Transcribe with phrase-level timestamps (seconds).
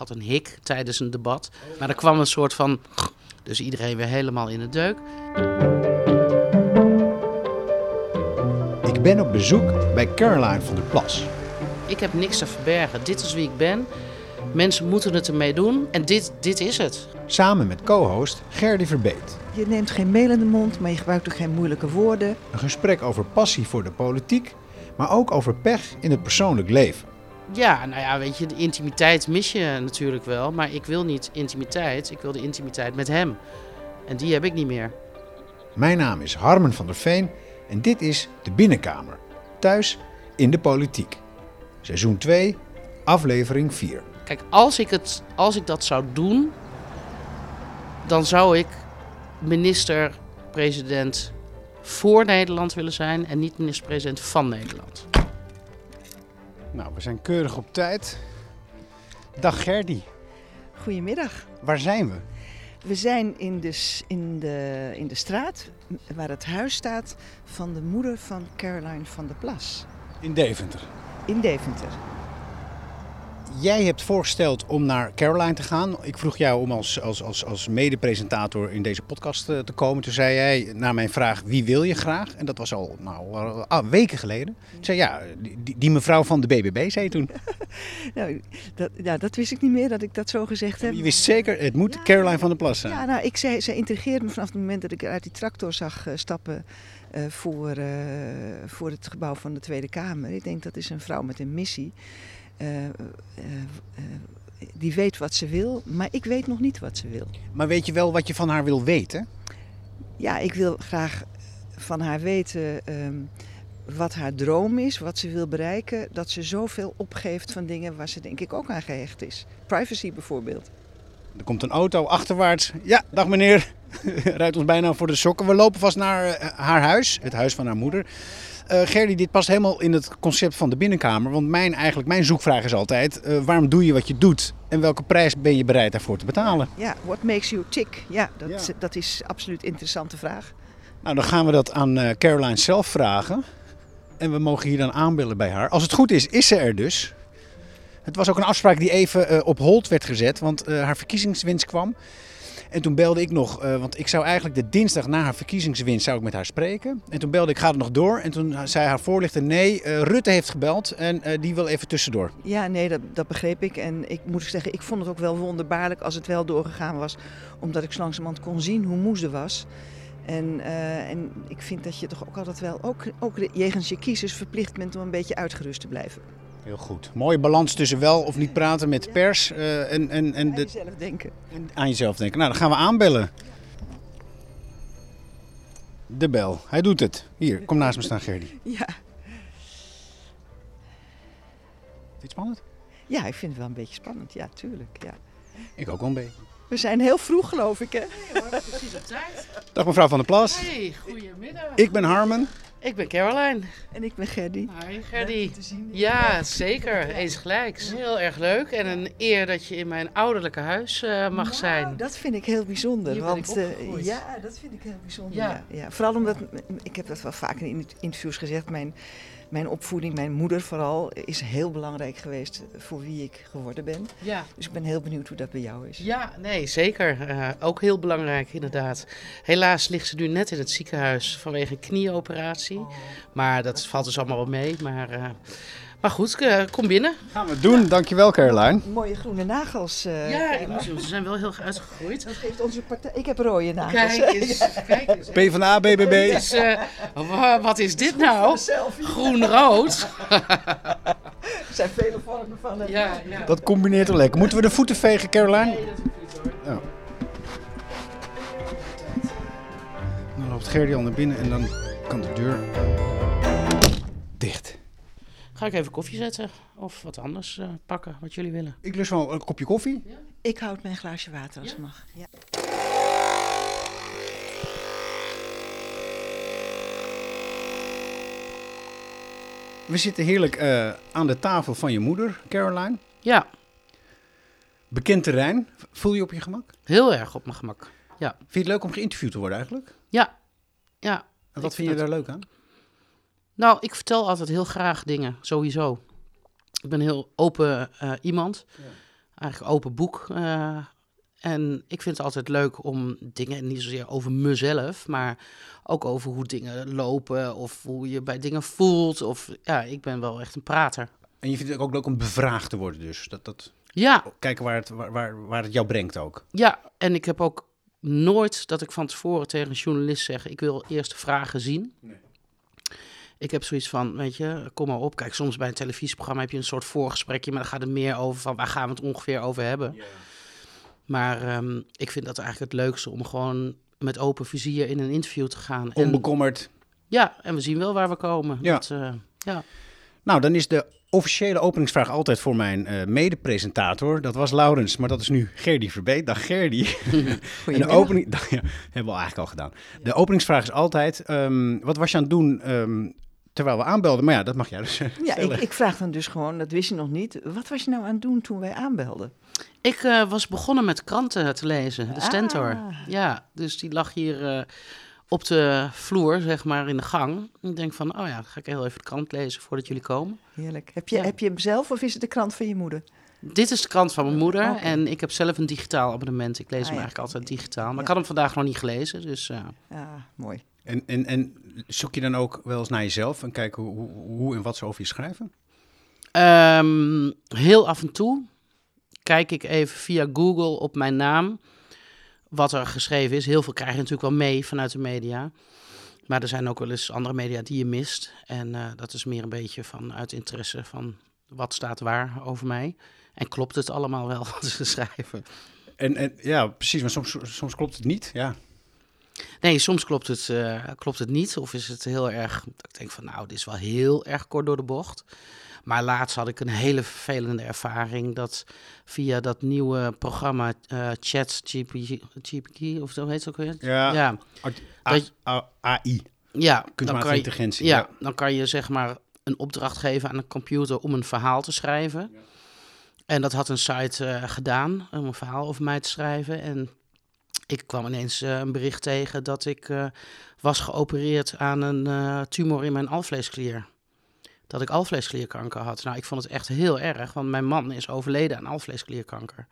[0.00, 1.50] had een hik tijdens een debat.
[1.78, 2.78] Maar er kwam een soort van...
[3.42, 4.96] Dus iedereen weer helemaal in de deuk.
[8.94, 11.24] Ik ben op bezoek bij Caroline van der Plas.
[11.86, 13.00] Ik heb niks te verbergen.
[13.04, 13.86] Dit is wie ik ben.
[14.52, 15.88] Mensen moeten het ermee doen.
[15.90, 17.08] En dit, dit is het.
[17.26, 19.36] Samen met co-host Gerdy Verbeet.
[19.52, 22.36] Je neemt geen mail in de mond, maar je gebruikt ook geen moeilijke woorden.
[22.50, 24.54] Een gesprek over passie voor de politiek,
[24.96, 27.09] maar ook over pech in het persoonlijk leven.
[27.52, 30.52] Ja, nou ja, weet je, de intimiteit mis je natuurlijk wel.
[30.52, 32.10] Maar ik wil niet intimiteit.
[32.10, 33.36] Ik wil de intimiteit met hem.
[34.06, 34.92] En die heb ik niet meer.
[35.74, 37.30] Mijn naam is Harmen van der Veen
[37.68, 39.18] en dit is De Binnenkamer.
[39.58, 39.98] Thuis
[40.36, 41.16] in de politiek.
[41.80, 42.56] Seizoen 2,
[43.04, 44.02] aflevering 4.
[44.24, 46.52] Kijk, als ik, het, als ik dat zou doen,
[48.06, 48.66] dan zou ik
[49.38, 51.32] minister-president
[51.80, 55.06] voor Nederland willen zijn en niet minister-president van Nederland.
[56.72, 58.18] Nou, we zijn keurig op tijd.
[59.40, 60.00] Dag Gerdy,
[60.82, 61.46] Goedemiddag.
[61.60, 62.16] waar zijn we?
[62.84, 65.70] We zijn in de, in, de, in de straat
[66.14, 69.84] waar het huis staat van de moeder van Caroline van der Plas
[70.20, 70.80] In Deventer.
[71.24, 71.88] in Deventer.
[73.58, 75.96] Jij hebt voorgesteld om naar Caroline te gaan.
[76.02, 80.02] Ik vroeg jou om als, als, als, als mede-presentator in deze podcast eh, te komen.
[80.02, 82.34] Toen zei jij na mijn vraag wie wil je graag?
[82.34, 84.56] En dat was al nou, al- ah, weken geleden.
[84.78, 87.30] Ik zei ja, die, die mevrouw van de BBB zei je toen.
[88.14, 88.40] Nou,
[88.74, 90.92] dat, ja, dat wist ik niet meer dat ik dat zo gezegd heb.
[90.92, 92.92] Je wist zeker, het moet Caroline van der Plas zijn.
[92.92, 95.72] Ja, nou, ik zei, zij intrigeerde me vanaf het moment dat ik uit die tractor
[95.72, 96.64] zag eh, stappen
[97.10, 97.86] eh, voor, eh,
[98.66, 100.30] voor het gebouw van de Tweede Kamer.
[100.30, 101.92] Ik denk dat is een vrouw met een missie.
[102.60, 102.90] Eh, eh,
[103.94, 104.04] eh,
[104.72, 107.26] die weet wat ze wil, maar ik weet nog niet wat ze wil.
[107.52, 109.26] Maar weet je wel wat je van haar wil weten?
[110.16, 111.22] Ja, ik wil graag
[111.76, 113.14] van haar weten ehm,
[113.96, 116.08] wat haar droom is, wat ze wil bereiken.
[116.12, 119.46] Dat ze zoveel opgeeft van dingen waar ze denk ik ook aan gehecht is.
[119.66, 120.70] Privacy bijvoorbeeld.
[121.36, 122.72] Er komt een auto achterwaarts.
[122.82, 123.72] Ja, dag meneer.
[124.42, 125.46] Rijdt ons bijna voor de sokken.
[125.46, 128.06] We lopen vast naar haar huis, het huis van haar moeder.
[128.70, 131.32] Eh Gerdy, dit past helemaal in het concept van de binnenkamer.
[131.32, 134.52] Want mijn, eigenlijk, mijn zoekvraag is altijd: eh, waarom doe je wat je doet?
[134.68, 136.68] En welke prijs ben je bereid daarvoor te betalen?
[136.76, 138.02] Ja, what makes you tick?
[138.08, 138.72] Ja, dat, Ja.
[138.78, 140.52] dat is absoluut een interessante vraag.
[141.02, 143.44] Nou, dan gaan we dat aan eh, Caroline zelf vragen.
[144.18, 145.68] En we mogen hier dan aanbellen bij haar.
[145.68, 147.14] Als het goed is, is ze er dus.
[148.02, 151.94] Het was ook een afspraak die even op hold werd gezet, want haar verkiezingswinst kwam.
[152.70, 156.04] En toen belde ik nog, eh, want ik zou eigenlijk de dinsdag na haar verkiezingswinst
[156.04, 157.02] zou ik met haar spreken.
[157.08, 158.18] En toen belde ik, gaat het nog door?
[158.18, 161.88] En toen zei haar voorlichter, nee, eh, Rutte heeft gebeld en eh, die wil even
[161.88, 162.30] tussendoor.
[162.42, 163.76] Ja, nee, dat, dat begreep ik.
[163.76, 167.16] En ik moet zeggen, ik vond het ook wel wonderbaarlijk als het wel doorgegaan was.
[167.58, 169.66] Omdat ik zo langzamerhand kon zien hoe moe ze was.
[170.26, 174.32] En, en ik vind dat je toch ook altijd wel, ook, ook jegens je kiezers,
[174.32, 176.39] verplicht bent om een beetje uitgerust te blijven.
[176.62, 177.10] Heel goed.
[177.14, 180.62] Mooie balans tussen wel of niet praten met pers eh, en, en, en Aan de,
[180.62, 181.30] jezelf denken.
[181.52, 182.38] En aan jezelf denken.
[182.38, 183.30] Nou, dan gaan we aanbellen.
[186.06, 186.60] De bel.
[186.66, 187.26] Hij doet het.
[187.36, 188.46] Hier, kom naast me staan, Gerdy.
[188.62, 188.86] Ja.
[192.18, 192.62] Vind je het spannend?
[193.06, 194.32] ja, ik vind het wel een beetje spannend.
[194.32, 194.96] Ja, tuurlijk.
[195.02, 195.14] Ja.
[195.74, 196.40] Ik ook wel een beetje.
[196.68, 198.02] We zijn heel vroeg, geloof ik, hè?
[198.50, 199.48] Precies op tijd.
[199.72, 200.60] Dag mevrouw Van der Plas.
[200.60, 201.64] Hey, goedemiddag.
[201.74, 202.48] Ik ben Harmen.
[202.82, 203.60] Ik ben Caroline.
[203.92, 204.68] En ik ben Gerdy.
[204.88, 205.50] Hi, Gerdy.
[205.90, 207.08] Ja, zeker.
[207.08, 207.92] Eens gelijks.
[207.92, 211.54] Heel erg leuk en een eer dat je in mijn ouderlijke huis eh, mag Nou,
[211.56, 211.96] zijn.
[211.96, 213.12] dat vind ik heel bijzonder.
[213.12, 214.04] Hier ben want ik eh, opgegroeid.
[214.04, 215.36] ja, dat vind ik heel bijzonder.
[215.36, 215.64] Ja.
[215.68, 215.76] Ja.
[215.76, 216.36] Ja, Vooral omdat,
[216.82, 218.94] ik heb dat wel vaak in interviews gezegd, mijn,
[219.50, 224.06] mijn opvoeding, mijn moeder vooral, is heel belangrijk geweest voor wie ik geworden ben.
[224.18, 224.44] Ja.
[224.54, 225.98] Dus ik ben heel benieuwd hoe dat bij jou is.
[225.98, 227.28] Ja, nee, zeker.
[227.28, 229.06] Eh, ook heel belangrijk, inderdaad.
[229.42, 232.86] Helaas ligt ze nu net in het ziekenhuis vanwege een knieoperatie.
[233.32, 234.76] Maar dat valt dus allemaal wel mee.
[234.82, 235.24] Maar, eh,
[236.00, 237.14] maar goed, eh, kom binnen.
[237.32, 237.86] Gaan we doen.
[237.88, 238.80] Dankjewel, Caroline.
[238.92, 240.04] Mooie groene nagels.
[240.04, 240.72] eh, Ja, ik Gerdy.
[240.72, 242.24] moet, ze zijn wel heel uitgegroeid.
[242.24, 243.10] Dat geeft onze partij.
[243.14, 244.16] Ik heb rode nagels.
[244.16, 245.28] Kijk eens, kijk eens.
[245.28, 246.32] PvdA, BBB.
[246.32, 246.80] Dus, eh,
[247.14, 248.58] wa- wat is dit nou?
[249.02, 250.06] Groen-rood.
[251.40, 252.78] Er zijn vele vormen van.
[252.86, 253.44] Ja, ja.
[253.46, 254.38] Dat combineert wel lekker.
[254.38, 255.64] Moeten we de voeten vegen, Caroline?
[255.64, 256.80] Nee, dat hoeft niet hoor.
[260.38, 261.66] Dan loopt Gerdy al naar binnen en dan
[262.08, 262.58] kan de deur
[264.38, 264.78] dicht.
[265.60, 268.74] Ga ik even koffie zetten of wat anders eh, pakken, wat jullie willen.
[268.80, 270.02] Ik lust wel een kopje koffie.
[270.40, 272.04] Ik houd mijn glaasje water als het mag.
[272.14, 272.26] Ja.
[279.86, 282.98] We zitten heerlijk eh, aan de tafel van je moeder, Caroline.
[283.20, 283.46] Ja,
[284.88, 285.68] Bekend terrein.
[285.92, 286.70] Voel je je op je gemak?
[286.84, 287.90] heel erg op mijn gemak.
[288.18, 289.94] Ja, Vind je het leuk om geïnterviewd te worden eigenlijk?
[290.08, 290.38] ja,
[290.98, 291.24] ja.
[291.52, 292.40] En wat vind je daar leuk aan?
[293.60, 295.98] Nou, ik vertel altijd heel graag dingen, sowieso.
[296.82, 298.64] Ik ben een heel open eh, iemand.
[299.34, 300.26] eigenlijk open boek.
[300.34, 300.76] eh,
[301.40, 305.38] en ik vind het altijd leuk om dingen, niet zozeer over mezelf, maar
[305.82, 309.22] ook over hoe dingen lopen of hoe je bij dingen voelt.
[309.22, 311.08] Of ja, ik ben wel echt een prater.
[311.38, 313.26] En je vindt het ook leuk om bevraagd te worden dus.
[313.28, 316.44] Dat, dat, Ja, kijken waar het, waar, waar, waar het jou brengt ook.
[316.50, 317.68] ja, en ik heb ook
[318.00, 321.92] nooit dat ik van tevoren tegen een journalist zeg: ik wil eerst de vragen zien.
[322.00, 322.16] Nee.
[323.40, 325.16] Ik heb zoiets van, weet je, kom maar op.
[325.16, 328.16] Kijk, soms bij een televisieprogramma heb je een soort voorgesprekje, maar dan gaat het meer
[328.16, 329.96] over van waar gaan we het ongeveer over hebben.
[331.04, 335.10] Maar ehm, ik vind dat eigenlijk het leukste om gewoon met open vizier in een
[335.10, 335.92] interview te gaan.
[335.92, 336.70] En, Onbekommerd.
[337.06, 338.58] ja, en we zien wel waar we komen.
[338.62, 338.72] Ja.
[338.72, 339.62] Dat, eh, ja.
[340.22, 344.20] Nou, dan is de officiële openingsvraag altijd voor mijn eh mede-presentator.
[344.20, 346.26] Dat was Laurens, maar dat is nu Gerdy Verbeet.
[346.26, 346.86] Dag Gerdy.
[347.66, 348.60] De opening, ja,
[348.90, 349.72] hebben we eigenlijk al gedaan.
[350.02, 353.08] De openingsvraag is altijd, ehm, wat was je aan het doen ehm,
[353.64, 354.24] terwijl we aanbelden?
[354.24, 356.88] Maar ja, dat mag jij dus Ja, ik, ik vraag dan dus gewoon, dat wist
[356.88, 357.40] je nog niet.
[357.44, 359.32] Wat was je nou aan het doen toen wij aanbelden?
[359.80, 362.74] Ik eh, was begonnen met kranten te lezen, de Stentor.
[362.74, 362.96] Ah.
[363.06, 364.62] Ja, dus die lag hier eh,
[365.28, 367.50] op de vloer, zeg maar, in de gang.
[367.62, 370.02] Ik denk van, oh ja, dan ga ik heel even de krant lezen voordat jullie
[370.02, 370.38] komen.
[370.54, 370.90] Heerlijk.
[370.94, 371.22] Heb je, Ja.
[371.22, 373.02] heb je hem zelf of is het de krant van je moeder?
[373.40, 374.78] Dit is de krant van mijn moeder Oké.
[374.80, 376.58] en ik heb zelf een digitaal abonnement.
[376.58, 377.00] Ik lees Ah, hem ja.
[377.02, 378.00] eigenlijk altijd digitaal, maar Ja.
[378.00, 379.48] ik had hem vandaag nog niet gelezen, dus...
[379.50, 379.58] eh,
[379.90, 379.98] Ah,
[380.34, 380.62] mooi.
[380.90, 381.54] En, en, en
[381.86, 384.84] zoek je dan ook wel eens naar jezelf en kijken hoe, hoe, en wat ze
[384.84, 385.52] over je schrijven?
[386.30, 388.44] Ehm, heel af en toe
[389.22, 391.60] kijk ik even via Google op mijn naam
[392.48, 393.46] wat er geschreven is.
[393.46, 395.50] Heel veel krijg je natuurlijk wel mee vanuit de media.
[396.26, 398.32] Maar er zijn ook wel eens andere media die je mist.
[398.46, 401.14] En eh, dat is meer een beetje vanuit interesse van
[401.48, 402.96] wat staat waar over mij.
[403.34, 405.44] En klopt het allemaal wel wat ze schrijven?
[405.96, 408.30] En, en ja, precies, maar soms, soms klopt het niet.
[408.32, 408.54] Ja.
[409.60, 411.56] Nee, soms klopt het, eh, klopt het niet.
[411.56, 412.64] Of is het heel erg.
[412.66, 415.24] Ik denk van nou, dit is wel heel erg kort door de bocht.
[415.84, 418.64] Maar laatst had ik een hele vervelende ervaring dat
[419.04, 423.76] via dat nieuwe programma eh ChatGPT, of zo heet het ook weer?
[423.80, 424.70] Ja, ja, A-
[425.12, 426.22] Dat- A- AI,
[426.52, 427.86] ja dan kunstmatige je, intelligentie.
[427.86, 431.62] ja, dan kan je zeg maar een opdracht geven aan een computer om een verhaal
[431.62, 432.34] te schrijven.
[433.26, 436.60] En dat had een site eh, gedaan om een verhaal over mij te schrijven.
[436.62, 436.88] En
[437.70, 440.06] ik kwam ineens eh, een bericht tegen dat ik eh,
[440.60, 443.86] was geopereerd aan een eh, tumor in mijn alvleesklier.
[444.66, 446.04] Dat ik alvleesklierkanker had.
[446.04, 449.66] Nou, ik vond het echt heel erg, want mijn man is overleden aan alvleesklierkanker.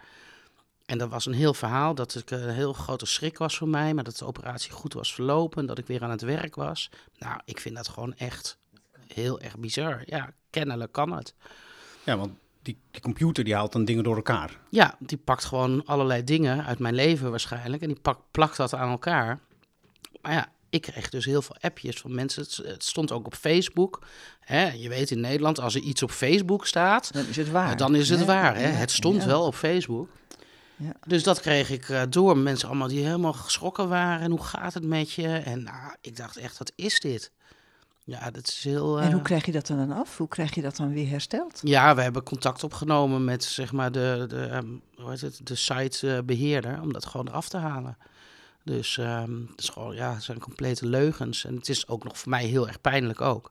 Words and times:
En 0.87 0.99
dat 0.99 1.09
was 1.09 1.27
een 1.27 1.33
heel 1.33 1.55
verhaal, 1.55 1.95
dat 1.95 2.13
het 2.13 2.31
een 2.31 2.49
heel 2.49 2.73
grote 2.73 3.07
schrik 3.07 3.39
was 3.39 3.57
voor 3.57 3.69
mij, 3.69 3.95
maar 3.95 4.05
dat 4.05 4.17
de 4.17 4.25
operatie 4.25 4.73
goed 4.73 4.93
was 4.93 5.15
verlopen, 5.15 5.67
dat 5.67 5.79
ik 5.79 5.87
weer 5.87 6.03
aan 6.03 6.11
het 6.11 6.21
werk 6.21 6.55
was. 6.55 6.91
Nou, 7.19 7.41
ik 7.45 7.61
vind 7.61 7.77
dat 7.77 7.89
gewoon 7.89 8.15
echt 8.15 8.59
heel 9.07 9.41
erg 9.41 9.59
bizar. 9.59 10.03
Ja, 10.05 10.33
kennelijk 10.51 10.93
kan 10.93 11.13
het. 11.13 11.35
Ja, 12.05 12.17
want 12.17 12.33
die, 12.69 12.79
die 12.91 13.01
computer 13.01 13.45
die 13.45 13.55
haalt 13.55 13.73
dan 13.73 13.85
dingen 13.85 14.05
door 14.05 14.17
elkaar. 14.17 14.59
Ja, 14.71 14.95
die 14.99 15.19
pakt 15.19 15.45
gewoon 15.45 15.85
allerlei 15.85 16.25
dingen 16.25 16.65
uit 16.65 16.79
mijn 16.79 16.95
leven 16.95 17.31
waarschijnlijk 17.31 17.83
en 17.83 17.89
die 17.89 18.01
pakt, 18.01 18.21
plakt 18.31 18.57
dat 18.57 18.75
aan 18.75 18.91
elkaar. 18.91 19.41
Maar 20.23 20.33
ja, 20.33 20.49
ik 20.71 20.83
kreeg 20.83 21.09
dus 21.09 21.25
heel 21.25 21.43
veel 21.43 21.57
appjes 21.61 21.97
van 22.01 22.15
mensen. 22.15 22.43
Het, 22.43 22.57
het 22.57 22.85
stond 22.85 23.13
ook 23.13 23.27
op 23.27 23.35
Facebook. 23.35 24.03
Hè, 24.41 24.73
je 24.73 24.89
weet 24.89 25.11
in 25.11 25.21
Nederland, 25.21 25.61
als 25.61 25.75
er 25.75 25.81
iets 25.81 26.03
op 26.03 26.11
Facebook 26.11 26.67
staat, 26.67 27.13
Dan 27.13 27.27
is 27.27 27.37
het 27.37 27.51
waar. 27.51 27.77
dan 27.77 27.95
is 27.95 28.09
het 28.09 28.25
waar. 28.25 28.55
Hè? 28.57 28.69
Ja, 28.69 28.75
Het 28.75 28.91
stond 28.91 29.21
ja. 29.23 29.27
wel 29.27 29.43
op 29.47 29.55
Facebook. 29.55 30.09
Ja. 30.77 30.93
Dus 31.07 31.23
dat 31.23 31.41
kreeg 31.41 31.71
ik 31.71 31.89
eh, 31.89 32.03
door. 32.09 32.39
Mensen 32.39 32.69
allemaal 32.69 32.89
die 32.89 33.05
helemaal 33.05 33.33
geschrokken 33.33 33.89
waren. 33.89 34.21
En 34.21 34.31
hoe 34.31 34.43
gaat 34.45 34.75
het 34.75 34.85
met 34.85 35.13
je? 35.13 35.29
En 35.29 35.63
nou, 35.63 35.95
ik 36.01 36.17
dacht 36.17 36.37
echt, 36.37 36.59
wat 36.59 36.73
is 36.75 37.01
dit? 37.01 37.33
Ja, 38.11 38.31
dat 38.31 38.49
is 38.49 38.65
heel... 38.65 39.01
En 39.01 39.07
eh, 39.07 39.13
hoe 39.13 39.23
krijg 39.23 39.47
je 39.47 39.53
dat 39.53 39.67
dan 39.67 39.93
af? 39.93 40.17
Hoe 40.19 40.29
krijg 40.29 40.55
je 40.55 40.63
dat 40.63 40.77
dan 40.77 40.93
weer 40.93 41.09
hersteld? 41.09 41.61
Ja, 41.63 41.95
we 41.95 42.03
hebben 42.03 42.23
contact 42.23 42.65
opgenomen 42.65 43.25
met 43.25 43.45
zeg 43.45 43.73
maar 43.73 43.93
de, 43.93 44.25
de, 44.29 44.41
ehm, 44.45 44.67
hoe 44.97 45.11
heet 45.11 45.21
het, 45.21 45.41
de 45.45 45.55
sitebeheerder 45.55 46.81
om 46.83 46.93
dat 46.93 47.07
gewoon 47.07 47.29
eraf 47.29 47.49
te 47.49 47.57
halen. 47.57 47.97
Dus 48.65 48.99
ehm, 48.99 49.41
het 49.51 49.61
is 49.61 49.69
gewoon, 49.69 49.95
ja, 49.95 50.15
het 50.15 50.23
zijn 50.23 50.39
complete 50.39 50.87
leugens. 50.87 51.45
En 51.45 51.55
het 51.55 51.69
is 51.69 51.89
ook 51.89 52.05
nog 52.05 52.19
voor 52.19 52.31
mij 52.31 52.45
heel 52.45 52.67
erg 52.67 52.81
pijnlijk 52.81 53.21
ook. 53.21 53.51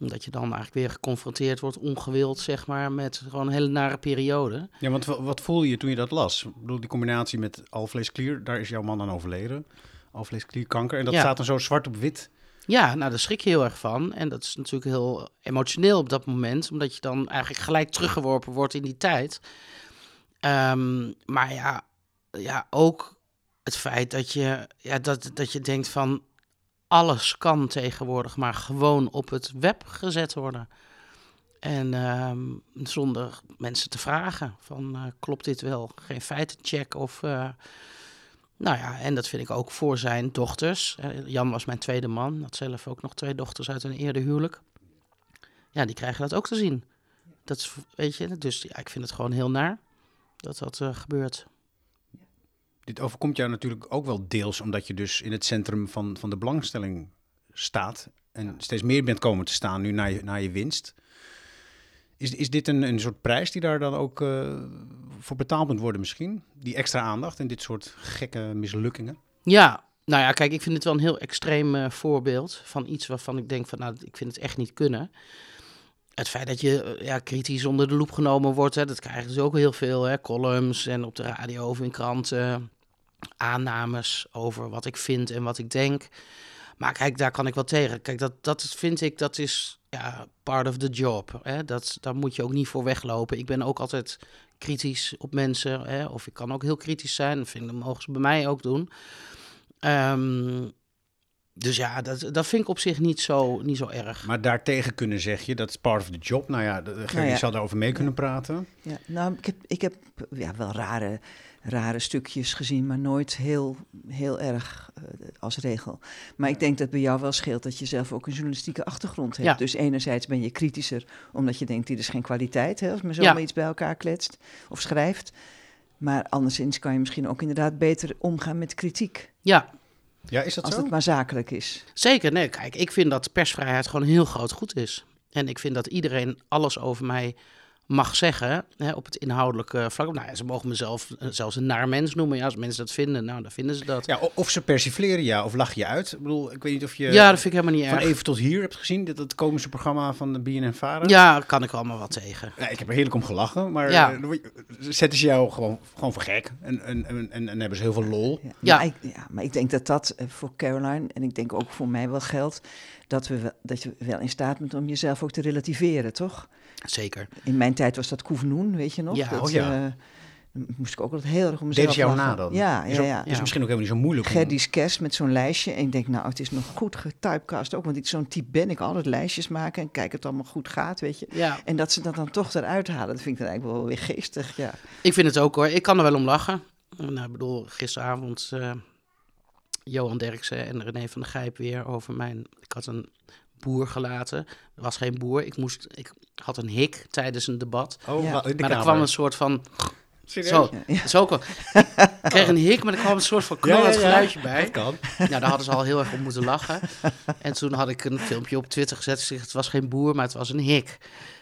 Omdat 0.00 0.24
je 0.24 0.30
dan 0.30 0.42
eigenlijk 0.42 0.74
weer 0.74 0.90
geconfronteerd 0.90 1.60
wordt, 1.60 1.78
ongewild, 1.78 2.38
zeg 2.38 2.66
maar, 2.66 2.92
met 2.92 3.22
gewoon 3.28 3.46
een 3.46 3.52
hele 3.52 3.68
nare 3.68 3.98
periode. 3.98 4.68
Ja, 4.80 4.90
want 4.90 5.04
wa- 5.04 5.22
wat 5.22 5.40
voelde 5.40 5.68
je 5.68 5.76
toen 5.76 5.90
je 5.90 5.96
dat 5.96 6.10
las? 6.10 6.44
Ik 6.44 6.60
bedoel, 6.60 6.80
die 6.80 6.88
combinatie 6.88 7.38
met 7.38 7.62
alvleesklier, 7.68 8.44
daar 8.44 8.60
is 8.60 8.68
jouw 8.68 8.82
man 8.82 9.00
aan 9.00 9.10
overleden. 9.10 9.66
Alvleesklierkanker. 10.12 10.98
En 10.98 11.04
dat 11.04 11.14
Ja. 11.14 11.20
staat 11.20 11.36
dan 11.36 11.46
zo 11.46 11.58
zwart 11.58 11.86
op 11.86 11.96
wit. 11.96 12.30
Ja, 12.68 12.94
nou, 12.94 13.10
daar 13.10 13.18
schrik 13.18 13.40
je 13.40 13.48
heel 13.48 13.64
erg 13.64 13.78
van. 13.78 14.12
En 14.12 14.28
dat 14.28 14.42
is 14.42 14.54
natuurlijk 14.56 14.84
heel 14.84 15.28
emotioneel 15.40 15.98
op 15.98 16.08
dat 16.08 16.26
moment, 16.26 16.70
omdat 16.70 16.94
je 16.94 17.00
dan 17.00 17.28
eigenlijk 17.28 17.60
gelijk 17.62 17.90
teruggeworpen 17.90 18.52
wordt 18.52 18.74
in 18.74 18.82
die 18.82 18.96
tijd. 18.96 19.40
Ehm, 20.40 21.12
maar 21.24 21.52
ja, 21.52 21.82
ja, 22.30 22.66
ook 22.70 23.16
het 23.62 23.76
feit 23.76 24.10
dat 24.10 24.32
je, 24.32 24.68
ja, 24.76 24.98
dat, 24.98 25.30
dat 25.34 25.52
je 25.52 25.60
denkt 25.60 25.88
van 25.88 26.22
alles 26.88 27.36
kan 27.38 27.68
tegenwoordig 27.68 28.36
maar 28.36 28.54
gewoon 28.54 29.10
op 29.10 29.30
het 29.30 29.52
web 29.60 29.84
gezet 29.86 30.34
worden. 30.34 30.68
En 31.60 31.94
ehm, 31.94 32.40
zonder 32.74 33.40
mensen 33.56 33.90
te 33.90 33.98
vragen 33.98 34.56
van 34.58 34.94
eh, 34.94 35.02
klopt 35.18 35.44
dit 35.44 35.60
wel? 35.60 35.90
Geen 35.94 36.20
feitencheck 36.20 36.94
of... 36.94 37.22
eh, 37.22 37.48
nou 38.58 38.76
ja, 38.76 38.98
en 38.98 39.14
dat 39.14 39.28
vind 39.28 39.42
ik 39.42 39.50
ook 39.50 39.70
voor 39.70 39.98
zijn 39.98 40.32
dochters. 40.32 40.96
Eh, 41.00 41.26
Jan 41.26 41.50
was 41.50 41.64
mijn 41.64 41.78
tweede 41.78 42.08
man, 42.08 42.42
had 42.42 42.56
zelf 42.56 42.88
ook 42.88 43.02
nog 43.02 43.14
twee 43.14 43.34
dochters 43.34 43.70
uit 43.70 43.82
een 43.82 43.92
eerder 43.92 44.22
huwelijk. 44.22 44.60
Ja, 45.70 45.84
die 45.84 45.94
krijgen 45.94 46.20
dat 46.20 46.34
ook 46.34 46.46
te 46.46 46.56
zien. 46.56 46.84
Dat 47.44 47.58
is, 47.58 47.74
weet 47.94 48.16
je, 48.16 48.38
dus 48.38 48.62
ja, 48.62 48.76
ik 48.76 48.88
vind 48.90 49.04
het 49.04 49.14
gewoon 49.14 49.32
heel 49.32 49.50
naar 49.50 49.78
dat 50.36 50.58
dat 50.58 50.80
eh, 50.80 50.96
gebeurt. 50.96 51.46
Dit 52.84 53.00
overkomt 53.00 53.36
jou 53.36 53.50
natuurlijk 53.50 53.86
ook 53.88 54.04
wel 54.04 54.28
deels 54.28 54.60
omdat 54.60 54.86
je 54.86 54.94
dus 54.94 55.20
in 55.20 55.32
het 55.32 55.44
centrum 55.44 55.88
van, 55.88 56.16
van 56.20 56.30
de 56.30 56.36
belangstelling 56.36 57.08
staat. 57.52 58.08
En 58.32 58.54
steeds 58.58 58.82
meer 58.82 59.04
bent 59.04 59.18
komen 59.18 59.44
te 59.44 59.52
staan 59.52 59.80
nu 59.80 59.90
naar 59.90 60.10
je, 60.10 60.24
naar 60.24 60.40
je 60.40 60.50
winst. 60.50 60.94
Is, 62.18 62.34
is 62.34 62.50
dit 62.50 62.68
een, 62.68 62.82
een 62.82 63.00
soort 63.00 63.20
prijs 63.20 63.50
die 63.50 63.60
daar 63.60 63.78
dan 63.78 63.94
ook 63.94 64.20
eh, 64.20 64.62
voor 65.18 65.36
betaald 65.36 65.68
moet 65.68 65.80
worden 65.80 66.00
misschien? 66.00 66.42
Die 66.54 66.74
extra 66.74 67.00
aandacht 67.00 67.40
en 67.40 67.46
dit 67.46 67.62
soort 67.62 67.94
gekke 67.96 68.38
mislukkingen? 68.38 69.18
Ja, 69.42 69.84
nou 70.04 70.22
ja, 70.22 70.32
kijk, 70.32 70.52
ik 70.52 70.62
vind 70.62 70.74
het 70.74 70.84
wel 70.84 70.92
een 70.92 71.00
heel 71.00 71.18
extreem 71.18 71.74
eh, 71.74 71.90
voorbeeld 71.90 72.60
van 72.64 72.86
iets 72.86 73.06
waarvan 73.06 73.38
ik 73.38 73.48
denk 73.48 73.66
van, 73.66 73.78
nou, 73.78 73.96
ik 74.00 74.16
vind 74.16 74.34
het 74.34 74.42
echt 74.44 74.56
niet 74.56 74.72
kunnen. 74.72 75.10
Het 76.14 76.28
feit 76.28 76.46
dat 76.46 76.60
je 76.60 76.82
eh, 76.82 77.06
ja, 77.06 77.18
kritisch 77.18 77.64
onder 77.64 77.88
de 77.88 77.94
loep 77.94 78.12
genomen 78.12 78.52
wordt, 78.52 78.74
hè, 78.74 78.86
dat 78.86 79.00
krijgen 79.00 79.30
ze 79.30 79.42
ook 79.42 79.56
heel 79.56 79.72
veel. 79.72 80.04
Hè, 80.04 80.20
columns 80.20 80.86
en 80.86 81.04
op 81.04 81.14
de 81.14 81.22
radio 81.22 81.68
of 81.68 81.80
in 81.80 81.90
kranten. 81.90 82.70
Aannames 83.36 84.26
over 84.32 84.70
wat 84.70 84.84
ik 84.84 84.96
vind 84.96 85.30
en 85.30 85.42
wat 85.42 85.58
ik 85.58 85.70
denk. 85.70 86.08
Maar 86.76 86.92
kijk, 86.92 87.18
daar 87.18 87.30
kan 87.30 87.46
ik 87.46 87.54
wel 87.54 87.64
tegen. 87.64 88.02
Kijk, 88.02 88.18
dat, 88.18 88.32
dat 88.44 88.62
vind 88.62 89.00
ik, 89.00 89.18
dat 89.18 89.38
is 89.38 89.77
ja, 89.90 90.26
part 90.42 90.68
of 90.68 90.76
the 90.76 90.88
job. 90.88 91.40
Hè? 91.42 91.64
Dat, 91.64 91.96
daar 92.00 92.14
moet 92.16 92.36
je 92.36 92.42
ook 92.42 92.52
niet 92.52 92.68
voor 92.68 92.84
weglopen. 92.84 93.38
Ik 93.38 93.46
ben 93.46 93.62
ook 93.62 93.78
altijd 93.80 94.18
kritisch 94.58 95.14
op 95.18 95.34
mensen. 95.34 95.80
Hè? 95.80 96.04
Of 96.06 96.26
ik 96.26 96.32
kan 96.34 96.52
ook 96.52 96.62
heel 96.62 96.76
kritisch 96.76 97.14
zijn. 97.14 97.38
Dat, 97.38 97.48
vind, 97.48 97.64
ik, 97.64 97.70
dat 97.70 97.78
mogen 97.80 98.02
ze 98.02 98.10
bij 98.10 98.20
mij 98.20 98.46
ook 98.46 98.62
doen. 98.62 98.88
Ehm, 99.78 100.68
dus 101.52 101.76
ja, 101.76 102.02
dat, 102.02 102.28
dat 102.32 102.46
vind 102.46 102.62
ik 102.62 102.68
op 102.68 102.78
zich 102.78 102.98
niet 102.98 103.20
zo, 103.20 103.60
niet 103.62 103.76
zo 103.76 103.88
erg. 103.88 104.26
Maar 104.26 104.40
daartegen 104.40 104.94
kunnen 104.94 105.20
zeg 105.20 105.40
je, 105.42 105.54
dat 105.54 105.68
is 105.68 105.76
part 105.76 106.02
of 106.02 106.10
the 106.10 106.18
job. 106.18 106.48
Nou 106.48 106.62
ja, 106.62 106.80
de- 106.82 106.90
Nou 107.14 107.26
ja. 107.26 107.32
je 107.32 107.36
zal 107.36 107.50
daarover 107.50 107.76
mee 107.76 107.92
kunnen 107.92 108.14
praten. 108.14 108.66
Ja, 108.82 108.98
nou, 109.06 109.34
ik 109.34 109.46
heb, 109.46 109.56
ik 109.66 109.80
heb 109.80 109.94
ja, 110.30 110.54
wel 110.56 110.72
rare, 110.72 111.20
rare 111.62 111.98
stukjes 111.98 112.54
gezien, 112.54 112.86
maar 112.86 112.98
nooit 112.98 113.36
heel, 113.36 113.76
heel 114.08 114.40
erg 114.40 114.90
eh, 114.94 115.02
als 115.38 115.56
regel. 115.56 115.98
Maar 116.36 116.48
ik 116.50 116.60
denk 116.60 116.78
dat 116.78 116.90
bij 116.90 117.00
jou 117.00 117.20
wel 117.20 117.32
scheelt 117.32 117.62
dat 117.62 117.78
je 117.78 117.86
zelf 117.86 118.12
ook 118.12 118.26
een 118.26 118.32
journalistieke 118.32 118.84
achtergrond 118.84 119.36
hebt. 119.36 119.48
Ja. 119.48 119.54
Dus 119.56 119.74
enerzijds 119.74 120.26
ben 120.26 120.42
je 120.42 120.50
kritischer, 120.50 121.04
omdat 121.32 121.58
je 121.58 121.66
denkt, 121.66 121.86
dit 121.86 121.98
is 121.98 122.08
geen 122.08 122.22
kwaliteit, 122.22 122.80
hè, 122.80 122.90
als 122.92 123.02
men 123.02 123.14
zomaar 123.14 123.34
Ja. 123.36 123.40
iets 123.40 123.52
bij 123.52 123.64
elkaar 123.64 123.94
kletst 123.94 124.38
of 124.68 124.80
schrijft. 124.80 125.32
Maar 125.98 126.24
anderszins 126.28 126.78
kan 126.78 126.92
je 126.92 126.98
misschien 126.98 127.28
ook 127.28 127.40
inderdaad 127.40 127.78
beter 127.78 128.16
omgaan 128.18 128.58
met 128.58 128.74
kritiek, 128.74 129.32
Ja, 129.40 129.70
Ja, 130.28 130.42
is 130.42 130.54
dat 130.54 130.64
als 130.64 130.74
zo? 130.74 130.80
het 130.80 130.90
maar 130.90 131.02
zakelijk 131.02 131.50
is. 131.50 131.84
zeker. 131.94 132.32
Nee, 132.32 132.48
kijk, 132.48 132.76
ik 132.76 132.92
vind 132.92 133.10
dat 133.10 133.32
persvrijheid 133.32 133.86
gewoon 133.86 134.02
een 134.02 134.12
heel 134.12 134.24
groot 134.24 134.52
goed 134.52 134.76
is. 134.76 135.04
En 135.30 135.48
ik 135.48 135.58
vind 135.58 135.74
dat 135.74 135.86
iedereen 135.86 136.38
alles 136.48 136.78
over 136.78 137.04
mij 137.04 137.36
mag 137.88 138.16
zeggen 138.16 138.64
hè, 138.76 138.92
op 138.92 139.04
het 139.04 139.16
inhoudelijke 139.16 139.86
vlak. 139.90 140.12
Nou 140.14 140.26
ja, 140.28 140.34
ze 140.34 140.44
mogen 140.44 140.68
mezelf 140.68 141.10
eh, 141.18 141.28
zelfs 141.30 141.56
een 141.56 141.66
naar 141.66 141.88
mens 141.88 142.14
noemen. 142.14 142.36
Ja, 142.38 142.44
als 142.44 142.56
mensen 142.56 142.84
dat 142.86 142.94
vinden, 142.94 143.24
nou, 143.24 143.42
dan 143.42 143.50
vinden 143.50 143.74
ze 143.76 143.84
dat. 143.84 144.06
Ja, 144.06 144.18
Ja, 144.20 144.28
of 144.34 144.50
ze 144.50 144.60
persifleren 144.62 145.24
ja, 145.24 145.44
of 145.44 145.54
lach 145.54 145.72
je 145.72 145.86
uit. 145.86 146.12
Ik 146.12 146.18
bedoel, 146.18 146.52
ik 146.52 146.62
weet 146.62 146.72
niet 146.72 146.84
of 146.84 146.94
je 146.94 147.10
dat 147.12 147.26
vind 147.40 147.44
ik 147.44 147.52
helemaal 147.52 147.74
niet 147.80 147.88
van 147.88 147.98
erg. 147.98 148.06
even 148.06 148.24
tot 148.24 148.38
hier 148.38 148.60
hebt 148.60 148.76
gezien. 148.76 149.04
Dat 149.04 149.18
het 149.18 149.34
komische 149.34 149.68
programma 149.68 150.12
van 150.12 150.32
de 150.32 150.40
BNN 150.40 150.72
Vara. 150.72 151.04
Ja, 151.06 151.40
kan 151.46 151.62
ik 151.62 151.70
allemaal 151.72 151.98
wat 151.98 152.10
tegen. 152.10 152.52
Ja, 152.56 152.68
ik 152.68 152.78
heb 152.78 152.88
er 152.88 152.94
heerlijk 152.94 153.14
om 153.14 153.24
gelachen, 153.24 153.72
maar 153.72 153.90
Ja. 153.90 154.12
eh, 154.12 154.38
zetten 154.78 155.18
ze 155.18 155.26
jou 155.26 155.50
gewoon, 155.50 155.78
gewoon 155.94 156.12
voor 156.12 156.22
gek. 156.22 156.52
En, 156.60 156.80
en, 156.80 157.04
en, 157.06 157.30
en, 157.30 157.48
en 157.48 157.60
hebben 157.60 157.78
ze 157.78 157.84
heel 157.84 157.92
veel 157.92 158.04
lol. 158.04 158.40
Ja, 158.42 158.50
Ja. 158.60 158.76
Maar, 158.76 158.86
ik, 158.86 158.94
ja, 159.00 159.26
maar 159.30 159.44
ik 159.44 159.52
denk 159.52 159.70
dat 159.70 159.86
dat 159.86 160.10
eh, 160.16 160.26
voor 160.28 160.50
Caroline 160.56 161.06
en 161.14 161.22
ik 161.22 161.34
denk 161.34 161.52
ook 161.52 161.70
voor 161.70 161.88
mij 161.88 162.10
wel 162.10 162.20
geldt. 162.20 162.60
Dat, 163.06 163.28
we 163.28 163.38
wel, 163.38 163.52
dat 163.62 163.82
je 163.82 163.94
wel 163.98 164.20
in 164.20 164.28
staat 164.28 164.58
bent 164.58 164.74
om 164.74 164.88
jezelf 164.88 165.22
ook 165.22 165.30
te 165.30 165.40
relativeren, 165.40 166.12
toch? 166.12 166.48
Zeker. 166.86 167.28
In 167.44 167.56
mijn 167.56 167.74
tijd 167.74 167.96
was 167.96 168.08
dat 168.08 168.22
Koevenoen, 168.22 168.76
weet 168.76 168.92
je 168.94 169.02
nog? 169.02 169.16
Ja, 169.16 169.28
dat, 169.28 169.40
oh 169.40 169.50
ja. 169.50 169.84
eh, 170.52 170.62
moest 170.76 170.92
ik 170.92 171.00
ook 171.00 171.12
altijd 171.12 171.32
heel 171.32 171.50
erg 171.50 171.60
om 171.60 171.66
mezelf 171.68 171.86
Deden 171.86 171.92
ze 171.92 171.98
jou 172.00 172.16
lachen. 172.16 172.36
na 172.36 172.36
dan? 172.36 172.52
Ja, 172.52 172.84
Is 172.84 172.96
ja, 172.96 173.02
ook- 173.02 173.06
ja. 173.08 173.24
Is 173.24 173.40
misschien 173.40 173.62
ook 173.62 173.68
helemaal 173.68 173.78
niet 173.78 173.98
zo 173.98 174.02
moeilijk. 174.06 174.26
Gerdy's 174.28 174.70
kerst 174.70 175.00
met 175.00 175.14
zo'n 175.14 175.32
lijstje. 175.32 175.72
En 175.72 175.78
ik 175.82 175.92
denk, 175.92 176.08
nou, 176.08 176.28
het 176.28 176.40
is 176.40 176.50
nog 176.50 176.64
goed 176.66 176.96
getypecast 176.96 177.74
ook. 177.74 177.84
Want 177.84 177.96
ik- 177.96 178.06
zo'n 178.06 178.28
type 178.28 178.50
ben 178.50 178.70
ik 178.70 178.80
altijd 178.80 179.06
lijstjes 179.06 179.48
maken 179.48 179.82
en 179.82 179.90
kijken 179.90 180.10
of 180.12 180.16
het 180.16 180.24
allemaal 180.26 180.52
goed 180.52 180.68
gaat, 180.68 181.00
weet 181.00 181.18
je. 181.18 181.26
Ja, 181.30 181.58
En 181.64 181.76
dat 181.76 181.92
ze 181.92 182.00
dat 182.00 182.14
dan 182.14 182.30
toch 182.30 182.54
eruit 182.54 182.88
halen, 182.88 183.06
dat 183.14 183.22
vind 183.22 183.38
ik 183.38 183.38
dan 183.42 183.46
eigenlijk 183.50 183.78
wel 183.78 183.86
weer 183.88 183.98
geestig, 183.98 184.56
ja. 184.56 184.70
ik 185.02 185.12
vind 185.12 185.26
het 185.26 185.38
ook 185.38 185.54
hoor. 185.54 185.66
Ik 185.68 185.82
kan 185.82 185.96
er 185.96 186.02
wel 186.02 186.14
om 186.14 186.24
lachen. 186.24 186.62
Nou, 186.96 187.24
ik 187.26 187.32
bedoel, 187.32 187.64
gisteravond 187.68 188.48
eh, 188.52 188.72
Johan 189.84 190.18
Derksen 190.18 190.66
en 190.66 190.82
René 190.82 191.08
van 191.08 191.22
der 191.22 191.30
Gijp 191.30 191.56
weer 191.56 191.86
over 191.86 192.14
mijn... 192.14 192.38
Ik 192.60 192.72
had 192.72 192.86
een 192.86 193.08
boer 193.60 193.86
gelaten. 193.86 194.38
Er 194.76 194.82
was 194.82 194.96
geen 194.96 195.14
boer. 195.18 195.42
Ik, 195.44 195.56
moest, 195.56 195.86
ik 195.94 196.12
had 196.42 196.56
een 196.56 196.68
hik 196.68 197.06
tijdens 197.10 197.46
een 197.46 197.58
debat. 197.58 197.98
Oh, 198.06 198.22
Ja. 198.24 198.30
maar 198.58 198.70
er 198.70 198.78
kwam 198.80 199.00
een 199.00 199.08
soort 199.08 199.34
van... 199.34 199.64
Serieus? 200.24 200.50
Zo, 200.50 200.70
Ja. 200.86 201.18
ook 201.20 201.28
wel... 201.30 201.40
Ik 201.72 201.86
kreeg 202.22 202.48
een 202.48 202.56
hik, 202.56 202.84
maar 202.84 202.94
er 202.94 203.00
kwam 203.00 203.14
een 203.14 203.20
soort 203.20 203.44
van 203.44 203.56
Ja, 203.60 203.68
ja, 203.68 203.74
knallend 203.74 203.94
ja. 203.94 204.00
geluidje 204.08 204.40
bij. 204.40 204.62
Dat 204.62 204.70
kan. 204.70 204.96
Nou, 205.18 205.30
daar 205.30 205.42
hadden 205.48 205.64
ze 205.64 205.70
al 205.72 205.82
heel 205.82 205.98
erg 205.98 206.12
om 206.12 206.20
moeten 206.22 206.44
lachen. 206.44 206.80
En 207.38 207.52
toen 207.52 207.72
had 207.72 207.88
ik 207.88 208.04
een 208.04 208.18
filmpje 208.18 208.56
op 208.56 208.66
Twitter 208.66 208.96
gezet. 208.96 209.28
Het 209.28 209.52
was 209.52 209.68
geen 209.68 209.88
boer, 209.88 210.14
maar 210.14 210.24
het 210.24 210.34
was 210.34 210.50
een 210.50 210.58
hik. 210.58 210.98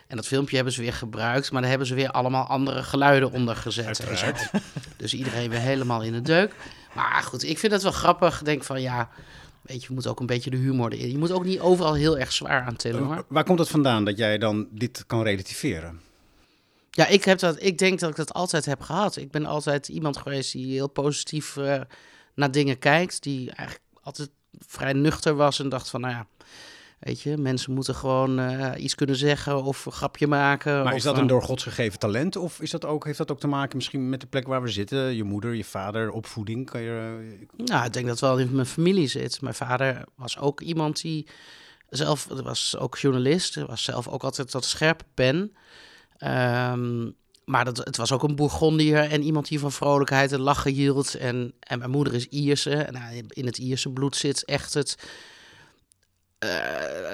En 0.07 0.17
dat 0.17 0.27
filmpje 0.27 0.55
hebben 0.57 0.75
ze 0.75 0.81
weer 0.83 0.93
gebruikt, 0.93 1.51
maar 1.53 1.61
daar 1.61 1.71
hebben 1.71 1.89
ze 1.89 1.95
weer 1.95 2.11
allemaal 2.11 2.47
andere 2.47 2.83
geluiden 2.83 3.33
onder 3.33 3.57
gezet. 3.57 3.99
en 4.09 4.19
zo. 4.19 4.27
Dus 4.97 5.15
iedereen 5.15 5.51
weer 5.51 5.59
helemaal 5.61 6.03
in 6.03 6.13
de 6.13 6.23
deuk. 6.23 6.55
Maar 6.93 7.23
goed, 7.23 7.43
ik 7.45 7.59
vind 7.59 7.73
het 7.73 7.83
wel 7.83 7.93
grappig. 7.93 8.39
Ik 8.39 8.45
denk 8.45 8.65
van 8.65 8.81
ja, 8.81 9.09
weet 9.67 9.81
je, 9.81 9.87
je 9.89 9.95
moet 9.95 10.07
ook 10.07 10.21
een 10.21 10.27
beetje 10.27 10.51
de 10.51 10.57
humor 10.57 10.93
erin. 10.93 11.11
Je 11.11 11.19
moet 11.19 11.33
ook 11.33 11.45
niet 11.45 11.61
overal 11.61 11.95
heel 11.95 12.19
erg 12.19 12.33
zwaar 12.33 12.63
aan 12.63 12.77
tillen 12.77 13.03
hoor. 13.03 13.25
Waar 13.29 13.45
komt 13.45 13.59
het 13.59 13.69
vandaan 13.69 14.05
dat 14.05 14.19
jij 14.19 14.39
dan 14.39 14.69
dit 14.71 15.05
kan 15.07 15.23
relativeren? 15.23 16.01
Ja, 16.91 17.07
ik, 17.07 17.25
heb 17.25 17.39
dat, 17.39 17.63
ik 17.63 17.79
denk 17.79 18.01
dat 18.01 18.11
ik 18.11 18.17
dat 18.17 18.33
altijd 18.33 18.65
heb 18.65 18.81
gehad. 18.81 19.17
Ik 19.17 19.31
ben 19.31 19.47
altijd 19.47 19.89
iemand 19.89 20.17
geweest 20.17 20.53
die 20.53 20.73
heel 20.73 20.89
positief 20.89 21.57
eh, 21.57 21.81
naar 22.35 22.51
dingen 22.51 22.79
kijkt. 22.79 23.23
Die 23.23 23.51
eigenlijk 23.51 23.89
altijd 24.03 24.31
vrij 24.67 24.93
nuchter 24.93 25.35
was 25.35 25.61
en 25.61 25.69
dacht 25.69 25.91
van, 25.91 26.01
nou 26.01 26.15
ja, 26.15 26.27
weet 27.07 27.21
je, 27.21 27.37
mensen 27.37 27.73
moeten 27.73 27.95
gewoon 27.95 28.39
eh, 28.39 28.83
iets 28.83 28.95
kunnen 28.95 29.17
zeggen 29.17 29.63
of 29.63 29.87
een 29.87 29.93
grapje 29.93 30.27
maken. 30.27 30.75
Maar 30.75 30.93
of, 30.93 30.99
is 30.99 31.03
dat 31.03 31.15
eh, 31.15 31.21
een 31.21 31.27
door 31.27 31.43
Gods 31.43 31.63
gegeven 31.63 31.99
talent? 31.99 32.37
Of 32.37 32.61
is 32.61 32.71
dat 32.71 32.85
ook, 32.85 33.05
heeft 33.05 33.19
dat 33.19 33.31
ook 33.31 33.41
te 33.41 33.47
maken 33.47 33.77
misschien 33.77 34.09
met 34.09 34.21
de 34.21 34.27
plek 34.27 34.47
waar 34.47 34.63
we 34.63 34.69
zitten? 34.69 35.15
Je 35.15 35.25
moeder, 35.25 35.55
je 35.55 35.65
vader, 35.65 36.11
opvoeding? 36.11 36.71
Kan 36.71 36.81
je, 36.81 37.17
eh, 37.59 37.67
Nou, 37.67 37.85
ik 37.85 37.93
denk 37.93 38.07
dat 38.07 38.21
het 38.21 38.29
wel 38.29 38.39
in 38.39 38.55
mijn 38.55 38.67
familie 38.67 39.07
zit. 39.07 39.41
Mijn 39.41 39.55
vader 39.55 40.05
was 40.15 40.39
ook 40.39 40.61
iemand 40.61 41.01
die 41.01 41.27
zelf, 41.89 42.27
was 42.31 42.77
ook 42.79 42.99
journalist, 42.99 43.55
was 43.55 43.83
zelf 43.83 44.09
ook 44.09 44.23
altijd 44.23 44.53
dat 44.53 44.65
scherpe 44.65 45.05
pen. 45.15 45.57
Ehm, 46.17 47.11
maar 47.45 47.65
dat, 47.65 47.77
het 47.77 47.97
was 47.97 48.13
ook 48.13 48.23
een 48.23 48.37
Bourgondier 48.37 48.99
en 49.11 49.23
iemand 49.23 49.49
die 49.49 49.59
van 49.59 49.73
vrolijkheid 49.73 50.33
en 50.33 50.41
lachen 50.41 50.73
hield. 50.73 51.15
En, 51.15 51.55
en 51.61 51.79
mijn 51.79 51.91
moeder 51.91 52.15
is 52.15 52.29
Ierse. 52.29 52.75
En 52.75 52.93
nou, 52.93 53.23
in 53.29 53.47
het 53.47 53.59
Ierse 53.59 53.91
bloed 53.91 54.17
zit 54.17 54.45
echt 54.45 54.75
het... 54.75 54.97
eh, 56.39 56.49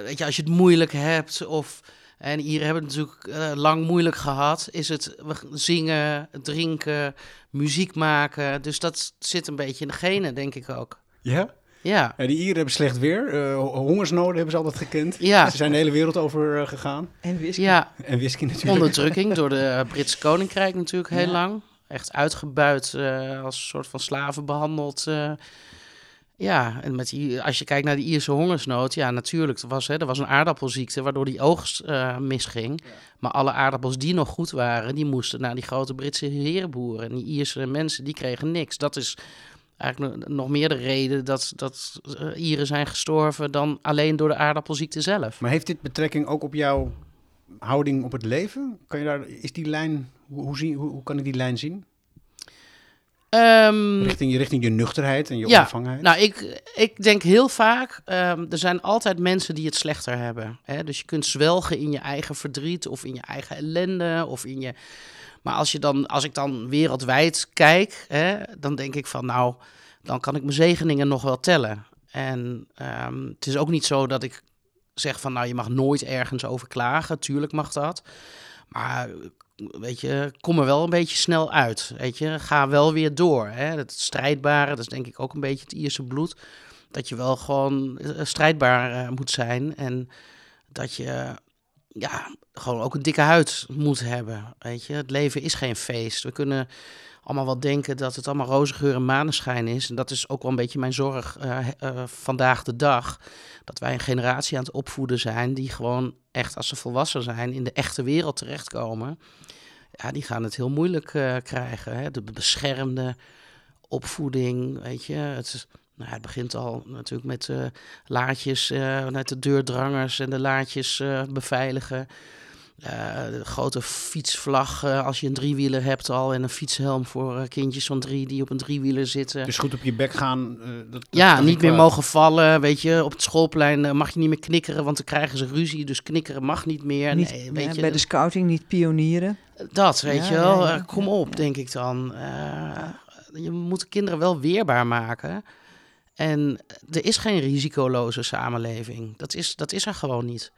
weet 0.04 0.18
je, 0.18 0.24
als 0.24 0.36
je 0.36 0.42
het 0.42 0.50
moeilijk 0.50 0.92
hebt 0.92 1.46
of... 1.46 1.80
En 2.18 2.40
Ieren 2.40 2.64
hebben 2.66 2.84
het 2.84 2.96
natuurlijk 2.96 3.26
eh, 3.26 3.50
lang 3.54 3.86
moeilijk 3.86 4.16
gehad. 4.16 4.68
Is 4.70 4.88
het 4.88 5.14
we 5.26 5.34
zingen, 5.52 6.28
drinken, 6.42 7.14
muziek 7.50 7.94
maken. 7.94 8.62
Dus 8.62 8.78
dat 8.78 9.12
zit 9.18 9.48
een 9.48 9.56
beetje 9.56 9.80
in 9.84 9.88
de 9.90 9.96
genen, 9.96 10.34
denk 10.34 10.54
ik 10.54 10.68
ook. 10.68 10.98
Ja? 11.22 11.54
Ja, 11.80 12.14
Ja, 12.16 12.26
die 12.26 12.36
Ieren 12.36 12.54
hebben 12.56 12.72
slecht 12.74 12.98
weer. 12.98 13.28
eh, 13.28 13.58
hongersnoden 13.58 14.34
hebben 14.34 14.50
ze 14.50 14.56
altijd 14.56 14.76
gekend. 14.76 15.16
ja, 15.18 15.50
Ze 15.50 15.56
zijn 15.56 15.70
de 15.70 15.76
hele 15.76 15.90
wereld 15.90 16.16
over 16.16 16.66
gegaan. 16.66 17.08
En 17.20 17.38
whisky. 17.38 17.60
ja. 17.62 17.92
En 18.04 18.18
whisky 18.18 18.44
natuurlijk. 18.44 18.72
onderdrukking 18.72 19.34
door 19.34 19.48
de 19.48 19.84
Britse 19.88 20.18
Koninkrijk 20.18 20.74
natuurlijk 20.74 21.10
heel 21.14 21.26
Ja. 21.26 21.32
lang. 21.32 21.62
Echt 21.88 22.12
uitgebuit, 22.12 22.94
eh, 22.94 23.42
als 23.44 23.56
een 23.56 23.62
soort 23.62 23.86
van 23.86 24.00
slaven 24.00 24.44
behandeld. 24.44 25.06
Ja, 26.42 26.78
en 26.82 26.94
met 26.94 27.08
die, 27.08 27.42
als 27.42 27.58
je 27.58 27.64
kijkt 27.64 27.86
naar 27.86 27.96
de 27.96 28.02
Ierse 28.02 28.32
hongersnood, 28.32 28.94
ja, 28.94 29.10
natuurlijk, 29.10 29.58
er 29.58 29.68
was, 29.68 29.86
hè, 29.86 29.96
er 29.96 30.06
was 30.06 30.18
een 30.18 30.26
aardappelziekte 30.26 31.02
waardoor 31.02 31.24
die 31.24 31.40
oogst 31.40 31.80
eh, 31.80 32.18
misging. 32.18 32.80
Maar 33.18 33.30
alle 33.30 33.52
aardappels 33.52 33.98
die 33.98 34.14
nog 34.14 34.28
goed 34.28 34.50
waren, 34.50 34.94
die 34.94 35.04
moesten 35.04 35.40
naar 35.40 35.54
die 35.54 35.64
grote 35.64 35.94
Britse 35.94 36.26
herenboeren. 36.26 37.10
En 37.10 37.16
die 37.16 37.24
Ierse 37.24 37.66
mensen, 37.66 38.04
die 38.04 38.14
kregen 38.14 38.50
niks. 38.50 38.78
Dat 38.78 38.96
is 38.96 39.16
eigenlijk 39.76 40.28
nog- 40.28 40.48
meer 40.48 40.68
de 40.68 40.74
reden 40.74 41.24
dat, 41.24 41.52
dat 41.56 42.00
eh, 42.18 42.42
Ieren 42.48 42.66
zijn 42.66 42.86
gestorven 42.86 43.50
dan 43.50 43.78
alleen 43.82 44.16
door 44.16 44.28
de 44.28 44.36
aardappelziekte 44.36 45.00
zelf. 45.00 45.40
Maar 45.40 45.50
heeft 45.50 45.66
dit 45.66 45.80
betrekking 45.80 46.26
ook 46.26 46.42
op 46.42 46.54
jouw 46.54 46.92
houding 47.58 48.04
op 48.04 48.12
het 48.12 48.24
leven? 48.24 48.78
Kan 48.86 48.98
je 48.98 49.04
daar, 49.04 49.26
is 49.28 49.52
die 49.52 49.66
lijn, 49.66 50.10
hoe, 50.26 50.44
hoe, 50.44 50.56
zie, 50.56 50.76
hoe, 50.76 50.90
hoe 50.90 51.02
kan 51.02 51.18
ik 51.18 51.24
die 51.24 51.34
lijn 51.34 51.58
zien? 51.58 51.84
Ehm, 53.32 54.02
Richting, 54.02 54.32
je- 54.32 54.38
richting 54.38 54.62
je 54.64 54.70
nuchterheid 54.70 55.30
en 55.30 55.38
je 55.38 55.48
Ja? 55.48 55.60
Nou, 56.02 56.18
ik, 56.20 56.62
ik 56.74 57.02
denk 57.02 57.22
heel 57.22 57.48
vaak, 57.48 58.00
ehm, 58.04 58.44
er 58.50 58.58
zijn 58.58 58.80
altijd 58.80 59.18
mensen 59.18 59.54
die 59.54 59.66
het 59.66 59.74
slechter 59.74 60.18
hebben. 60.18 60.58
Hè? 60.62 60.84
Dus 60.84 60.98
je 60.98 61.04
kunt 61.04 61.26
zwelgen 61.26 61.78
in 61.78 61.90
je 61.92 61.98
eigen 61.98 62.34
verdriet 62.34 62.86
of 62.88 63.04
in 63.04 63.14
je 63.14 63.20
eigen 63.20 63.56
ellende 63.56 64.24
of 64.28 64.44
in 64.44 64.60
je... 64.60 64.74
Maar 65.42 65.54
als, 65.54 65.72
je 65.72 65.78
dan, 65.78 66.06
als 66.06 66.24
ik 66.24 66.34
dan 66.34 66.68
wereldwijd 66.68 67.48
kijk, 67.52 68.04
hè, 68.08 68.36
dan 68.58 68.74
denk 68.74 68.94
ik 68.94 69.06
van 69.06 69.26
nou, 69.26 69.54
dan 70.02 70.20
kan 70.20 70.34
ik 70.36 70.42
mijn 70.42 70.54
zegeningen 70.54 71.08
nog 71.08 71.22
wel 71.22 71.40
tellen. 71.40 71.86
En 72.10 72.66
ehm, 72.74 73.26
het 73.26 73.46
is 73.46 73.56
ook 73.56 73.68
niet 73.68 73.84
zo 73.84 74.06
dat 74.06 74.22
ik 74.22 74.42
zeg 74.94 75.20
van 75.20 75.32
nou, 75.32 75.46
je 75.46 75.54
mag 75.54 75.68
nooit 75.68 76.02
ergens 76.02 76.44
over 76.44 76.68
klagen. 76.68 77.18
Tuurlijk 77.18 77.52
mag 77.52 77.72
dat. 77.72 78.02
Maar 78.68 79.08
weet 79.70 80.00
je, 80.00 80.32
kom 80.40 80.58
er 80.58 80.64
wel 80.64 80.84
een 80.84 80.90
beetje 80.90 81.16
snel 81.16 81.52
uit. 81.52 81.94
Weet 81.96 82.18
je, 82.18 82.38
ga 82.38 82.68
wel 82.68 82.92
weer 82.92 83.14
door. 83.14 83.46
Hè? 83.46 83.64
Het 83.64 83.92
strijdbare, 83.92 84.70
dat 84.70 84.78
is 84.78 84.86
denk 84.86 85.06
ik 85.06 85.20
ook 85.20 85.34
een 85.34 85.40
beetje 85.40 85.64
het 85.64 85.72
Ierse 85.72 86.02
bloed. 86.02 86.36
Dat 86.90 87.08
je 87.08 87.16
wel 87.16 87.36
gewoon 87.36 87.98
eh, 87.98 88.24
strijdbaar 88.24 89.04
eh, 89.04 89.10
moet 89.10 89.30
zijn. 89.30 89.76
En 89.76 90.08
dat 90.68 90.94
je 90.94 91.34
ja, 91.88 92.36
gewoon 92.52 92.80
ook 92.80 92.94
een 92.94 93.02
dikke 93.02 93.20
huid 93.20 93.66
moet 93.68 94.00
hebben. 94.00 94.54
Weet 94.58 94.84
je, 94.84 94.92
het 94.92 95.10
leven 95.10 95.40
is 95.40 95.54
geen 95.54 95.76
feest. 95.76 96.22
We 96.22 96.32
kunnen 96.32 96.68
allemaal 97.22 97.44
wel 97.44 97.60
denken 97.60 97.96
dat 97.96 98.16
het 98.16 98.26
allemaal 98.26 98.46
roze 98.46 98.74
geur 98.74 98.94
en 98.94 99.04
maneschijn 99.04 99.68
is. 99.68 99.88
En 99.88 99.94
dat 99.94 100.10
is 100.10 100.28
ook 100.28 100.42
wel 100.42 100.50
een 100.50 100.56
beetje 100.56 100.78
mijn 100.78 100.92
zorg 100.92 101.36
eh, 101.38 101.68
eh, 101.78 102.02
vandaag 102.06 102.62
de 102.62 102.76
dag. 102.76 103.20
Dat 103.64 103.78
wij 103.78 103.92
een 103.92 104.00
generatie 104.00 104.58
aan 104.58 104.64
het 104.64 104.72
opvoeden 104.72 105.18
zijn 105.18 105.54
die 105.54 105.70
gewoon 105.70 106.14
echt 106.30 106.56
als 106.56 106.68
ze 106.68 106.76
volwassen 106.76 107.22
zijn 107.22 107.52
in 107.52 107.64
de 107.64 107.72
echte 107.72 108.02
wereld 108.02 108.36
terechtkomen. 108.36 109.18
Ja, 109.92 110.12
die 110.12 110.22
gaan 110.22 110.42
het 110.42 110.56
heel 110.56 110.70
moeilijk 110.70 111.14
eh, 111.14 111.36
krijgen. 111.42 111.96
Hè? 111.96 112.10
De 112.10 112.22
beschermde 112.22 113.16
opvoeding, 113.88 114.82
weet 114.82 115.04
je. 115.04 115.14
Het, 115.14 115.66
nou, 115.94 116.10
het 116.10 116.22
begint 116.22 116.54
al 116.54 116.82
natuurlijk 116.86 117.28
met 117.28 117.50
laadjes, 118.06 118.70
met 119.10 119.28
de 119.28 119.38
deurdrangers 119.38 120.18
en 120.18 120.30
de 120.30 120.38
laadjes 120.38 121.02
beveiligen. 121.28 122.06
Eh, 122.82 122.90
de 123.30 123.44
grote 123.44 123.82
fietsvlag 123.82 124.84
eh, 124.84 125.06
als 125.06 125.20
je 125.20 125.26
een 125.26 125.34
driewieler 125.34 125.82
hebt 125.84 126.10
al 126.10 126.34
en 126.34 126.42
een 126.42 126.48
fietshelm 126.48 127.04
voor 127.06 127.38
eh, 127.38 127.48
kindjes 127.48 127.86
van 127.86 128.00
drie 128.00 128.26
die 128.26 128.42
op 128.42 128.50
een 128.50 128.56
driewieler 128.56 129.06
zitten. 129.06 129.44
Dus 129.44 129.58
goed 129.58 129.74
op 129.74 129.82
je 129.82 129.92
bek 129.92 130.12
gaan. 130.12 130.56
eh, 130.62 130.68
dat, 130.68 130.90
dat 130.90 131.06
ja, 131.10 131.40
niet 131.40 131.60
meer 131.60 131.72
mogen 131.74 132.02
vallen, 132.02 132.60
weet 132.60 132.80
je. 132.80 133.04
Op 133.04 133.12
het 133.12 133.22
schoolplein 133.22 133.96
mag 133.96 134.10
je 134.10 134.18
niet 134.18 134.28
meer 134.28 134.38
knikkeren, 134.38 134.84
want 134.84 134.96
dan 134.96 135.06
krijgen 135.06 135.38
ze 135.38 135.46
ruzie. 135.46 135.84
Dus 135.84 136.02
knikkeren 136.02 136.42
mag 136.44 136.66
niet 136.66 136.82
meer. 136.84 137.14
Niet, 137.14 137.30
nee, 137.30 137.44
ja, 137.44 137.52
weet 137.52 137.74
je, 137.74 137.80
bij 137.80 137.90
de 137.90 137.98
scouting 137.98 138.46
niet 138.46 138.66
pionieren. 138.66 139.38
dat, 139.72 140.00
weet 140.00 140.16
Ja, 140.26 140.28
je 140.28 140.34
wel. 140.34 140.66
ja, 140.66 140.74
ja. 140.74 140.80
Kom 140.80 141.08
op, 141.08 141.36
denk 141.36 141.56
ik 141.56 141.72
dan. 141.72 142.14
Eh, 142.14 142.88
je 143.32 143.50
moet 143.50 143.80
de 143.80 143.86
kinderen 143.88 144.18
wel 144.18 144.40
weerbaar 144.40 144.86
maken. 144.86 145.44
En 146.14 146.58
er 146.90 147.04
is 147.04 147.16
geen 147.16 147.40
risicoloze 147.40 148.22
samenleving. 148.22 149.16
Dat 149.16 149.34
is, 149.34 149.54
dat 149.56 149.72
is 149.72 149.86
er 149.86 149.94
gewoon 149.94 150.24
niet. 150.24 150.52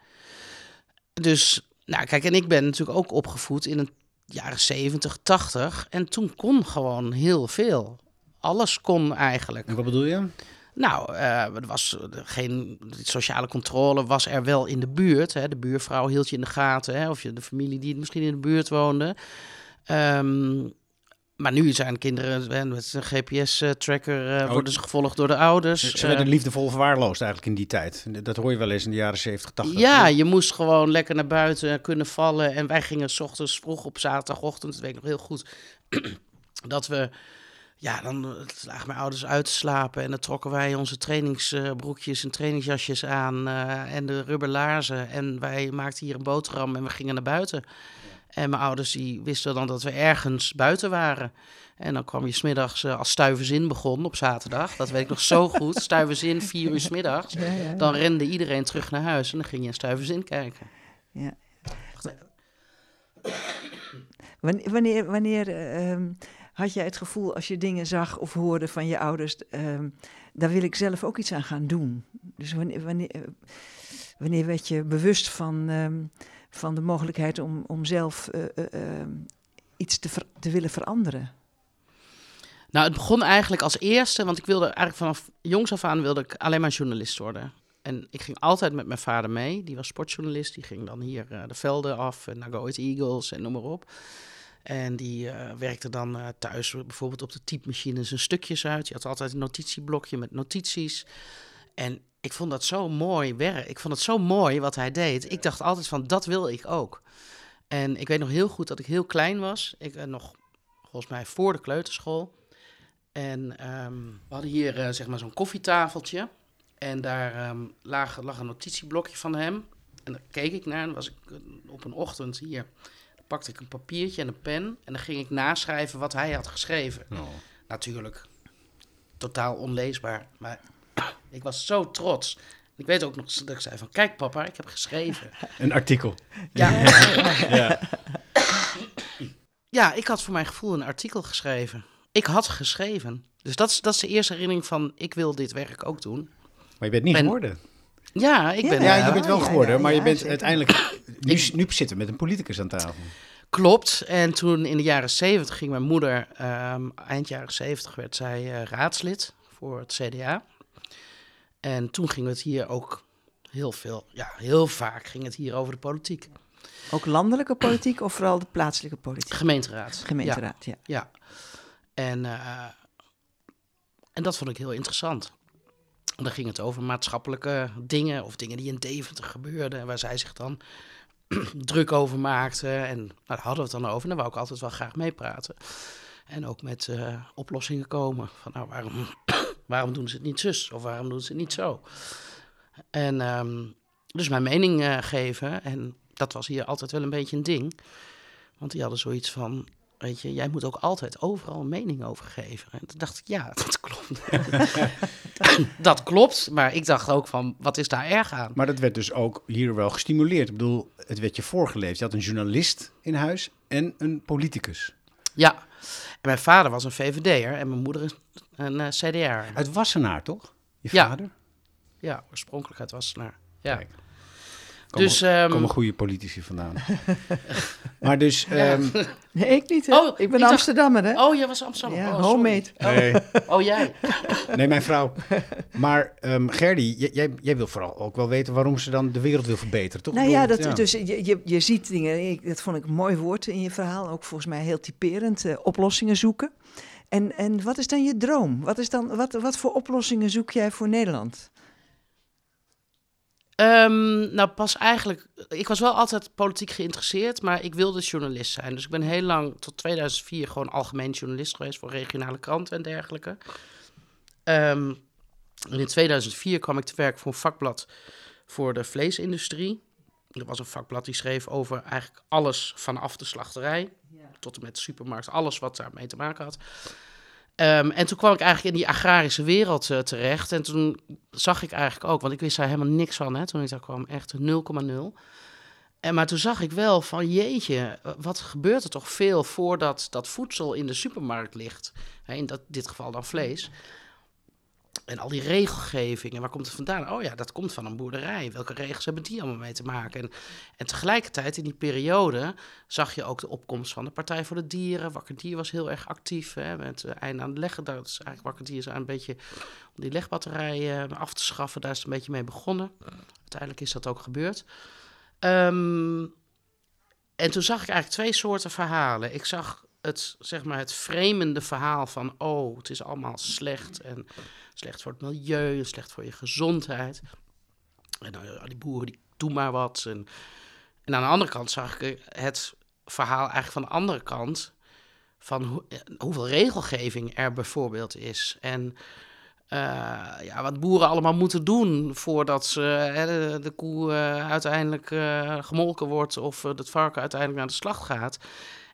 Dus, 1.12 1.69
nou 1.85 2.05
kijk, 2.05 2.25
en 2.25 2.35
ik 2.35 2.49
ben 2.49 2.64
natuurlijk 2.64 2.99
ook 2.99 3.12
opgevoed 3.12 3.67
in 3.67 3.76
de 3.76 3.88
jaren 4.26 4.61
70, 4.61 5.19
80. 5.23 5.87
En 5.91 6.09
toen 6.09 6.35
kon 6.35 6.67
gewoon 6.67 7.12
heel 7.12 7.49
veel. 7.49 7.99
Alles 8.38 8.81
kon 8.81 9.14
eigenlijk. 9.14 9.67
En 9.67 9.75
wat 9.75 9.85
bedoel 9.85 10.05
je? 10.05 10.26
Nou, 10.75 11.14
eh, 11.14 11.43
er 11.43 11.67
was 11.67 11.97
geen 12.11 12.79
sociale 13.03 13.49
controle, 13.49 14.05
was 14.05 14.26
er 14.26 14.45
wel 14.45 14.67
in 14.67 14.81
de 14.81 14.88
buurt. 14.88 15.33
Hè. 15.33 15.49
De 15.49 15.57
buurvrouw 15.57 16.09
hield 16.09 16.29
je 16.29 16.35
in 16.35 16.41
de 16.43 16.49
gaten, 16.49 17.00
hè, 17.00 17.11
of 17.11 17.23
je 17.23 17.33
de 17.33 17.41
familie 17.41 17.79
die 17.79 17.97
misschien 17.97 18.23
in 18.23 18.31
de 18.31 18.37
buurt 18.37 18.69
woonde. 18.69 19.17
Ehm, 19.85 20.69
maar 21.37 21.53
nu 21.53 21.73
zijn 21.73 21.99
kinderen 21.99 22.69
met 22.69 22.93
een 22.93 23.03
GPS-tracker 23.03 24.43
Oh. 24.45 24.50
worden 24.53 24.73
ze 24.73 24.79
gevolgd 24.81 25.17
door 25.17 25.26
de 25.29 25.37
ouders. 25.37 25.81
Ze, 25.81 25.88
ze 25.99 26.03
Eh, 26.03 26.09
werden 26.09 26.29
liefdevol 26.29 26.69
verwaarloosd 26.71 27.21
eigenlijk 27.21 27.50
in 27.50 27.57
die 27.57 27.67
tijd. 27.67 28.07
Dat 28.25 28.37
hoor 28.37 28.50
je 28.50 28.57
wel 28.59 28.71
eens 28.71 28.85
in 28.85 28.91
de 28.91 28.97
jaren 28.97 29.19
70, 29.19 29.50
80. 29.50 29.79
ja, 29.81 30.07
je 30.07 30.25
moest 30.25 30.53
gewoon 30.53 30.91
lekker 30.91 31.14
naar 31.14 31.26
buiten 31.26 31.81
kunnen 31.81 32.07
vallen. 32.07 32.55
En 32.55 32.67
wij 32.67 32.83
gingen 32.83 33.11
s 33.11 33.21
ochtends 33.21 33.59
vroeg 33.59 33.85
op 33.85 33.99
zaterdagochtend, 33.99 34.73
dat 34.73 34.81
weet 34.83 34.91
ik 34.91 34.97
nog 34.97 35.05
heel 35.05 35.19
goed, 35.19 35.45
dat 36.69 36.87
we... 36.87 37.11
Ja, 37.76 38.00
dan 38.00 38.25
eh, 38.25 38.31
lagen 38.67 38.87
mijn 38.87 38.99
ouders 38.99 39.26
uit 39.26 39.45
te 39.45 39.50
slapen 39.50 40.03
en 40.03 40.11
dan 40.11 40.19
trokken 40.19 40.50
wij 40.50 40.75
onze 40.75 40.97
trainingsbroekjes 40.97 42.25
en 42.25 42.31
trainingsjasjes 42.31 43.05
aan 43.05 43.49
eh, 43.49 43.95
en 43.95 44.07
de 44.07 44.23
rubberlaarzen. 44.23 45.11
En 45.11 45.41
wij 45.41 45.71
maakten 45.71 46.07
hier 46.07 46.14
een 46.14 46.23
boterham 46.23 46.76
en 46.76 46.83
we 46.83 46.91
gingen 46.91 47.14
naar 47.14 47.23
buiten. 47.23 47.64
En 48.35 48.50
mijn 48.50 48.62
ouders 48.62 48.93
die 48.93 49.23
wisten 49.23 49.55
dan 49.55 49.67
dat 49.67 49.83
we 49.83 49.91
ergens 49.91 50.53
buiten 50.53 50.91
waren. 50.91 51.33
En 51.76 51.95
dan 51.95 52.05
kwam 52.05 52.26
je 52.26 52.33
smiddags, 52.33 52.83
uh, 52.85 52.99
als 52.99 53.11
stuiverzin 53.11 53.69
begon 53.69 54.05
op 54.05 54.17
zaterdag, 54.17 54.76
dat 54.76 54.91
weet 54.91 55.03
ik 55.03 55.09
nog 55.09 55.21
zo 55.21 55.49
goed, 55.49 55.76
stuiverzin, 55.83 56.43
vier 56.43 56.71
uur 56.71 56.81
smiddags. 56.81 57.33
Ja, 57.33 57.53
ja. 57.53 57.73
Dan 57.73 57.95
rende 57.95 58.25
iedereen 58.25 58.64
terug 58.64 58.91
naar 58.91 59.03
huis 59.03 59.33
en 59.33 59.38
dan 59.38 59.49
ging 59.49 59.62
je 59.62 59.69
een 59.69 59.75
stuiverzin 59.75 60.25
kijken. 60.25 60.67
Ja. 61.11 61.37
Wanneer, 64.41 64.71
wanneer, 64.71 65.05
wanneer 65.05 65.49
eh, 65.49 65.93
ehm, 65.93 66.12
had 66.53 66.73
jij 66.73 66.85
het 66.85 66.97
gevoel 66.97 67.35
als 67.35 67.49
je 67.49 67.59
dingen 67.59 67.87
zag 67.87 68.19
of 68.19 68.33
hoorde 68.33 68.69
van 68.69 68.87
je 68.87 68.99
ouders, 68.99 69.37
ehm, 69.50 69.88
daar 70.33 70.50
wil 70.50 70.62
ik 70.62 70.75
zelf 70.75 71.05
ook 71.05 71.19
iets 71.19 71.33
aan 71.33 71.43
gaan 71.43 71.67
doen? 71.67 72.05
Dus 72.37 72.53
wanneer, 72.53 72.85
wanneer, 72.85 73.11
eh, 73.11 73.21
wanneer 74.19 74.47
werd 74.47 74.69
je 74.69 74.85
bewust 74.85 75.29
van, 75.29 75.69
ehm, 75.69 76.03
van 76.54 76.75
de 76.75 76.80
mogelijkheid 76.80 77.38
om, 77.38 77.64
om 77.66 77.84
zelf 77.84 78.28
eh, 78.28 78.44
eh, 78.54 79.00
ehm, 79.00 79.11
iets 79.76 79.99
te, 79.99 80.08
te 80.40 80.50
willen 80.50 80.70
veranderen? 80.70 81.32
Nou, 82.70 82.87
het 82.87 82.94
begon 82.94 83.23
eigenlijk 83.23 83.62
als 83.62 83.78
eerste, 83.78 84.25
want 84.25 84.38
ik 84.38 84.46
wilde 84.46 84.64
eigenlijk 84.64 84.96
vanaf 84.96 85.30
jongs 85.40 85.73
af 85.73 85.84
aan 85.84 86.02
wilde 86.02 86.20
ik 86.20 86.34
alleen 86.34 86.61
maar 86.61 86.70
journalist 86.70 87.18
worden. 87.18 87.52
En 87.82 88.06
ik 88.11 88.23
ging 88.23 88.40
altijd 88.40 88.73
met 88.73 88.87
mijn 88.87 88.99
vader 88.99 89.30
mee. 89.30 89.64
Die 89.64 89.76
was 89.76 89.87
sportjournalist. 89.87 90.54
Die 90.54 90.64
ging 90.64 90.87
dan 90.87 91.00
hier 91.00 91.26
eh, 91.32 91.42
de 91.46 91.54
velden 91.54 91.96
af 91.96 92.26
en 92.26 92.38
naar 92.38 92.50
Go 92.50 92.66
Eagles 92.66 93.32
en 93.32 93.42
noem 93.42 93.52
maar 93.52 93.62
op. 93.62 93.90
En 94.62 94.96
die 94.96 95.30
werkte 95.58 95.90
dan 95.90 96.32
thuis 96.38 96.70
bijvoorbeeld 96.70 97.23
op 97.23 97.32
de 97.32 97.44
typemachine 97.44 98.04
zijn 98.04 98.20
stukjes 98.20 98.66
uit. 98.66 98.88
Je 98.88 98.94
had 98.94 99.06
altijd 99.06 99.32
een 99.32 99.38
notitieblokje 99.38 100.16
met 100.16 100.30
notities. 100.30 101.07
En 101.74 102.00
ik 102.20 102.32
vond 102.32 102.50
dat 102.50 102.64
zo 102.64 102.88
mooi 102.88 103.34
werk. 103.34 103.68
Ik 103.68 103.78
vond 103.78 103.94
het 103.94 104.02
zo 104.02 104.18
mooi 104.18 104.60
wat 104.60 104.74
hij 104.74 104.90
deed. 104.90 105.32
Ik 105.32 105.42
dacht 105.42 105.60
altijd 105.60 105.88
van, 105.88 106.06
dat 106.06 106.24
wil 106.24 106.48
ik 106.48 106.66
ook. 106.66 107.02
En 107.68 107.96
ik 107.96 108.08
weet 108.08 108.18
nog 108.18 108.28
heel 108.28 108.48
goed 108.48 108.68
dat 108.68 108.78
ik 108.78 108.87
heel 108.87 109.04
klein 109.04 109.38
was. 109.38 109.74
Ik 109.78 109.94
eh, 109.94 110.04
nog, 110.04 110.32
volgens 110.82 111.12
mij, 111.12 111.26
voor 111.26 111.52
de 111.52 111.60
kleuterschool. 111.60 112.34
En 113.12 113.58
ehm, 113.58 114.06
we 114.06 114.34
hadden 114.34 114.50
hier 114.50 114.78
eh, 114.80 114.88
zeg 114.90 115.06
maar 115.06 115.18
zo'n 115.18 115.34
koffietafeltje. 115.34 116.28
En 116.78 117.00
daar 117.00 117.34
ehm, 117.34 117.66
lag, 117.82 118.22
lag 118.22 118.38
een 118.38 118.46
notitieblokje 118.46 119.16
van 119.16 119.34
hem. 119.34 119.66
En 120.04 120.12
daar 120.12 120.22
keek 120.30 120.52
ik 120.52 120.66
naar. 120.66 120.82
En 120.82 120.94
was 120.94 121.10
ik 121.10 121.16
eh, 121.30 121.37
op 121.66 121.84
een 121.84 121.92
ochtend 121.92 122.38
hier. 122.38 122.66
Dan 123.16 123.24
pakte 123.26 123.50
ik 123.50 123.60
een 123.60 123.68
papiertje 123.68 124.22
en 124.22 124.28
een 124.28 124.40
pen. 124.40 124.64
En 124.64 124.92
dan 124.92 124.98
ging 124.98 125.20
ik 125.20 125.30
naschrijven 125.30 125.98
wat 125.98 126.12
hij 126.12 126.32
had 126.32 126.46
geschreven. 126.46 127.06
Oh. 127.12 127.28
Natuurlijk 127.68 128.26
totaal 129.16 129.54
onleesbaar. 129.54 130.28
Maar 130.38 130.60
ik 131.35 131.42
was 131.42 131.66
zo 131.66 131.90
trots. 131.90 132.38
Ik 132.77 132.87
weet 132.87 133.05
ook 133.05 133.16
nog 133.16 133.33
dat 133.33 133.51
ik 133.57 133.61
zei 133.61 133.79
van... 133.79 133.88
Kijk 133.92 134.16
papa, 134.16 134.44
ik 134.44 134.57
heb 134.57 134.66
geschreven. 134.66 135.31
Een 135.59 135.73
artikel. 135.73 136.14
Ja, 136.53 136.70
Ja. 137.49 137.81
ja, 139.68 139.92
ik 139.92 140.07
had 140.07 140.23
voor 140.23 140.33
mijn 140.33 140.47
gevoel 140.47 140.75
een 140.75 140.83
artikel 140.83 141.23
geschreven. 141.23 141.85
Ik 142.12 142.25
had 142.25 142.49
geschreven. 142.49 143.25
Dus 143.42 143.57
dat 143.57 143.70
is, 143.70 143.81
dat 143.81 143.94
is 143.94 144.01
de 144.01 144.07
eerste 144.09 144.33
herinnering 144.33 144.66
van... 144.66 144.92
Ik 144.97 145.14
wil 145.14 145.35
dit 145.35 145.53
werk 145.53 145.87
ook 145.87 146.03
doen. 146.03 146.31
Maar 146.79 146.88
je 146.88 146.90
bent 146.90 147.03
niet 147.05 147.16
En- 147.16 147.23
geworden. 147.25 147.59
Ja, 148.12 148.53
ik 148.53 148.68
ben... 148.68 148.83
Ja, 148.83 148.99
eh, 148.99 149.07
je 149.07 149.12
bent 149.12 149.27
wel 149.27 149.38
ja, 149.38 149.44
geworden, 149.44 149.75
ja, 149.75 149.81
maar 149.81 149.94
je 149.94 150.03
bent 150.03 150.16
zeker. 150.18 150.31
uiteindelijk... 150.31 150.70
Nu, 151.20 151.40
nu 151.53 151.66
zitten 151.68 151.97
we 151.97 152.03
met 152.03 152.09
een 152.09 152.16
politicus 152.16 152.61
aan 152.61 152.68
tafel. 152.68 152.94
Klopt. 153.51 154.01
En 154.01 154.35
toen 154.35 154.66
in 154.66 154.77
de 154.77 154.83
jaren 154.83 155.11
zeventig 155.11 155.59
ging 155.59 155.70
mijn 155.70 155.83
moeder, 155.83 156.29
ehm, 156.37 156.88
eind 157.09 157.29
jaren 157.29 157.53
zeventig 157.53 157.94
werd 157.94 158.16
zij 158.16 158.53
eh, 158.55 158.62
raadslid 158.62 159.33
voor 159.59 159.79
het 159.79 160.01
CDA. 160.03 160.44
En 161.64 161.90
toen 161.90 162.09
ging 162.09 162.27
het 162.27 162.40
hier 162.40 162.68
ook 162.68 163.05
heel 163.50 163.72
veel, 163.72 164.07
ja, 164.09 164.33
heel 164.37 164.66
vaak 164.66 165.07
ging 165.07 165.24
het 165.24 165.35
hier 165.35 165.55
over 165.55 165.72
de 165.72 165.79
politiek. 165.79 166.29
Ook 166.90 167.07
landelijke 167.07 167.55
politiek 167.55 168.00
of 168.00 168.12
vooral 168.12 168.38
de 168.38 168.46
plaatselijke 168.50 168.96
politiek? 168.96 169.35
Gemeenteraad. 169.35 170.03
Gemeenteraad, 170.07 170.64
ja. 170.64 170.74
ja. 170.83 171.11
En, 171.94 172.24
eh, 172.24 172.64
en 174.12 174.22
dat 174.22 174.37
vond 174.37 174.50
ik 174.50 174.57
heel 174.57 174.72
interessant. 174.72 175.33
En 176.16 176.24
dan 176.24 176.33
ging 176.33 176.46
het 176.46 176.61
over 176.61 176.83
maatschappelijke 176.83 177.70
dingen 177.81 178.24
of 178.24 178.37
dingen 178.37 178.57
die 178.57 178.68
in 178.68 178.77
Deventer 178.77 179.24
gebeurden. 179.24 179.81
En 179.81 179.87
waar 179.87 179.98
zij 179.98 180.18
zich 180.18 180.33
dan 180.33 180.61
druk 181.72 181.92
over 181.92 182.18
maakte. 182.18 182.68
En 182.68 182.98
nou, 182.98 183.11
daar 183.27 183.40
hadden 183.40 183.64
we 183.64 183.70
het 183.70 183.83
dan 183.83 183.90
over. 183.90 184.03
En 184.03 184.09
daar 184.09 184.16
wou 184.16 184.29
ik 184.29 184.37
altijd 184.37 184.61
wel 184.61 184.70
graag 184.70 184.94
meepraten. 184.94 185.55
En 186.27 186.46
ook 186.46 186.62
met 186.62 186.88
eh, 186.88 187.24
oplossingen 187.35 187.88
komen. 187.88 188.29
Van 188.42 188.53
nou, 188.55 188.68
waarom, 188.68 189.07
waarom 189.66 189.92
doen 189.92 190.09
ze 190.09 190.14
het 190.14 190.24
niet 190.24 190.40
zus? 190.40 190.70
Of 190.70 190.83
waarom 190.83 191.09
doen 191.09 191.20
ze 191.20 191.29
het 191.29 191.37
niet 191.37 191.53
zo? 191.53 191.81
En 192.90 193.20
ehm, 193.20 193.62
dus 194.07 194.29
mijn 194.29 194.42
mening 194.42 194.83
eh, 194.83 194.98
geven. 195.00 195.64
En 195.64 195.94
dat 196.14 196.33
was 196.33 196.46
hier 196.46 196.64
altijd 196.64 196.92
wel 196.92 197.03
een 197.03 197.11
beetje 197.11 197.37
een 197.37 197.42
ding. 197.42 197.81
Want 198.59 198.70
die 198.70 198.81
hadden 198.81 198.98
zoiets 198.98 199.31
van... 199.31 199.68
Weet 199.98 200.20
je, 200.20 200.33
jij 200.33 200.48
moet 200.48 200.64
ook 200.64 200.77
altijd 200.77 201.20
overal 201.20 201.61
een 201.61 201.68
mening 201.68 202.05
over 202.05 202.24
geven. 202.24 202.72
En 202.72 202.87
toen 202.87 202.98
dacht 202.98 203.18
ik, 203.18 203.27
ja, 203.27 203.53
dat 203.64 203.81
klopt. 203.81 204.20
dat 205.88 206.03
klopt, 206.03 206.50
maar 206.50 206.74
ik 206.74 206.87
dacht 206.87 207.11
ook 207.11 207.27
van, 207.27 207.57
wat 207.59 207.79
is 207.79 207.88
daar 207.88 208.07
erg 208.07 208.33
aan? 208.33 208.53
Maar 208.55 208.66
dat 208.66 208.79
werd 208.79 208.94
dus 208.94 209.12
ook 209.12 209.42
hier 209.46 209.74
wel 209.74 209.90
gestimuleerd. 209.90 210.48
Ik 210.48 210.57
bedoel, 210.57 210.92
het 210.96 211.18
werd 211.18 211.37
je 211.37 211.42
voorgeleefd. 211.42 211.98
Je 211.98 212.05
had 212.05 212.12
een 212.12 212.18
journalist 212.18 212.92
in 213.00 213.14
huis 213.14 213.50
en 213.68 213.94
een 213.98 214.22
politicus. 214.24 214.94
Ja, 215.35 215.55
en 216.12 216.18
mijn 216.22 216.38
vader 216.38 216.70
was 216.70 216.85
een 216.85 216.92
VVD'er 216.92 217.53
en 217.53 217.68
mijn 217.68 217.83
moeder 217.83 218.03
is 218.03 218.14
een 218.57 218.75
uh, 218.81 218.88
CDR. 218.88 219.57
Uit 219.59 219.73
Wassenaar, 219.73 220.23
toch? 220.23 220.55
Je 220.81 220.88
Ja. 220.93 221.09
vader? 221.09 221.29
Ja, 221.99 222.25
oorspronkelijk 222.31 222.81
uit 222.81 222.90
Wassenaar. 222.90 223.35
Ja. 223.61 223.77
Kijk. 223.77 223.88
Komen, 224.90 225.09
Dus, 225.09 225.23
ehm, 225.23 225.51
komen 225.51 225.69
goede 225.69 225.93
politici 225.93 226.43
vandaan. 226.43 226.75
maar 228.01 228.19
dus... 228.19 228.47
ehm, 228.51 228.83
Nee, 229.33 229.49
ik 229.49 229.69
niet. 229.71 229.87
Hè? 229.87 229.97
Oh, 229.97 230.19
ik 230.21 230.31
ben 230.31 230.38
dacht- 230.40 230.53
Amsterdammer, 230.53 231.05
hè? 231.05 231.23
Oh, 231.23 231.35
jij 231.35 231.47
was 231.47 231.62
Amsterdam. 231.64 231.99
ja, 231.99 232.17
oh, 232.17 232.23
homemade. 232.23 232.64
nee, 232.79 233.14
Oh, 233.47 233.62
jij. 233.62 233.95
nee, 234.57 234.69
mijn 234.69 234.83
vrouw. 234.83 235.12
Maar 235.73 236.12
ehm 236.21 236.49
Gerdy, 236.49 236.95
jij, 236.99 237.31
jij, 237.40 237.57
wil 237.57 237.67
vooral 237.67 237.99
ook 237.99 238.17
wel 238.17 238.29
weten 238.29 238.55
waarom 238.55 238.79
ze 238.79 238.90
dan 238.90 239.12
de 239.12 239.21
wereld 239.21 239.47
wil 239.47 239.57
verbeteren, 239.57 240.03
toch? 240.03 240.14
Nou 240.14 240.29
ja, 240.29 240.47
dat, 240.47 240.77
dus 240.77 240.93
je, 240.93 241.25
je, 241.25 241.40
je 241.45 241.61
ziet 241.61 241.88
dingen, 241.88 242.31
ik, 242.31 242.47
dat 242.47 242.61
vond 242.61 242.77
ik 242.77 242.85
een 242.85 242.93
mooi 242.95 243.17
woord 243.17 243.47
in 243.47 243.61
je 243.61 243.71
verhaal, 243.71 244.09
ook 244.09 244.25
volgens 244.25 244.51
mij 244.51 244.61
heel 244.62 244.81
typerend, 244.81 245.45
eh, 245.45 245.57
oplossingen 245.62 246.17
zoeken. 246.17 246.51
En, 247.14 247.37
en 247.37 247.62
wat 247.62 247.79
is 247.79 247.87
dan 247.87 248.05
je 248.05 248.16
droom? 248.16 248.61
Wat, 248.61 248.79
is 248.79 248.90
dan, 248.90 249.16
wat, 249.16 249.33
wat 249.33 249.57
voor 249.57 249.72
oplossingen 249.72 250.31
zoek 250.31 250.50
jij 250.50 250.70
voor 250.70 250.88
Nederland? 250.88 251.50
Ehm, 253.55 254.35
nou, 254.35 254.48
pas 254.48 254.77
eigenlijk. 254.77 255.27
Ik 255.48 255.68
was 255.68 255.81
wel 255.81 255.92
altijd 255.92 256.35
politiek 256.35 256.70
geïnteresseerd, 256.70 257.42
maar 257.42 257.62
ik 257.62 257.74
wilde 257.74 258.00
journalist 258.00 258.53
zijn. 258.53 258.74
Dus 258.74 258.85
ik 258.85 258.90
ben 258.90 259.03
heel 259.03 259.22
lang, 259.22 259.61
tot 259.61 259.77
2004, 259.77 260.48
gewoon 260.48 260.68
algemeen 260.68 261.11
journalist 261.11 261.57
geweest 261.57 261.79
voor 261.79 261.90
regionale 261.90 262.38
kranten 262.38 262.77
en 262.77 262.83
dergelijke. 262.83 263.38
Ehm, 264.44 264.94
en 265.70 265.79
in 265.79 265.87
2004 265.87 266.59
kwam 266.59 266.79
ik 266.79 266.85
te 266.85 266.96
werk 266.96 267.18
voor 267.18 267.33
een 267.33 267.38
vakblad 267.38 267.88
voor 268.46 268.74
de 268.74 268.85
vleesindustrie. 268.85 269.83
Er 270.31 270.44
was 270.44 270.59
een 270.59 270.64
vakblad 270.64 271.05
die 271.05 271.14
schreef 271.14 271.48
over 271.48 271.83
eigenlijk 271.83 272.22
alles 272.29 272.72
vanaf 272.77 273.16
de 273.16 273.24
slachterij 273.24 273.92
tot 274.44 274.57
en 274.57 274.62
met 274.62 274.74
de 274.74 274.81
supermarkt, 274.81 275.29
alles 275.29 275.59
wat 275.59 275.77
daarmee 275.77 276.07
te 276.07 276.16
maken 276.16 276.44
had. 276.44 276.57
Ehm, 277.55 277.90
en 277.90 278.07
toen 278.07 278.19
kwam 278.19 278.33
ik 278.33 278.40
eigenlijk 278.40 278.75
in 278.75 278.81
die 278.81 278.88
agrarische 278.88 279.43
wereld 279.43 279.90
uh, 279.90 279.99
terecht. 279.99 280.53
En 280.53 280.62
toen 280.62 281.01
zag 281.31 281.62
ik 281.62 281.73
eigenlijk 281.73 282.12
ook, 282.12 282.21
want 282.21 282.33
ik 282.33 282.40
wist 282.40 282.57
daar 282.57 282.67
helemaal 282.67 282.93
niks 282.93 283.17
van 283.17 283.35
hè, 283.35 283.47
toen 283.47 283.62
ik 283.62 283.69
daar 283.69 283.81
kwam, 283.81 284.05
echt 284.05 284.35
0,0. 284.40 284.43
En 286.01 286.14
maar 286.14 286.27
toen 286.27 286.38
zag 286.38 286.61
ik 286.61 286.73
wel 286.73 287.01
van 287.01 287.31
jeetje, 287.31 287.99
wat 288.19 288.38
gebeurt 288.38 288.85
er 288.85 288.90
toch 288.90 289.11
veel 289.11 289.45
voordat 289.45 290.07
dat 290.11 290.29
voedsel 290.29 290.73
in 290.73 290.87
de 290.87 290.95
supermarkt 290.95 291.55
ligt. 291.55 291.93
In 292.27 292.47
dat, 292.47 292.61
dit 292.67 292.88
geval 292.88 293.11
dan 293.11 293.25
vlees. 293.25 293.71
En 295.04 295.18
al 295.18 295.28
die 295.28 295.42
regelgevingen, 295.42 296.40
waar 296.40 296.50
komt 296.50 296.66
het 296.66 296.74
vandaan? 296.74 297.11
Oh 297.12 297.22
ja, 297.22 297.35
dat 297.35 297.52
komt 297.52 297.72
van 297.72 297.87
een 297.87 297.96
boerderij. 297.96 298.52
Welke 298.52 298.72
regels 298.72 299.04
hebben 299.04 299.22
die 299.22 299.40
allemaal 299.40 299.61
mee 299.61 299.72
te 299.72 299.83
maken? 299.83 300.20
En, 300.20 300.30
en 300.76 300.87
tegelijkertijd 300.87 301.57
in 301.57 301.64
die 301.64 301.72
periode 301.72 302.54
zag 302.87 303.14
je 303.14 303.24
ook 303.24 303.40
de 303.40 303.48
opkomst 303.48 303.92
van 303.92 304.04
de 304.04 304.11
Partij 304.11 304.44
voor 304.44 304.57
de 304.57 304.66
Dieren. 304.66 305.12
Wakker 305.12 305.37
Dier 305.37 305.57
was 305.57 305.70
heel 305.70 305.90
erg 305.90 306.09
actief 306.09 306.54
hè, 306.54 306.76
met 306.76 307.02
uh, 307.02 307.12
einde 307.18 307.42
aan 307.42 307.48
het 307.48 307.59
leggen. 307.59 307.85
Dat 307.85 308.07
is 308.07 308.20
eigenlijk 308.20 308.42
Wakker 308.42 308.64
Dier 308.64 308.78
is 308.78 308.87
een 308.87 309.07
beetje 309.07 309.37
om 309.96 310.02
die 310.02 310.12
legbatterijen 310.12 311.11
uh, 311.11 311.20
af 311.20 311.35
te 311.35 311.42
schaffen. 311.42 311.80
Daar 311.80 311.90
is 311.90 311.96
het 311.96 312.07
een 312.07 312.12
beetje 312.12 312.33
mee 312.33 312.44
begonnen. 312.44 312.92
Uiteindelijk 313.40 313.80
is 313.80 313.92
dat 313.92 314.07
ook 314.07 314.18
gebeurd. 314.18 314.64
Um, 315.40 316.35
en 317.37 317.50
toen 317.50 317.62
zag 317.62 317.83
ik 317.83 317.88
eigenlijk 317.88 318.09
twee 318.09 318.33
soorten 318.33 318.70
verhalen. 318.70 319.35
Ik 319.35 319.44
zag 319.44 319.84
het, 320.05 320.37
zeg 320.38 320.64
maar, 320.64 320.79
het 320.79 320.93
fremende 320.93 321.61
verhaal 321.61 322.07
van... 322.07 322.35
oh, 322.38 322.77
het 322.77 322.90
is 322.90 323.03
allemaal 323.03 323.38
slecht 323.38 324.01
en 324.01 324.27
slecht 324.75 325.03
voor 325.03 325.12
het 325.12 325.21
milieu, 325.21 325.85
slecht 325.85 326.12
voor 326.12 326.25
je 326.25 326.33
gezondheid. 326.33 327.23
En 328.21 328.33
nou, 328.33 328.69
die 328.69 328.77
boeren 328.77 329.07
die 329.07 329.21
doen 329.37 329.53
maar 329.53 329.73
wat. 329.73 330.05
En, 330.07 330.27
en 331.05 331.14
aan 331.14 331.23
de 331.23 331.29
andere 331.29 331.51
kant 331.51 331.71
zag 331.71 332.01
ik 332.01 332.23
het 332.29 332.75
verhaal 333.05 333.51
eigenlijk 333.51 333.73
van 333.73 333.83
de 333.83 333.88
andere 333.88 334.23
kant... 334.23 334.73
van 335.38 335.62
hoe, 335.64 335.85
hoeveel 336.19 336.49
regelgeving 336.49 337.37
er 337.37 337.53
bijvoorbeeld 337.53 338.17
is. 338.17 338.57
En 338.61 338.97
uh, 339.69 339.79
ja, 340.43 340.62
wat 340.62 340.81
boeren 340.81 341.09
allemaal 341.09 341.35
moeten 341.35 341.64
doen 341.64 342.14
voordat 342.14 342.67
ze, 342.67 343.59
de, 343.62 343.71
koe 343.71 344.11
uh, 344.11 344.51
uiteindelijk 344.51 345.07
gemolken 345.67 346.07
wordt 346.07 346.37
of 346.37 346.62
het 346.62 346.90
varken 346.90 347.21
uiteindelijk 347.21 347.59
naar 347.59 347.69
de 347.69 347.75
slacht 347.75 348.05
gaat. 348.05 348.38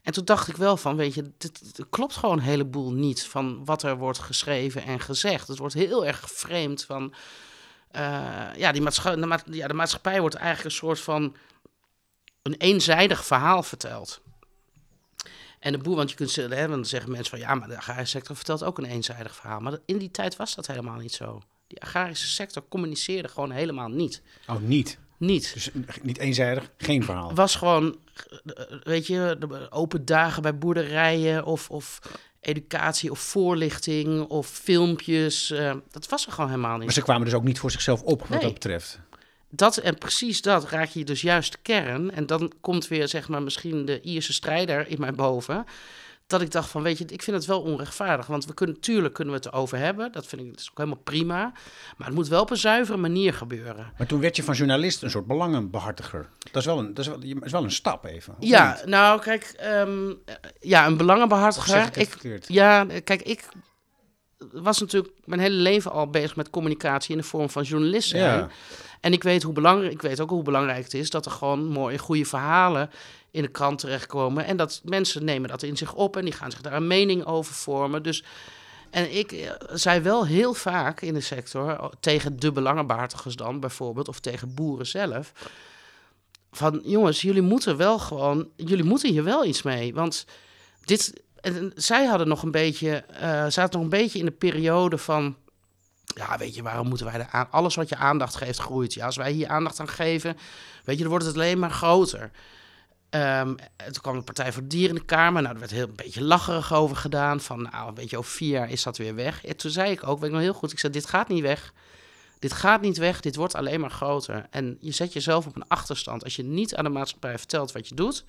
En 0.02 0.12
toen 0.12 0.24
dacht 0.24 0.48
ik 0.48 0.56
wel 0.56 0.76
van, 0.76 0.96
weet 0.96 1.14
je, 1.14 1.32
dit, 1.38 1.60
klopt 1.90 2.16
gewoon 2.16 2.38
een 2.38 2.44
heleboel 2.44 2.92
niet 2.92 3.24
van 3.24 3.64
wat 3.64 3.82
er 3.82 3.96
wordt 3.96 4.18
geschreven 4.18 4.82
en 4.82 5.00
gezegd. 5.00 5.48
Het 5.48 5.58
wordt 5.58 5.74
heel 5.74 6.06
erg 6.06 6.30
vreemd 6.30 6.84
van, 6.84 7.14
ja, 8.56 8.72
die 8.72 8.82
de, 8.82 9.38
ja, 9.50 9.68
de 9.68 9.74
maatschappij 9.74 10.20
wordt 10.20 10.34
eigenlijk 10.34 10.64
een 10.64 10.80
soort 10.80 11.00
van 11.00 11.36
een 12.42 12.54
eenzijdig 12.54 13.24
verhaal 13.24 13.62
verteld. 13.62 14.20
En 15.58 15.72
de 15.72 15.78
boer, 15.78 15.96
want 15.96 16.10
je 16.10 16.16
kunt 16.16 16.34
hè, 16.34 16.68
dan 16.68 16.84
zeggen 16.84 17.10
mensen 17.10 17.30
van 17.30 17.38
ja, 17.38 17.54
maar 17.54 17.68
de 17.68 17.76
agrarische 17.76 18.16
sector 18.16 18.36
vertelt 18.36 18.64
ook 18.64 18.78
een 18.78 18.84
eenzijdig 18.84 19.34
verhaal. 19.34 19.60
Maar 19.60 19.78
in 19.84 19.98
die 19.98 20.10
tijd 20.10 20.36
was 20.36 20.54
dat 20.54 20.66
helemaal 20.66 20.98
niet 20.98 21.12
zo. 21.12 21.42
Die 21.66 21.82
agrarische 21.82 22.28
sector 22.28 22.68
communiceerde 22.68 23.28
gewoon 23.28 23.50
helemaal 23.50 23.88
niet. 23.88 24.22
Oh, 24.46 24.60
niet? 24.60 24.98
Niet. 25.20 25.50
Dus 25.54 25.70
niet 26.02 26.18
eenzijdig, 26.18 26.70
geen 26.76 27.04
verhaal. 27.04 27.28
Het 27.28 27.36
was 27.36 27.54
gewoon, 27.54 27.98
weet 28.82 29.06
je, 29.06 29.36
de 29.38 29.70
open 29.70 30.04
dagen 30.04 30.42
bij 30.42 30.58
boerderijen 30.58 31.44
of, 31.44 31.70
of 31.70 32.00
educatie 32.40 33.10
of 33.10 33.18
voorlichting 33.18 34.22
of 34.22 34.46
filmpjes. 34.46 35.50
Uh, 35.50 35.74
dat 35.90 36.08
was 36.08 36.26
er 36.26 36.32
gewoon 36.32 36.50
helemaal 36.50 36.76
niet. 36.76 36.84
Maar 36.84 36.94
ze 36.94 37.02
kwamen 37.02 37.24
dus 37.24 37.34
ook 37.34 37.44
niet 37.44 37.58
voor 37.58 37.70
zichzelf 37.70 38.02
op, 38.02 38.20
wat 38.20 38.28
nee. 38.28 38.40
dat 38.40 38.52
betreft 38.52 39.00
dat 39.50 39.76
en 39.76 39.98
precies 39.98 40.42
dat 40.42 40.68
raak 40.68 40.88
je 40.88 41.04
dus 41.04 41.20
juist 41.20 41.58
kern. 41.62 42.10
En 42.10 42.26
dan 42.26 42.52
komt 42.60 42.88
weer, 42.88 43.08
zeg 43.08 43.28
maar, 43.28 43.42
misschien 43.42 43.84
de 43.84 44.00
Ierse 44.00 44.32
strijder 44.32 44.88
in 44.88 45.00
mij 45.00 45.12
boven. 45.12 45.64
Dat 46.30 46.40
ik 46.40 46.50
dacht 46.50 46.68
van, 46.68 46.82
weet 46.82 46.98
je, 46.98 47.04
ik 47.04 47.22
vind 47.22 47.36
het 47.36 47.46
wel 47.46 47.60
onrechtvaardig. 47.60 48.26
Want 48.26 48.44
we 48.44 48.54
kunnen, 48.54 48.76
natuurlijk 48.76 49.14
kunnen 49.14 49.34
we 49.34 49.40
het 49.40 49.52
erover 49.52 49.78
hebben. 49.78 50.12
Dat 50.12 50.26
vind 50.26 50.42
ik 50.42 50.50
dat 50.50 50.60
is 50.60 50.70
ook 50.70 50.78
helemaal 50.78 51.02
prima. 51.04 51.52
Maar 51.96 52.06
het 52.06 52.16
moet 52.16 52.28
wel 52.28 52.40
op 52.40 52.50
een 52.50 52.56
zuivere 52.56 52.98
manier 52.98 53.34
gebeuren. 53.34 53.92
Maar 53.98 54.06
toen 54.06 54.20
werd 54.20 54.36
je 54.36 54.42
van 54.42 54.54
journalist 54.54 55.02
een 55.02 55.10
soort 55.10 55.26
belangenbehartiger. 55.26 56.28
Dat 56.38 56.56
is 56.56 56.64
wel 56.64 56.78
een, 56.78 56.94
dat 56.94 56.98
is 56.98 57.10
wel, 57.10 57.42
is 57.42 57.52
wel 57.52 57.64
een 57.64 57.70
stap 57.70 58.04
even. 58.04 58.34
Ja, 58.38 58.74
niet? 58.74 58.86
nou 58.86 59.20
kijk, 59.20 59.54
um, 59.64 60.18
ja, 60.60 60.86
een 60.86 60.96
belangenbehartiger. 60.96 61.98
ik, 61.98 62.14
ik 62.14 62.44
ja, 62.46 62.86
kijk, 63.04 63.22
ik 63.22 63.48
was 64.52 64.80
natuurlijk 64.80 65.14
mijn 65.24 65.40
hele 65.40 65.56
leven 65.56 65.92
al 65.92 66.10
bezig 66.10 66.36
met 66.36 66.50
communicatie 66.50 67.10
in 67.10 67.20
de 67.20 67.26
vorm 67.26 67.50
van 67.50 67.62
journalist 67.62 68.08
zijn. 68.08 68.38
Ja. 68.38 68.48
En 69.00 69.12
ik 69.12 69.22
weet, 69.22 69.42
hoe 69.42 69.52
belangrijk, 69.52 69.92
ik 69.92 70.02
weet 70.02 70.20
ook 70.20 70.30
hoe 70.30 70.42
belangrijk 70.42 70.84
het 70.84 70.94
is 70.94 71.10
dat 71.10 71.26
er 71.26 71.30
gewoon 71.30 71.66
mooie, 71.66 71.98
goede 71.98 72.24
verhalen 72.24 72.90
in 73.30 73.42
de 73.42 73.48
krant 73.48 73.78
terechtkomen. 73.78 74.44
En 74.44 74.56
dat 74.56 74.80
mensen 74.84 75.24
nemen 75.24 75.48
dat 75.48 75.62
in 75.62 75.76
zich 75.76 75.94
op 75.94 76.16
en 76.16 76.24
die 76.24 76.32
gaan 76.32 76.50
zich 76.50 76.60
daar 76.60 76.72
een 76.72 76.86
mening 76.86 77.24
over 77.24 77.54
vormen. 77.54 78.02
Dus, 78.02 78.24
en 78.90 79.16
ik 79.16 79.32
eh, 79.32 79.50
zei 79.72 80.00
wel 80.00 80.26
heel 80.26 80.54
vaak 80.54 81.00
in 81.00 81.14
de 81.14 81.20
sector, 81.20 81.90
tegen 82.00 82.40
de 82.40 82.52
belangenbehartigers 82.52 83.36
dan 83.36 83.60
bijvoorbeeld, 83.60 84.08
of 84.08 84.20
tegen 84.20 84.54
boeren 84.54 84.86
zelf. 84.86 85.32
Van 86.52 86.80
jongens, 86.84 87.20
jullie 87.20 87.42
moeten 87.42 87.76
wel 87.76 87.98
gewoon, 87.98 88.48
jullie 88.56 88.84
moeten 88.84 89.10
hier 89.10 89.24
wel 89.24 89.44
iets 89.44 89.62
mee. 89.62 89.94
Want 89.94 90.26
dit, 90.84 91.22
en 91.40 91.72
zij 91.74 92.06
hadden 92.06 92.28
nog 92.28 92.42
een 92.42 92.50
beetje, 92.50 93.04
uh, 93.12 93.46
zaten 93.48 93.70
nog 93.72 93.82
een 93.82 93.98
beetje 93.98 94.18
in 94.18 94.24
de 94.24 94.30
periode 94.30 94.98
van 94.98 95.36
ja, 96.14 96.38
weet 96.38 96.54
je, 96.54 96.62
waarom 96.62 96.88
moeten 96.88 97.06
wij 97.06 97.14
er 97.14 97.28
aan... 97.30 97.50
Alles 97.50 97.74
wat 97.74 97.88
je 97.88 97.96
aandacht 97.96 98.36
geeft, 98.36 98.58
groeit. 98.58 98.94
Ja, 98.94 99.06
als 99.06 99.16
wij 99.16 99.32
hier 99.32 99.48
aandacht 99.48 99.80
aan 99.80 99.88
geven, 99.88 100.36
weet 100.84 100.96
je, 100.96 101.00
dan 101.02 101.10
wordt 101.10 101.26
het 101.26 101.34
alleen 101.34 101.58
maar 101.58 101.70
groter. 101.70 102.30
Um, 103.10 103.56
toen 103.84 104.02
kwam 104.02 104.16
de 104.16 104.22
Partij 104.22 104.52
voor 104.52 104.66
Dieren 104.66 104.88
in 104.88 104.94
de 104.94 105.04
Kamer. 105.04 105.42
Nou, 105.42 105.54
er 105.54 105.60
werd 105.60 105.72
heel 105.72 105.88
een 105.88 105.96
beetje 105.96 106.22
lacherig 106.22 106.72
over 106.72 106.96
gedaan. 106.96 107.40
Van, 107.40 107.62
nou, 107.62 107.88
een 107.88 107.94
beetje 107.94 108.18
over 108.18 108.30
vier 108.30 108.50
jaar 108.50 108.70
is 108.70 108.82
dat 108.82 108.96
weer 108.96 109.14
weg. 109.14 109.44
En 109.44 109.56
toen 109.56 109.70
zei 109.70 109.90
ik 109.90 110.06
ook, 110.06 110.18
weet 110.18 110.28
ik 110.28 110.34
nog 110.34 110.44
heel 110.44 110.52
goed, 110.52 110.72
ik 110.72 110.78
zei, 110.78 110.92
dit 110.92 111.06
gaat 111.06 111.28
niet 111.28 111.42
weg. 111.42 111.72
Dit 112.38 112.52
gaat 112.52 112.80
niet 112.80 112.96
weg, 112.96 113.20
dit 113.20 113.36
wordt 113.36 113.54
alleen 113.54 113.80
maar 113.80 113.90
groter. 113.90 114.46
En 114.50 114.78
je 114.80 114.90
zet 114.90 115.12
jezelf 115.12 115.46
op 115.46 115.56
een 115.56 115.68
achterstand. 115.68 116.24
Als 116.24 116.36
je 116.36 116.42
niet 116.42 116.74
aan 116.74 116.84
de 116.84 116.90
maatschappij 116.90 117.38
vertelt 117.38 117.72
wat 117.72 117.88
je 117.88 117.94
doet... 117.94 118.24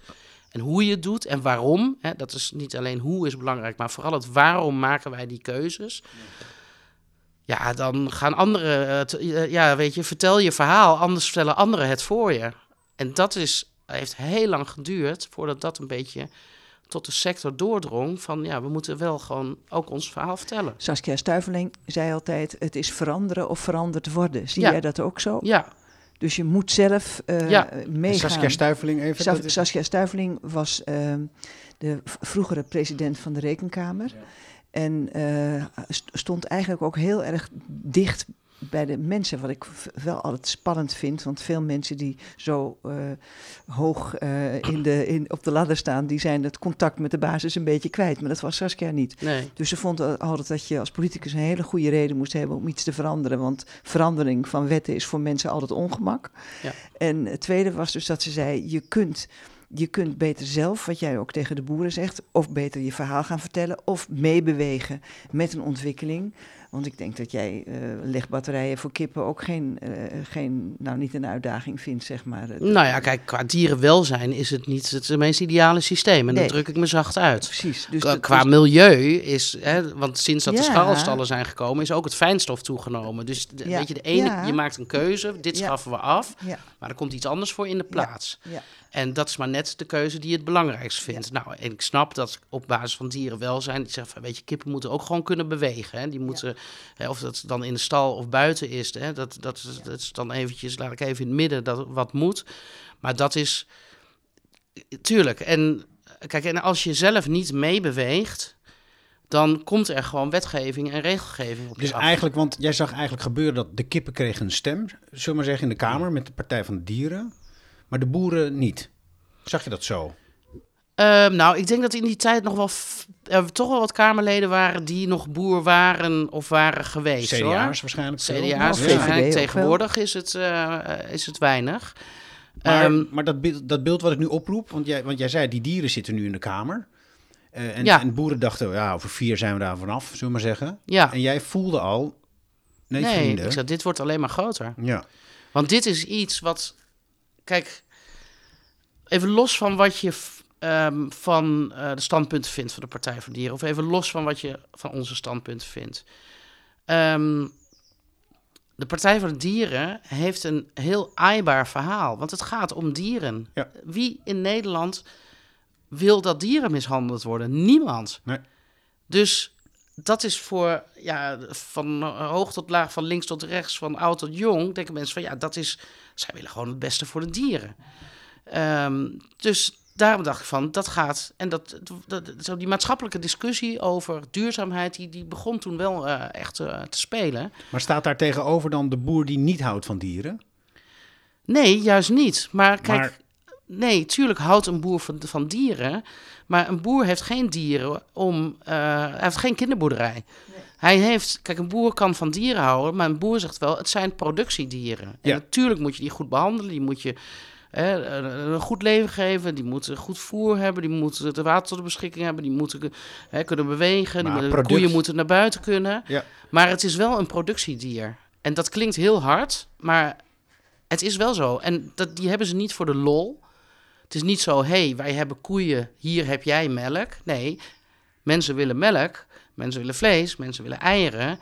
en 0.49 0.59
hoe 0.59 0.85
je 0.85 0.91
het 0.91 1.03
doet 1.03 1.25
en 1.25 1.41
waarom... 1.41 1.97
Hè, 2.01 2.11
dat 2.15 2.33
is 2.33 2.51
niet 2.55 2.77
alleen 2.77 2.99
hoe 2.99 3.27
is 3.27 3.37
belangrijk... 3.37 3.77
maar 3.77 3.91
vooral 3.91 4.13
het 4.13 4.31
waarom 4.31 4.79
maken 4.79 5.11
wij 5.11 5.27
die 5.27 5.41
keuzes... 5.41 6.03
dan 7.75 8.11
gaan 8.11 8.33
anderen, 8.33 9.05
ja, 9.49 9.75
weet 9.75 9.93
je, 9.93 10.03
vertel 10.03 10.39
je 10.39 10.51
verhaal, 10.51 10.97
anders 10.97 11.25
vertellen 11.25 11.55
anderen 11.55 11.87
het 11.87 12.01
voor 12.01 12.33
je. 12.33 12.51
En 12.95 13.13
dat 13.13 13.35
is, 13.35 13.71
heeft 13.85 14.15
heel 14.15 14.47
lang 14.47 14.69
geduurd 14.69 15.27
voordat 15.31 15.61
dat 15.61 15.77
een 15.77 15.87
beetje 15.87 16.29
tot 16.87 17.05
de 17.05 17.11
sector 17.11 17.57
doordrong 17.57 18.21
van 18.21 18.43
ja, 18.43 18.61
we 18.61 18.69
moeten 18.69 18.97
wel 18.97 19.19
gewoon 19.19 19.57
ook 19.69 19.89
ons 19.89 20.11
verhaal 20.11 20.37
vertellen. 20.37 20.73
Saskia 20.77 21.15
Stuiveling 21.15 21.73
zei 21.85 22.13
altijd, 22.13 22.55
het 22.59 22.75
is 22.75 22.91
veranderen 22.91 23.49
of 23.49 23.59
veranderd 23.59 24.13
worden. 24.13 24.49
Zie 24.49 24.61
jij 24.61 24.81
dat 24.81 24.99
ook 24.99 25.19
zo? 25.19 25.39
Ja. 25.41 25.67
Dus 26.17 26.35
je 26.35 26.43
moet 26.43 26.71
zelf 26.71 27.21
uh, 27.25 27.49
ja. 27.49 27.69
meegaan. 27.89 28.29
Saskia 28.29 28.49
Stuiveling 28.49 29.01
even? 29.01 29.23
Sa 29.23 29.35
Saskia 29.45 29.83
Stuiveling 29.83 30.39
was 30.41 30.81
uh, 30.85 31.13
de 31.77 31.99
vroegere 32.03 32.63
president 32.63 33.19
van 33.19 33.33
de 33.33 33.39
Rekenkamer. 33.39 34.07
Ja. 34.07 34.23
En 34.71 35.09
uh, 35.15 35.65
stond 36.13 36.45
eigenlijk 36.45 36.81
ook 36.81 36.95
heel 36.95 37.23
erg 37.23 37.49
dicht 37.67 38.25
bij 38.69 38.85
de 38.85 38.97
mensen, 38.97 39.41
wat 39.41 39.49
ik 39.49 39.65
wel 40.03 40.21
altijd 40.21 40.47
spannend 40.47 40.93
vind. 40.93 41.23
Want 41.23 41.41
veel 41.41 41.61
mensen 41.61 41.97
die 41.97 42.17
zo 42.35 42.77
uh, 42.85 42.93
hoog 43.67 44.21
uh, 44.21 44.55
in 44.55 44.81
de, 44.81 45.07
in, 45.07 45.31
op 45.31 45.43
de 45.43 45.51
ladder 45.51 45.77
staan, 45.77 46.05
die 46.05 46.19
zijn 46.19 46.43
het 46.43 46.59
contact 46.59 46.99
met 46.99 47.11
de 47.11 47.17
basis 47.17 47.55
een 47.55 47.63
beetje 47.63 47.89
kwijt. 47.89 48.19
Maar 48.19 48.29
dat 48.29 48.39
was 48.39 48.55
Saskia 48.55 48.91
niet. 48.91 49.21
Nee. 49.21 49.49
Dus 49.53 49.69
ze 49.69 49.77
vond 49.77 50.19
altijd 50.19 50.47
dat 50.47 50.67
je 50.67 50.79
als 50.79 50.91
politicus 50.91 51.33
een 51.33 51.39
hele 51.39 51.63
goede 51.63 51.89
reden 51.89 52.17
moest 52.17 52.33
hebben 52.33 52.57
om 52.57 52.67
iets 52.67 52.83
te 52.83 52.93
veranderen. 52.93 53.39
Want 53.39 53.65
verandering 53.83 54.47
van 54.47 54.67
wetten 54.67 54.95
is 54.95 55.05
voor 55.05 55.19
mensen 55.19 55.49
altijd 55.49 55.71
ongemak. 55.71 56.31
Ja. 56.61 56.71
En 56.97 57.25
het 57.25 57.41
tweede 57.41 57.71
was 57.71 57.91
dus 57.91 58.05
dat 58.05 58.21
ze 58.21 58.31
zei, 58.31 58.69
je 58.71 58.79
kunt 58.79 59.27
je 59.73 59.87
kunt 59.87 60.17
beter 60.17 60.45
zelf, 60.45 60.85
wat 60.85 60.99
jij 60.99 61.17
ook 61.17 61.31
tegen 61.31 61.55
de 61.55 61.61
boeren 61.61 61.91
zegt, 61.91 62.21
of 62.31 62.49
beter 62.49 62.81
je 62.81 62.91
verhaal 62.91 63.23
gaan 63.23 63.39
vertellen, 63.39 63.81
of 63.85 64.09
meebewegen 64.09 65.01
met 65.31 65.53
een 65.53 65.61
ontwikkeling. 65.61 66.33
Want 66.71 66.85
ik 66.85 66.97
denk 66.97 67.17
dat 67.17 67.31
jij 67.31 67.63
uh, 67.67 67.75
legbatterijen 68.03 68.77
voor 68.77 68.91
kippen 68.91 69.23
ook 69.23 69.43
geen, 69.43 69.77
uh, 69.83 69.89
geen, 70.23 70.75
nou 70.77 70.97
niet 70.97 71.13
een 71.13 71.25
uitdaging 71.25 71.81
vindt, 71.81 72.03
zeg 72.03 72.25
maar. 72.25 72.47
Nou 72.59 72.87
ja, 72.87 72.99
kijk, 72.99 73.25
qua 73.25 73.43
dierenwelzijn 73.43 74.31
is 74.31 74.49
het 74.49 74.67
niet 74.67 74.89
het 74.89 75.17
meest 75.17 75.41
ideale 75.41 75.79
systeem. 75.79 76.27
En 76.27 76.33
nee. 76.33 76.43
dan 76.43 76.47
druk 76.47 76.67
ik 76.67 76.77
me 76.77 76.85
zacht 76.85 77.17
uit. 77.17 77.45
Precies. 77.45 77.87
Dus 77.91 78.01
qua, 78.01 78.17
qua 78.17 78.43
milieu 78.43 79.13
is, 79.13 79.57
hè, 79.59 79.97
want 79.97 80.17
sinds 80.17 80.43
dat 80.43 80.53
ja. 80.53 80.59
de 80.59 80.65
scharrelstallen 80.65 81.25
zijn 81.25 81.45
gekomen, 81.45 81.83
is 81.83 81.91
ook 81.91 82.03
het 82.03 82.15
fijnstof 82.15 82.61
toegenomen. 82.61 83.25
Dus 83.25 83.47
de, 83.47 83.69
ja. 83.69 83.77
weet 83.77 83.87
je, 83.87 83.93
de 83.93 84.01
ene, 84.01 84.25
ja. 84.25 84.45
je 84.45 84.53
maakt 84.53 84.77
een 84.77 84.85
keuze, 84.85 85.33
dit 85.41 85.57
schaffen 85.57 85.91
we 85.91 85.97
af, 85.97 86.35
maar 86.77 86.89
er 86.89 86.95
komt 86.95 87.13
iets 87.13 87.25
anders 87.25 87.53
voor 87.53 87.67
in 87.67 87.77
de 87.77 87.83
plaats. 87.83 88.39
En 88.91 89.13
dat 89.13 89.29
is 89.29 89.37
maar 89.37 89.49
net 89.49 89.73
de 89.77 89.85
keuze 89.85 90.19
die 90.19 90.29
je 90.29 90.35
het 90.35 90.45
belangrijkst 90.45 91.01
vindt. 91.01 91.31
Nou, 91.31 91.55
en 91.59 91.71
ik 91.71 91.81
snap 91.81 92.15
dat 92.15 92.39
op 92.49 92.63
basis 92.67 92.95
van 92.95 93.09
dierenwelzijn, 93.09 93.83
die 93.83 93.91
zeggen 93.91 94.13
van, 94.13 94.21
weet 94.21 94.37
je, 94.37 94.43
kippen 94.43 94.71
moeten 94.71 94.91
ook 94.91 95.01
gewoon 95.01 95.23
kunnen 95.23 95.47
bewegen. 95.47 95.99
Hè? 95.99 96.09
Die 96.09 96.19
moeten 96.19 96.55
Hè, 96.95 97.09
of 97.09 97.19
dat 97.19 97.43
dan 97.45 97.63
in 97.63 97.73
de 97.73 97.79
stal 97.79 98.15
of 98.15 98.29
buiten 98.29 98.69
is. 98.69 98.93
Hè, 98.93 99.13
dat, 99.13 99.37
dat, 99.39 99.57
is, 99.57 99.81
dat 99.83 99.99
is 99.99 100.11
dan 100.11 100.31
eventjes, 100.31 100.77
laat 100.77 100.91
ik 100.91 100.99
even 100.99 101.21
in 101.21 101.27
het 101.27 101.35
midden, 101.35 101.63
dat 101.63 101.87
wat 101.87 102.13
moet. 102.13 102.45
Maar 102.99 103.15
dat 103.15 103.35
is, 103.35 103.67
tuurlijk. 105.01 105.39
En 105.39 105.85
kijk, 106.27 106.43
en 106.43 106.61
als 106.61 106.83
je 106.83 106.93
zelf 106.93 107.27
niet 107.27 107.51
meebeweegt, 107.51 108.55
dan 109.27 109.63
komt 109.63 109.87
er 109.87 110.03
gewoon 110.03 110.29
wetgeving 110.29 110.91
en 110.91 111.01
regelgeving 111.01 111.69
op 111.69 111.75
je 111.75 111.81
Dus 111.81 111.93
af. 111.93 112.01
eigenlijk, 112.01 112.35
want 112.35 112.55
jij 112.59 112.73
zag 112.73 112.91
eigenlijk 112.91 113.21
gebeuren 113.21 113.53
dat 113.53 113.77
de 113.77 113.83
kippen 113.83 114.13
kregen 114.13 114.45
een 114.45 114.51
stem, 114.51 114.87
zullen 114.87 115.25
we 115.25 115.33
maar 115.33 115.43
zeggen, 115.43 115.63
in 115.63 115.69
de 115.69 115.75
Kamer 115.75 116.11
met 116.11 116.25
de 116.25 116.31
Partij 116.31 116.65
van 116.65 116.75
de 116.75 116.83
Dieren, 116.83 117.33
maar 117.87 117.99
de 117.99 118.05
boeren 118.05 118.57
niet. 118.57 118.89
Zag 119.43 119.63
je 119.63 119.69
dat 119.69 119.83
zo? 119.83 120.15
Ehm, 121.01 121.35
nou, 121.35 121.57
ik 121.57 121.67
denk 121.67 121.81
dat 121.81 121.93
in 121.93 122.03
die 122.03 122.15
tijd 122.15 122.43
nog 122.43 122.55
wel 122.55 122.69
er 123.23 123.51
toch 123.51 123.69
wel 123.69 123.79
wat 123.79 123.91
Kamerleden 123.91 124.49
waren 124.49 124.85
die 124.85 125.07
nog 125.07 125.27
boer 125.29 125.63
waren 125.63 126.31
of 126.31 126.49
waren 126.49 126.85
geweest. 126.85 127.39
hoor. 127.39 127.53
CDA's 127.53 127.81
waarschijnlijk. 127.81 128.21
veel. 128.21 128.35
CDA's 128.35 128.47
Ja, 128.49 128.57
waarschijnlijk. 128.57 129.31
Tegenwoordig 129.31 129.95
is 129.97 130.13
het, 130.13 130.35
eh, 130.35 130.79
is 131.09 131.25
het 131.25 131.37
weinig. 131.37 131.95
Maar, 132.63 132.83
Ehm, 132.85 133.03
maar 133.09 133.23
dat, 133.23 133.41
beeld, 133.41 133.69
dat 133.69 133.83
beeld 133.83 134.01
wat 134.01 134.11
ik 134.11 134.17
nu 134.17 134.25
oproep, 134.25 134.69
want 134.69 134.85
jij, 134.85 135.03
want 135.03 135.17
jij 135.17 135.27
zei 135.27 135.47
die 135.47 135.61
dieren 135.61 135.89
zitten 135.89 136.15
nu 136.15 136.25
in 136.25 136.31
de 136.31 136.37
Kamer. 136.37 136.87
Eh, 137.51 137.77
en, 137.77 137.85
Ja. 137.85 138.01
en 138.01 138.13
boeren 138.13 138.39
dachten, 138.39 138.71
ja, 138.71 138.93
over 138.93 139.09
vier 139.09 139.37
zijn 139.37 139.53
we 139.53 139.59
daar 139.59 139.77
vanaf, 139.77 140.05
zullen 140.05 140.19
we 140.25 140.29
maar 140.29 140.41
zeggen. 140.41 140.79
ja, 140.85 141.13
En 141.13 141.21
jij 141.21 141.41
voelde 141.41 141.79
al, 141.79 142.15
nee, 142.87 143.01
nee, 143.01 143.13
vrienden. 143.15 143.45
ik 143.45 143.51
zeg, 143.51 143.63
dit 143.63 143.83
wordt 143.83 143.99
alleen 143.99 144.19
maar 144.19 144.29
groter. 144.29 144.73
Ja, 144.81 145.03
Want 145.51 145.69
dit 145.69 145.85
is 145.85 146.03
iets 146.05 146.39
wat, 146.39 146.75
kijk, 147.43 147.83
even 149.07 149.29
los 149.29 149.57
van 149.57 149.75
wat 149.75 149.97
je 149.99 150.13
ehm, 150.61 151.09
van 151.09 151.73
eh, 151.73 151.93
de 151.95 152.01
standpunten 152.01 152.51
vindt 152.51 152.71
van 152.71 152.81
de 152.83 152.87
Partij 152.87 153.21
voor 153.21 153.33
de 153.33 153.39
Dieren, 153.39 153.55
of 153.55 153.61
even 153.61 153.83
los 153.83 154.11
van 154.11 154.23
wat 154.23 154.39
je 154.39 154.59
van 154.71 154.91
onze 154.91 155.15
standpunten 155.15 155.67
vindt. 155.67 156.03
Ehm, 156.85 157.47
de 158.75 158.85
Partij 158.85 159.19
voor 159.19 159.29
de 159.29 159.37
Dieren 159.37 159.99
heeft 160.07 160.43
een 160.43 160.69
heel 160.73 161.11
aaibaar 161.13 161.67
verhaal, 161.67 162.17
want 162.17 162.31
het 162.31 162.41
gaat 162.41 162.73
om 162.73 162.93
dieren. 162.93 163.47
Ja. 163.53 163.71
Wie 163.83 164.19
in 164.23 164.41
Nederland 164.41 165.03
wil 165.87 166.21
dat 166.21 166.39
dieren 166.39 166.71
mishandeld 166.71 167.23
worden? 167.23 167.65
Niemand. 167.65 168.19
Nee. 168.23 168.39
Dus 169.05 169.55
dat 169.95 170.23
is 170.23 170.39
voor 170.39 170.83
ja, 170.95 171.37
van 171.49 172.03
hoog 172.03 172.53
tot 172.53 172.69
laag, 172.69 172.93
van 172.93 173.03
links 173.03 173.25
tot 173.25 173.43
rechts, 173.43 173.77
van 173.77 173.95
oud 173.95 174.17
tot 174.17 174.37
jong, 174.37 174.73
denken 174.73 174.93
mensen 174.93 175.13
van 175.13 175.23
ja, 175.23 175.35
dat 175.35 175.55
is, 175.55 175.79
zij 176.15 176.33
willen 176.33 176.49
gewoon 176.49 176.67
het 176.67 176.79
beste 176.79 177.05
voor 177.05 177.21
de 177.21 177.29
dieren. 177.29 177.75
Ehm, 178.43 179.09
dus 179.37 179.80
daarom 180.01 180.23
dacht 180.23 180.39
ik 180.39 180.45
van, 180.45 180.71
dat 180.71 180.87
gaat, 180.87 181.33
en 181.37 181.49
dat, 181.49 181.79
dat, 182.07 182.23
zo 182.41 182.57
die 182.57 182.67
maatschappelijke 182.67 183.19
discussie 183.19 183.79
over 183.79 184.21
duurzaamheid, 184.31 184.95
die, 184.95 185.09
die 185.09 185.23
begon 185.25 185.59
toen 185.59 185.77
wel 185.77 186.07
eh, 186.07 186.23
echt 186.31 186.59
eh, 186.59 186.81
te 186.81 186.97
spelen. 186.97 187.51
maar 187.69 187.81
staat 187.81 188.03
daar 188.03 188.17
tegenover 188.17 188.69
dan 188.69 188.89
de 188.89 188.97
boer 188.97 189.25
die 189.25 189.37
niet 189.37 189.61
houdt 189.61 189.85
van 189.85 189.97
dieren? 189.97 190.41
Nee, 191.45 191.79
juist 191.81 192.09
niet. 192.09 192.47
Maar 192.51 192.81
kijk, 192.81 192.99
Maar- 192.99 193.17
nee, 193.65 194.05
tuurlijk 194.05 194.39
houdt 194.39 194.65
een 194.65 194.81
boer 194.81 194.99
van, 194.99 195.17
van 195.25 195.47
dieren. 195.47 196.03
Maar 196.45 196.69
een 196.69 196.81
boer 196.81 197.05
heeft 197.05 197.21
geen 197.21 197.49
dieren 197.49 198.01
om. 198.13 198.55
eh, 198.63 198.73
hij 199.09 199.17
heeft 199.21 199.37
geen 199.37 199.55
kinderboerderij. 199.55 200.23
Hij 200.77 200.97
heeft. 200.97 201.39
Kijk, 201.41 201.57
een 201.57 201.67
boer 201.67 201.93
kan 201.93 202.15
van 202.15 202.31
dieren 202.31 202.61
houden. 202.61 202.95
Maar 202.95 203.09
een 203.09 203.19
boer 203.19 203.39
zegt 203.39 203.57
wel: 203.57 203.77
het 203.77 203.89
zijn 203.89 204.15
productiedieren. 204.15 205.07
En 205.07 205.17
Ja. 205.29 205.33
natuurlijk 205.35 205.79
moet 205.79 205.95
je 205.95 206.01
die 206.01 206.09
goed 206.09 206.29
behandelen. 206.29 206.71
Die 206.71 206.81
moet 206.81 207.01
je. 207.01 207.15
Hè, 207.71 208.05
een 208.05 208.59
goed 208.59 208.81
leven 208.81 209.09
geven, 209.09 209.55
die 209.55 209.63
moeten 209.63 209.97
goed 209.97 210.19
voer 210.19 210.57
hebben, 210.57 210.81
die 210.81 210.91
moeten 210.91 211.25
het 211.25 211.37
water 211.37 211.67
tot 211.67 211.77
de 211.77 211.83
beschikking 211.83 212.25
hebben, 212.25 212.43
die 212.43 212.51
moeten 212.51 212.93
hè, 213.29 213.43
kunnen 213.43 213.67
bewegen, 213.67 214.13
die 214.13 214.23
Maar 214.23 214.31
moeten- 214.33 214.49
product- 214.49 214.73
koeien 214.73 214.91
moeten 214.91 215.15
naar 215.15 215.25
buiten 215.25 215.61
kunnen. 215.61 216.03
Ja. 216.07 216.23
Maar 216.49 216.69
het 216.69 216.83
is 216.83 216.95
wel 216.95 217.19
een 217.19 217.25
productiedier. 217.27 218.15
En 218.41 218.53
dat 218.53 218.69
klinkt 218.69 218.95
heel 218.95 219.21
hard, 219.21 219.67
maar 219.77 220.15
het 220.87 221.01
is 221.01 221.15
wel 221.15 221.33
zo. 221.33 221.57
En 221.57 221.91
dat, 221.95 222.15
die 222.15 222.29
hebben 222.29 222.47
ze 222.47 222.55
niet 222.55 222.73
voor 222.73 222.85
de 222.85 222.95
lol. 222.95 223.39
Het 224.03 224.15
is 224.15 224.23
niet 224.23 224.41
zo, 224.41 224.63
hé, 224.63 224.85
hey, 224.85 224.95
wij 224.95 225.13
hebben 225.13 225.41
koeien, 225.41 225.89
hier 225.97 226.25
heb 226.27 226.43
jij 226.43 226.69
melk. 226.69 227.07
Nee, 227.23 227.59
mensen 228.23 228.55
willen 228.55 228.77
melk, 228.77 229.25
mensen 229.53 229.79
willen 229.79 229.95
vlees, 229.95 230.35
mensen 230.35 230.63
willen 230.63 230.79
eieren. 230.79 231.39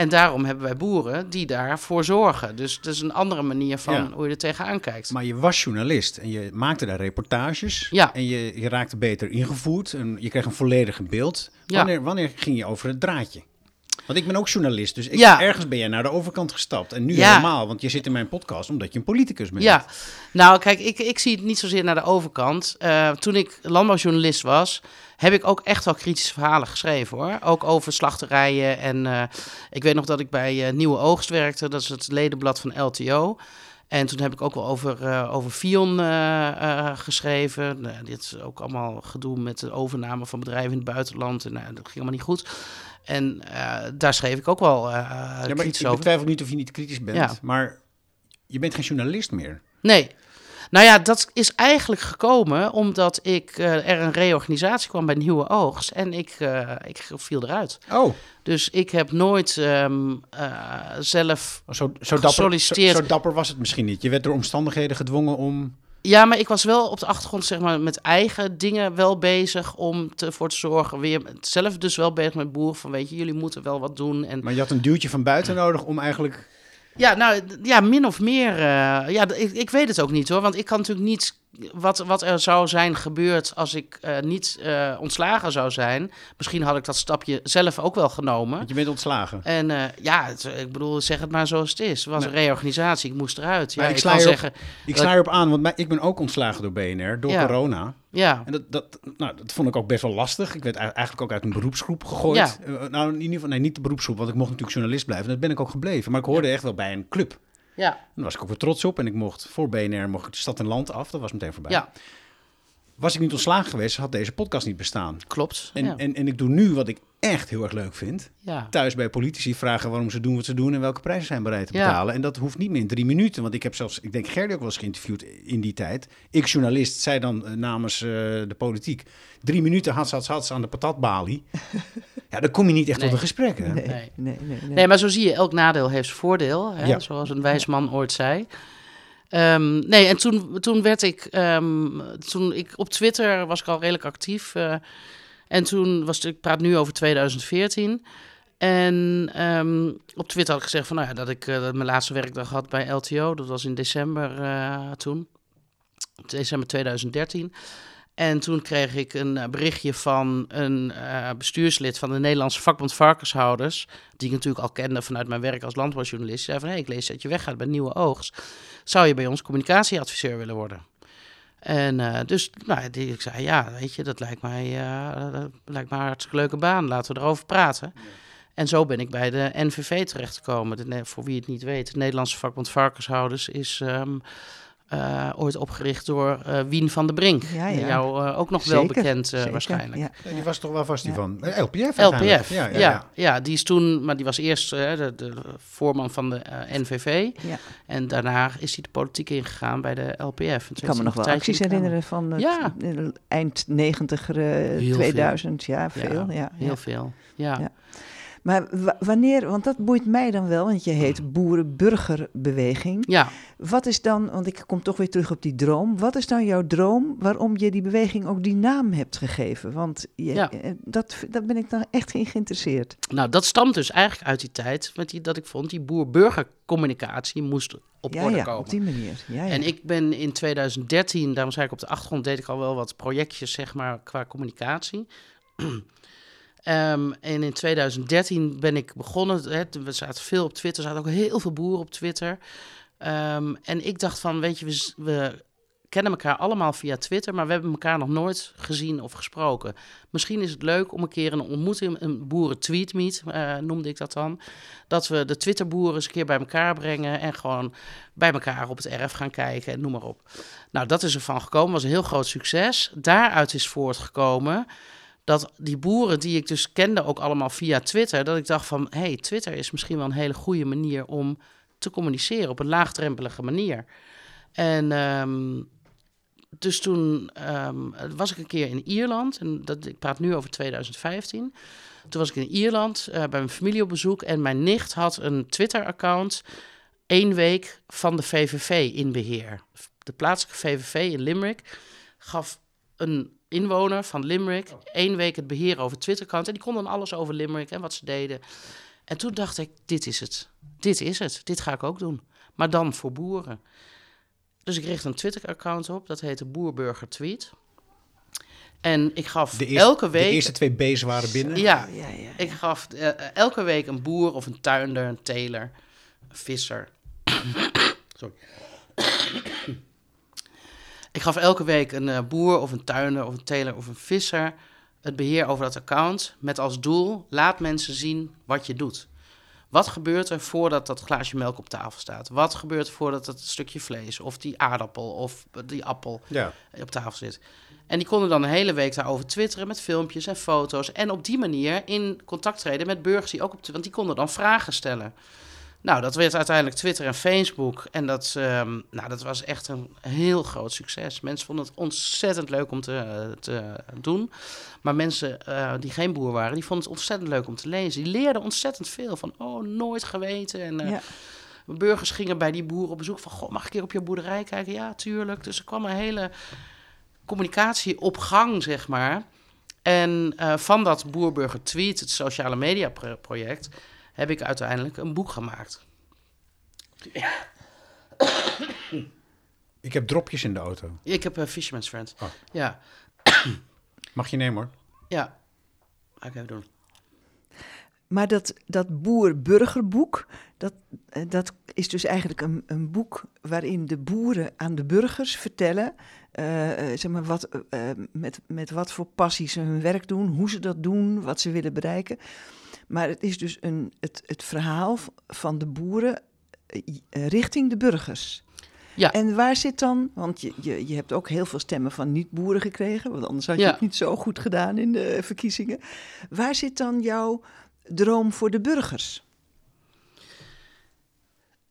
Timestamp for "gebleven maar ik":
105.70-106.26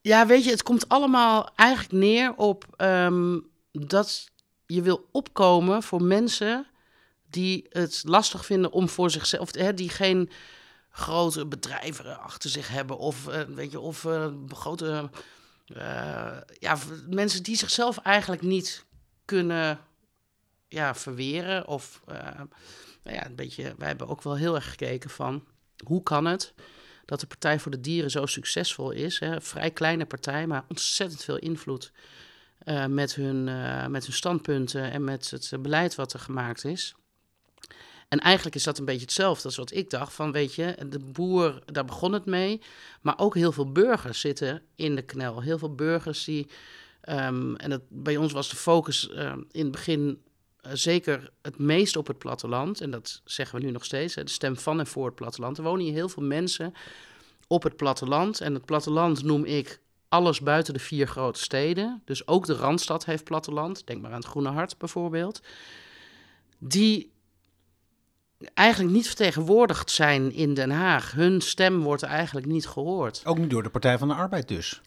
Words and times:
Ja, 0.01 0.25
weet 0.27 0.43
je, 0.43 0.49
het 0.49 0.63
komt 0.63 0.89
allemaal 0.89 1.49
eigenlijk 1.55 1.91
neer 1.91 2.35
op 2.35 2.65
um, 2.77 3.47
dat 3.71 4.29
je 4.65 4.81
wil 4.81 5.07
opkomen 5.11 5.83
voor 5.83 6.03
mensen 6.03 6.67
die 7.29 7.65
het 7.69 8.01
lastig 8.05 8.45
vinden 8.45 8.71
om 8.71 8.89
voor 8.89 9.11
zichzelf, 9.11 9.41
of 9.41 9.55
hè, 9.55 9.73
die 9.73 9.89
geen 9.89 10.29
grote 10.89 11.45
bedrijven 11.45 12.19
achter 12.19 12.49
zich 12.49 12.67
hebben. 12.67 12.97
Of, 12.97 13.27
uh, 13.27 13.41
weet 13.41 13.71
je, 13.71 13.79
of 13.79 14.03
uh, 14.03 14.33
grote 14.47 15.09
uh, 15.67 16.37
ja, 16.59 16.77
mensen 17.09 17.43
die 17.43 17.57
zichzelf 17.57 17.97
eigenlijk 17.97 18.41
niet 18.41 18.85
kunnen 19.25 19.79
ja, 20.67 20.95
verweren. 20.95 21.67
Of 21.67 22.01
nou 23.03 23.15
ja, 23.15 23.25
een 23.25 23.35
beetje, 23.35 23.73
wij 23.77 23.87
hebben 23.87 24.07
ook 24.07 24.21
wel 24.21 24.35
heel 24.35 24.55
erg 24.55 24.69
gekeken 24.69 25.09
van 25.09 25.45
hoe 25.85 26.03
kan 26.03 26.25
het 26.25 26.53
dat 27.05 27.19
de 27.19 27.27
Partij 27.27 27.59
voor 27.59 27.71
de 27.71 27.81
Dieren 27.81 28.11
zo 28.11 28.25
succesvol 28.25 28.91
is. 28.91 29.19
Hè? 29.19 29.41
Vrij 29.41 29.71
kleine 29.71 30.05
partij, 30.05 30.47
maar 30.47 30.65
ontzettend 30.67 31.23
veel 31.23 31.37
invloed. 31.37 31.91
met, 32.87 33.15
hun, 33.15 33.43
met 33.91 34.05
hun 34.05 34.13
standpunten 34.13 34.91
en 34.91 35.03
met 35.03 35.29
het 35.29 35.61
beleid 35.61 35.95
wat 35.95 36.13
er 36.13 36.19
gemaakt 36.19 36.65
is. 36.65 36.95
En 38.09 38.19
eigenlijk 38.19 38.55
is 38.55 38.63
dat 38.63 38.77
een 38.77 38.85
beetje 38.85 39.01
hetzelfde 39.01 39.43
als 39.43 39.55
wat 39.55 39.73
ik 39.73 39.89
dacht. 39.89 40.13
Van 40.13 40.31
weet 40.31 40.53
je, 40.55 40.75
de 40.89 40.99
boer, 40.99 41.59
daar 41.65 41.85
begon 41.85 42.13
het 42.13 42.25
mee. 42.25 42.61
Maar 43.01 43.19
ook 43.19 43.35
heel 43.35 43.51
veel 43.51 43.71
burgers 43.71 44.19
zitten 44.19 44.61
in 44.75 44.95
de 44.95 45.01
knel. 45.01 45.41
Heel 45.41 45.57
veel 45.57 45.75
burgers 45.75 46.23
die. 46.23 46.47
Um, 47.09 47.55
en 47.55 47.69
dat, 47.69 47.81
bij 47.89 48.17
ons 48.17 48.31
was 48.31 48.49
de 48.49 48.55
focus 48.55 49.09
uh, 49.09 49.33
in 49.51 49.61
het 49.61 49.71
begin 49.71 50.21
uh, 50.61 50.71
zeker 50.73 51.31
het 51.41 51.57
meest 51.57 51.95
op 51.95 52.07
het 52.07 52.17
platteland. 52.17 52.81
En 52.81 52.91
dat 52.91 53.21
zeggen 53.25 53.59
we 53.59 53.65
nu 53.65 53.71
nog 53.71 53.85
steeds. 53.85 54.15
Hè, 54.15 54.23
de 54.23 54.31
stem 54.31 54.57
van 54.57 54.79
en 54.79 54.87
voor 54.87 55.05
het 55.05 55.15
platteland. 55.15 55.57
Er 55.57 55.63
wonen 55.63 55.85
hier 55.85 55.93
heel 55.93 56.09
veel 56.09 56.23
mensen 56.23 56.73
op 57.47 57.63
het 57.63 57.75
platteland. 57.75 58.41
En 58.41 58.53
het 58.53 58.65
platteland 58.65 59.23
noem 59.23 59.45
ik 59.45 59.79
alles 60.07 60.39
buiten 60.39 60.73
de 60.73 60.79
vier 60.79 61.07
grote 61.07 61.39
steden. 61.39 62.01
Dus 62.05 62.27
ook 62.27 62.45
de 62.45 62.55
Randstad 62.55 63.05
heeft 63.05 63.23
platteland. 63.23 63.87
Denk 63.87 64.01
maar 64.01 64.11
aan 64.11 64.19
het 64.19 64.27
Groene 64.27 64.49
Hart 64.49 64.77
bijvoorbeeld. 64.77 65.39
Die 66.57 67.11
eigenlijk 68.53 68.93
niet 68.93 69.07
vertegenwoordigd 69.07 69.91
zijn 69.91 70.31
in 70.31 70.53
Den 70.53 70.71
Haag. 70.71 71.11
Hun 71.11 71.41
stem 71.41 71.81
wordt 71.81 72.03
eigenlijk 72.03 72.47
niet 72.47 72.67
gehoord. 72.67 73.21
Ook 73.25 73.37
niet 73.37 73.49
door 73.49 73.63
de 73.63 73.69
Partij 73.69 73.97
van 73.97 74.07
de 74.07 74.13
Arbeid 74.13 74.47
dus? 74.47 74.81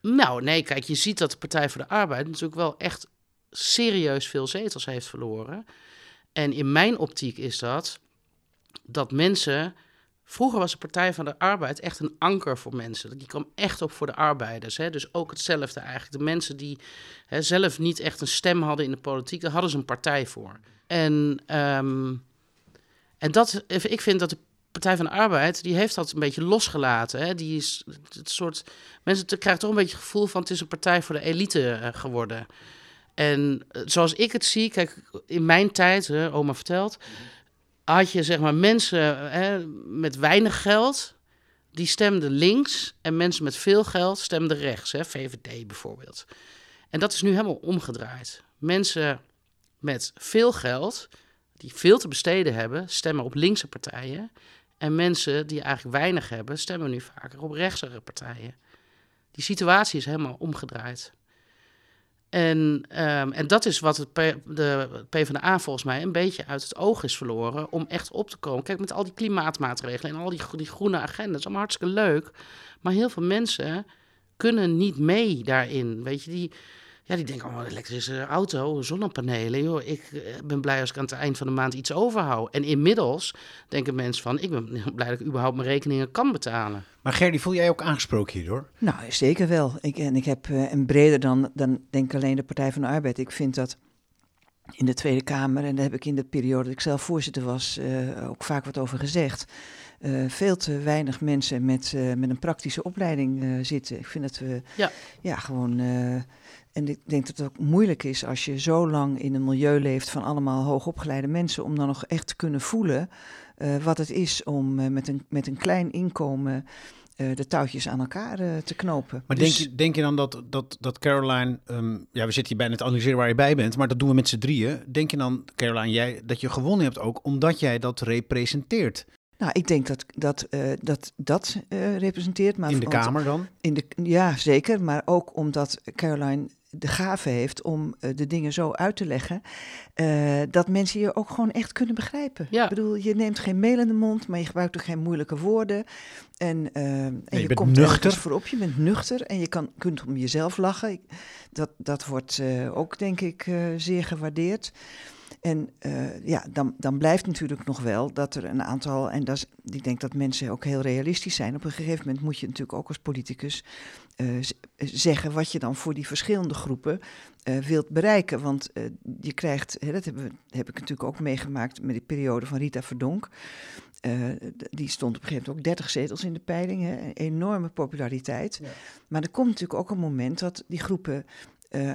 Nou, 0.00 0.42
nee, 0.42 0.62
kijk, 0.62 0.84
je 0.84 0.94
ziet 0.94 1.18
dat 1.18 1.30
de 1.30 1.36
Partij 1.36 1.68
voor 1.68 1.80
de 1.80 1.88
Arbeid 1.88 2.26
natuurlijk 2.26 2.54
wel 2.54 2.74
echt 2.78 3.06
serieus 3.50 4.26
veel 4.26 4.46
zetels 4.46 4.84
heeft 4.84 5.06
verloren. 5.06 5.66
En 6.32 6.52
in 6.52 6.72
mijn 6.72 6.98
optiek 6.98 7.38
is 7.38 7.58
dat 7.58 7.98
dat 8.82 9.12
mensen. 9.12 9.74
Vroeger 10.24 10.58
was 10.58 10.72
de 10.72 10.78
Partij 10.78 11.14
van 11.14 11.24
de 11.24 11.38
Arbeid 11.38 11.80
echt 11.80 11.98
een 11.98 12.14
anker 12.18 12.58
voor 12.58 12.76
mensen. 12.76 13.18
Die 13.18 13.28
kwam 13.28 13.48
echt 13.54 13.82
op 13.82 13.92
voor 13.92 14.06
de 14.06 14.14
arbeiders. 14.14 14.76
Hè? 14.76 14.90
Dus 14.90 15.14
ook 15.14 15.30
hetzelfde 15.30 15.80
eigenlijk. 15.80 16.12
De 16.12 16.24
mensen 16.24 16.56
die 16.56 16.78
hè, 17.26 17.42
zelf 17.42 17.78
niet 17.78 18.00
echt 18.00 18.20
een 18.20 18.26
stem 18.26 18.62
hadden 18.62 18.84
in 18.84 18.90
de 18.90 18.96
politiek, 18.96 19.40
daar 19.40 19.50
hadden 19.50 19.70
ze 19.70 19.76
een 19.76 19.84
partij 19.84 20.26
voor. 20.26 20.60
En 20.86 21.42
um, 21.56 22.22
en 23.22 23.32
dat, 23.32 23.64
ik 23.66 24.00
vind 24.00 24.20
dat 24.20 24.30
de 24.30 24.38
Partij 24.72 24.96
van 24.96 25.04
de 25.04 25.10
Arbeid, 25.10 25.62
die 25.62 25.74
heeft 25.74 25.94
dat 25.94 26.12
een 26.12 26.20
beetje 26.20 26.42
losgelaten. 26.42 27.20
Hè? 27.20 27.34
Die 27.34 27.56
is 27.56 27.84
het 28.12 28.30
soort, 28.30 28.64
mensen 29.02 29.26
krijgen 29.26 29.58
toch 29.58 29.70
een 29.70 29.76
beetje 29.76 29.94
het 29.94 30.04
gevoel 30.04 30.26
van 30.26 30.40
het 30.40 30.50
is 30.50 30.60
een 30.60 30.68
partij 30.68 31.02
voor 31.02 31.14
de 31.14 31.20
elite 31.20 31.78
uh, 31.82 31.88
geworden. 31.92 32.46
En 33.14 33.62
uh, 33.72 33.82
zoals 33.84 34.12
ik 34.12 34.32
het 34.32 34.44
zie, 34.44 34.70
kijk, 34.70 35.02
in 35.26 35.44
mijn 35.44 35.70
tijd, 35.70 36.06
hè, 36.06 36.32
oma 36.32 36.54
vertelt, 36.54 36.96
had 37.84 38.10
je 38.10 38.22
zeg 38.22 38.38
maar 38.38 38.54
mensen 38.54 39.30
hè, 39.30 39.66
met 39.86 40.16
weinig 40.16 40.62
geld, 40.62 41.14
die 41.70 41.86
stemden 41.86 42.30
links. 42.30 42.94
En 43.00 43.16
mensen 43.16 43.44
met 43.44 43.56
veel 43.56 43.84
geld 43.84 44.18
stemden 44.18 44.56
rechts, 44.56 44.92
hè, 44.92 45.04
VVD 45.04 45.66
bijvoorbeeld. 45.66 46.24
En 46.90 47.00
dat 47.00 47.12
is 47.12 47.22
nu 47.22 47.30
helemaal 47.30 47.54
omgedraaid. 47.62 48.42
Mensen 48.58 49.20
met 49.78 50.12
veel 50.14 50.52
geld, 50.52 51.08
die 51.62 51.74
veel 51.74 51.98
te 51.98 52.08
besteden 52.08 52.54
hebben, 52.54 52.88
stemmen 52.88 53.24
op 53.24 53.34
linkse 53.34 53.66
partijen. 53.66 54.30
En 54.78 54.94
mensen 54.94 55.46
die 55.46 55.60
eigenlijk 55.60 55.96
weinig 55.96 56.28
hebben, 56.28 56.58
stemmen 56.58 56.90
nu 56.90 57.00
vaker 57.00 57.42
op 57.42 57.50
rechtse 57.50 58.00
partijen. 58.04 58.54
Die 59.30 59.44
situatie 59.44 59.98
is 59.98 60.04
helemaal 60.04 60.36
omgedraaid. 60.38 61.12
En, 62.28 62.84
um, 62.90 63.32
en 63.32 63.46
dat 63.46 63.66
is 63.66 63.78
wat 63.78 63.96
het 63.96 64.12
P, 64.12 64.34
de 64.44 64.88
PvdA 65.08 65.58
volgens 65.58 65.84
mij 65.84 66.02
een 66.02 66.12
beetje 66.12 66.46
uit 66.46 66.62
het 66.62 66.76
oog 66.76 67.02
is 67.02 67.16
verloren 67.16 67.72
om 67.72 67.84
echt 67.88 68.10
op 68.10 68.30
te 68.30 68.36
komen. 68.36 68.62
Kijk, 68.62 68.78
met 68.78 68.92
al 68.92 69.04
die 69.04 69.12
klimaatmaatregelen 69.12 70.14
en 70.14 70.20
al 70.20 70.30
die, 70.30 70.40
die 70.56 70.66
groene 70.66 70.98
agenda, 70.98 71.38
is 71.38 71.44
allemaal 71.44 71.62
hartstikke 71.62 71.94
leuk. 71.94 72.30
Maar 72.80 72.92
heel 72.92 73.08
veel 73.08 73.22
mensen 73.22 73.86
kunnen 74.36 74.76
niet 74.76 74.98
mee 74.98 75.42
daarin. 75.44 76.02
Weet 76.02 76.22
je, 76.22 76.30
die, 76.30 76.52
ja, 77.04 77.16
die 77.16 77.24
denken, 77.24 77.48
oh, 77.48 77.62
elektrische 77.68 78.24
auto, 78.24 78.82
zonnepanelen. 78.82 79.62
Joh, 79.62 79.82
ik 79.86 80.02
eh, 80.12 80.20
ben 80.44 80.60
blij 80.60 80.80
als 80.80 80.90
ik 80.90 80.96
aan 80.96 81.04
het 81.04 81.12
eind 81.12 81.38
van 81.38 81.46
de 81.46 81.52
maand 81.52 81.74
iets 81.74 81.92
overhoud. 81.92 82.54
En 82.54 82.64
inmiddels 82.64 83.34
denken 83.68 83.94
mensen 83.94 84.22
van, 84.22 84.38
ik 84.38 84.50
ben 84.50 84.64
blij 84.94 85.08
dat 85.08 85.20
ik 85.20 85.26
überhaupt 85.26 85.56
mijn 85.56 85.68
rekeningen 85.68 86.10
kan 86.10 86.32
betalen. 86.32 86.84
Maar 87.02 87.12
Gerdy, 87.12 87.38
voel 87.38 87.54
jij 87.54 87.68
ook 87.68 87.82
aangesproken 87.82 88.38
hierdoor? 88.38 88.70
Nou, 88.78 88.96
zeker 89.08 89.48
wel. 89.48 89.72
Ik, 89.80 89.98
en 89.98 90.16
ik 90.16 90.24
heb, 90.24 90.48
uh, 90.48 90.72
en 90.72 90.86
breder 90.86 91.20
dan, 91.20 91.50
dan 91.54 91.80
denk 91.90 92.04
ik 92.04 92.14
alleen 92.14 92.36
de 92.36 92.42
Partij 92.42 92.72
van 92.72 92.82
de 92.82 92.88
Arbeid. 92.88 93.18
Ik 93.18 93.30
vind 93.30 93.54
dat 93.54 93.76
in 94.70 94.86
de 94.86 94.94
Tweede 94.94 95.22
Kamer, 95.22 95.64
en 95.64 95.74
daar 95.74 95.84
heb 95.84 95.94
ik 95.94 96.04
in 96.04 96.14
de 96.14 96.24
periode 96.24 96.64
dat 96.64 96.72
ik 96.72 96.80
zelf 96.80 97.02
voorzitter 97.02 97.42
was, 97.42 97.78
uh, 97.78 98.28
ook 98.28 98.44
vaak 98.44 98.64
wat 98.64 98.78
over 98.78 98.98
gezegd. 98.98 99.44
Uh, 100.00 100.28
veel 100.28 100.56
te 100.56 100.78
weinig 100.78 101.20
mensen 101.20 101.64
met, 101.64 101.92
uh, 101.96 102.14
met 102.14 102.30
een 102.30 102.38
praktische 102.38 102.82
opleiding 102.82 103.58
zitten. 103.66 103.98
Ik 103.98 104.06
vind 104.06 104.24
dat 104.24 104.38
we 104.38 104.62
ja. 104.76 104.90
ja 105.20 105.36
gewoon 105.36 105.80
en 106.72 106.88
ik 106.88 106.98
denk 107.04 107.26
dat 107.26 107.36
het 107.36 107.46
ook 107.46 107.58
moeilijk 107.58 108.02
is 108.02 108.24
als 108.24 108.44
je 108.44 108.58
zo 108.58 108.90
lang 108.90 109.20
in 109.22 109.34
een 109.34 109.44
milieu 109.44 109.80
leeft 109.80 110.10
van 110.10 110.22
allemaal 110.22 110.64
hoogopgeleide 110.64 111.26
mensen, 111.26 111.64
om 111.64 111.76
dan 111.76 111.86
nog 111.86 112.04
echt 112.04 112.26
te 112.26 112.36
kunnen 112.36 112.60
voelen 112.60 113.08
uh, 113.58 113.76
wat 113.76 113.98
het 113.98 114.10
is 114.10 114.44
om 114.44 114.78
uh, 114.78 114.86
met, 114.86 115.08
een, 115.08 115.26
met 115.28 115.46
een 115.46 115.56
klein 115.56 115.90
inkomen 115.90 116.66
uh, 117.16 117.36
de 117.36 117.46
touwtjes 117.46 117.88
aan 117.88 118.00
elkaar 118.00 118.36
te 118.64 118.74
knopen. 118.74 119.24
Maar 119.26 119.36
dus... 119.36 119.56
denk, 119.56 119.70
je, 119.70 119.76
denk 119.76 119.94
je 119.94 120.02
dan 120.02 120.16
dat, 120.16 120.42
dat, 120.50 120.76
dat 120.80 120.98
Caroline, 120.98 121.58
um, 121.66 122.06
ja, 122.12 122.26
we 122.26 122.32
zitten 122.32 122.46
hier 122.46 122.56
bijna 122.56 122.72
het 122.72 122.82
analyseren 122.82 123.18
waar 123.18 123.28
je 123.28 123.34
bij 123.34 123.54
bent, 123.54 123.76
maar 123.76 123.88
dat 123.88 123.98
doen 123.98 124.08
we 124.08 124.14
met 124.14 124.28
z'n 124.28 124.38
drieën. 124.38 124.82
Denk 124.86 125.10
je 125.10 125.16
dan, 125.16 125.44
Caroline, 125.54 125.90
jij, 125.90 126.20
dat 126.24 126.40
je 126.40 126.50
gewonnen 126.50 126.84
hebt 126.84 126.98
ook 126.98 127.20
omdat 127.22 127.60
jij 127.60 127.78
dat 127.78 128.00
representeert? 128.00 129.06
Nou, 129.42 129.54
ik 129.54 129.66
denk 129.66 129.86
dat 129.86 130.04
dat, 130.14 130.46
uh, 130.50 130.72
dat, 130.80 131.12
dat 131.16 131.56
uh, 131.68 131.98
representeert. 131.98 132.56
Maar 132.56 132.70
in 132.70 132.80
de 132.80 132.88
Kamer 132.88 133.24
dan? 133.24 133.46
In 133.60 133.74
de, 133.74 133.84
ja, 134.02 134.36
zeker. 134.36 134.82
Maar 134.82 135.02
ook 135.04 135.36
omdat 135.36 135.80
Caroline 135.94 136.48
de 136.74 136.86
gave 136.86 137.28
heeft 137.28 137.62
om 137.62 137.94
uh, 138.00 138.10
de 138.14 138.26
dingen 138.26 138.52
zo 138.52 138.70
uit 138.70 138.96
te 138.96 139.06
leggen, 139.06 139.42
uh, 139.94 140.42
dat 140.50 140.68
mensen 140.68 141.00
je 141.00 141.16
ook 141.16 141.30
gewoon 141.30 141.50
echt 141.50 141.72
kunnen 141.72 141.94
begrijpen. 141.94 142.46
Ja. 142.50 142.62
Ik 142.62 142.68
bedoel, 142.68 142.94
je 142.94 143.14
neemt 143.14 143.38
geen 143.38 143.60
mail 143.60 143.78
in 143.78 143.86
de 143.86 143.92
mond, 143.92 144.26
maar 144.26 144.38
je 144.38 144.46
gebruikt 144.46 144.76
ook 144.76 144.84
geen 144.84 145.02
moeilijke 145.02 145.36
woorden. 145.36 145.84
En, 146.36 146.58
uh, 146.72 147.04
en 147.04 147.22
je, 147.28 147.40
je 147.40 147.54
komt 147.54 147.76
nuchter 147.76 148.12
voorop, 148.12 148.46
je 148.46 148.56
bent 148.56 148.78
nuchter 148.78 149.22
en 149.22 149.38
je 149.38 149.48
kan, 149.48 149.70
kunt 149.78 150.04
om 150.04 150.16
jezelf 150.16 150.56
lachen. 150.56 150.90
Ik, 150.90 151.00
dat, 151.50 151.70
dat 151.76 152.06
wordt 152.06 152.42
ook, 152.74 152.98
denk 152.98 153.20
ik, 153.20 153.46
zeer 153.76 154.04
gewaardeerd. 154.04 154.72
En 155.42 155.70
uh, 155.86 156.24
ja, 156.24 156.44
dan, 156.50 156.74
dan 156.78 156.98
blijft 156.98 157.26
natuurlijk 157.26 157.64
nog 157.64 157.80
wel 157.80 158.12
dat 158.12 158.34
er 158.34 158.44
een 158.44 158.62
aantal, 158.62 159.10
en 159.10 159.24
dat 159.24 159.36
is, 159.36 159.46
ik 159.64 159.84
denk 159.84 160.00
dat 160.00 160.14
mensen 160.14 160.50
ook 160.50 160.64
heel 160.64 160.80
realistisch 160.80 161.34
zijn. 161.34 161.54
Op 161.54 161.64
een 161.64 161.70
gegeven 161.70 162.06
moment 162.06 162.24
moet 162.24 162.38
je 162.38 162.46
natuurlijk 162.46 162.78
ook 162.78 162.88
als 162.88 162.98
politicus 162.98 163.64
uh, 164.16 164.44
zeggen 164.76 165.32
wat 165.32 165.52
je 165.52 165.58
dan 165.58 165.74
voor 165.74 165.94
die 165.94 166.06
verschillende 166.06 166.54
groepen 166.54 167.00
uh, 167.44 167.58
wilt 167.58 167.88
bereiken. 167.88 168.40
Want 168.40 168.70
je 169.20 169.32
krijgt, 169.32 169.76
hè, 169.80 169.92
dat 169.92 170.04
hebben, 170.04 170.38
heb 170.48 170.68
ik 170.68 170.74
natuurlijk 170.74 171.08
ook 171.08 171.20
meegemaakt 171.20 171.82
met 171.82 171.92
die 171.92 172.04
periode 172.06 172.46
van 172.46 172.58
Rita 172.58 172.82
Verdonk. 172.82 173.28
die 174.70 174.88
stond 174.88 175.16
op 175.16 175.22
een 175.22 175.28
gegeven 175.28 175.48
moment 175.48 175.48
ook 175.48 175.64
30 175.64 175.90
zetels 175.90 176.24
in 176.24 176.32
de 176.32 176.40
peiling, 176.40 176.82
hè, 176.82 176.98
een 176.98 177.12
enorme 177.12 177.68
populariteit. 177.68 178.58
Ja. 178.62 178.68
Maar 179.08 179.22
er 179.22 179.30
komt 179.30 179.48
natuurlijk 179.48 179.80
ook 179.80 179.90
een 179.90 179.98
moment 179.98 180.38
dat 180.38 180.64
die 180.66 180.80
groepen 180.80 181.26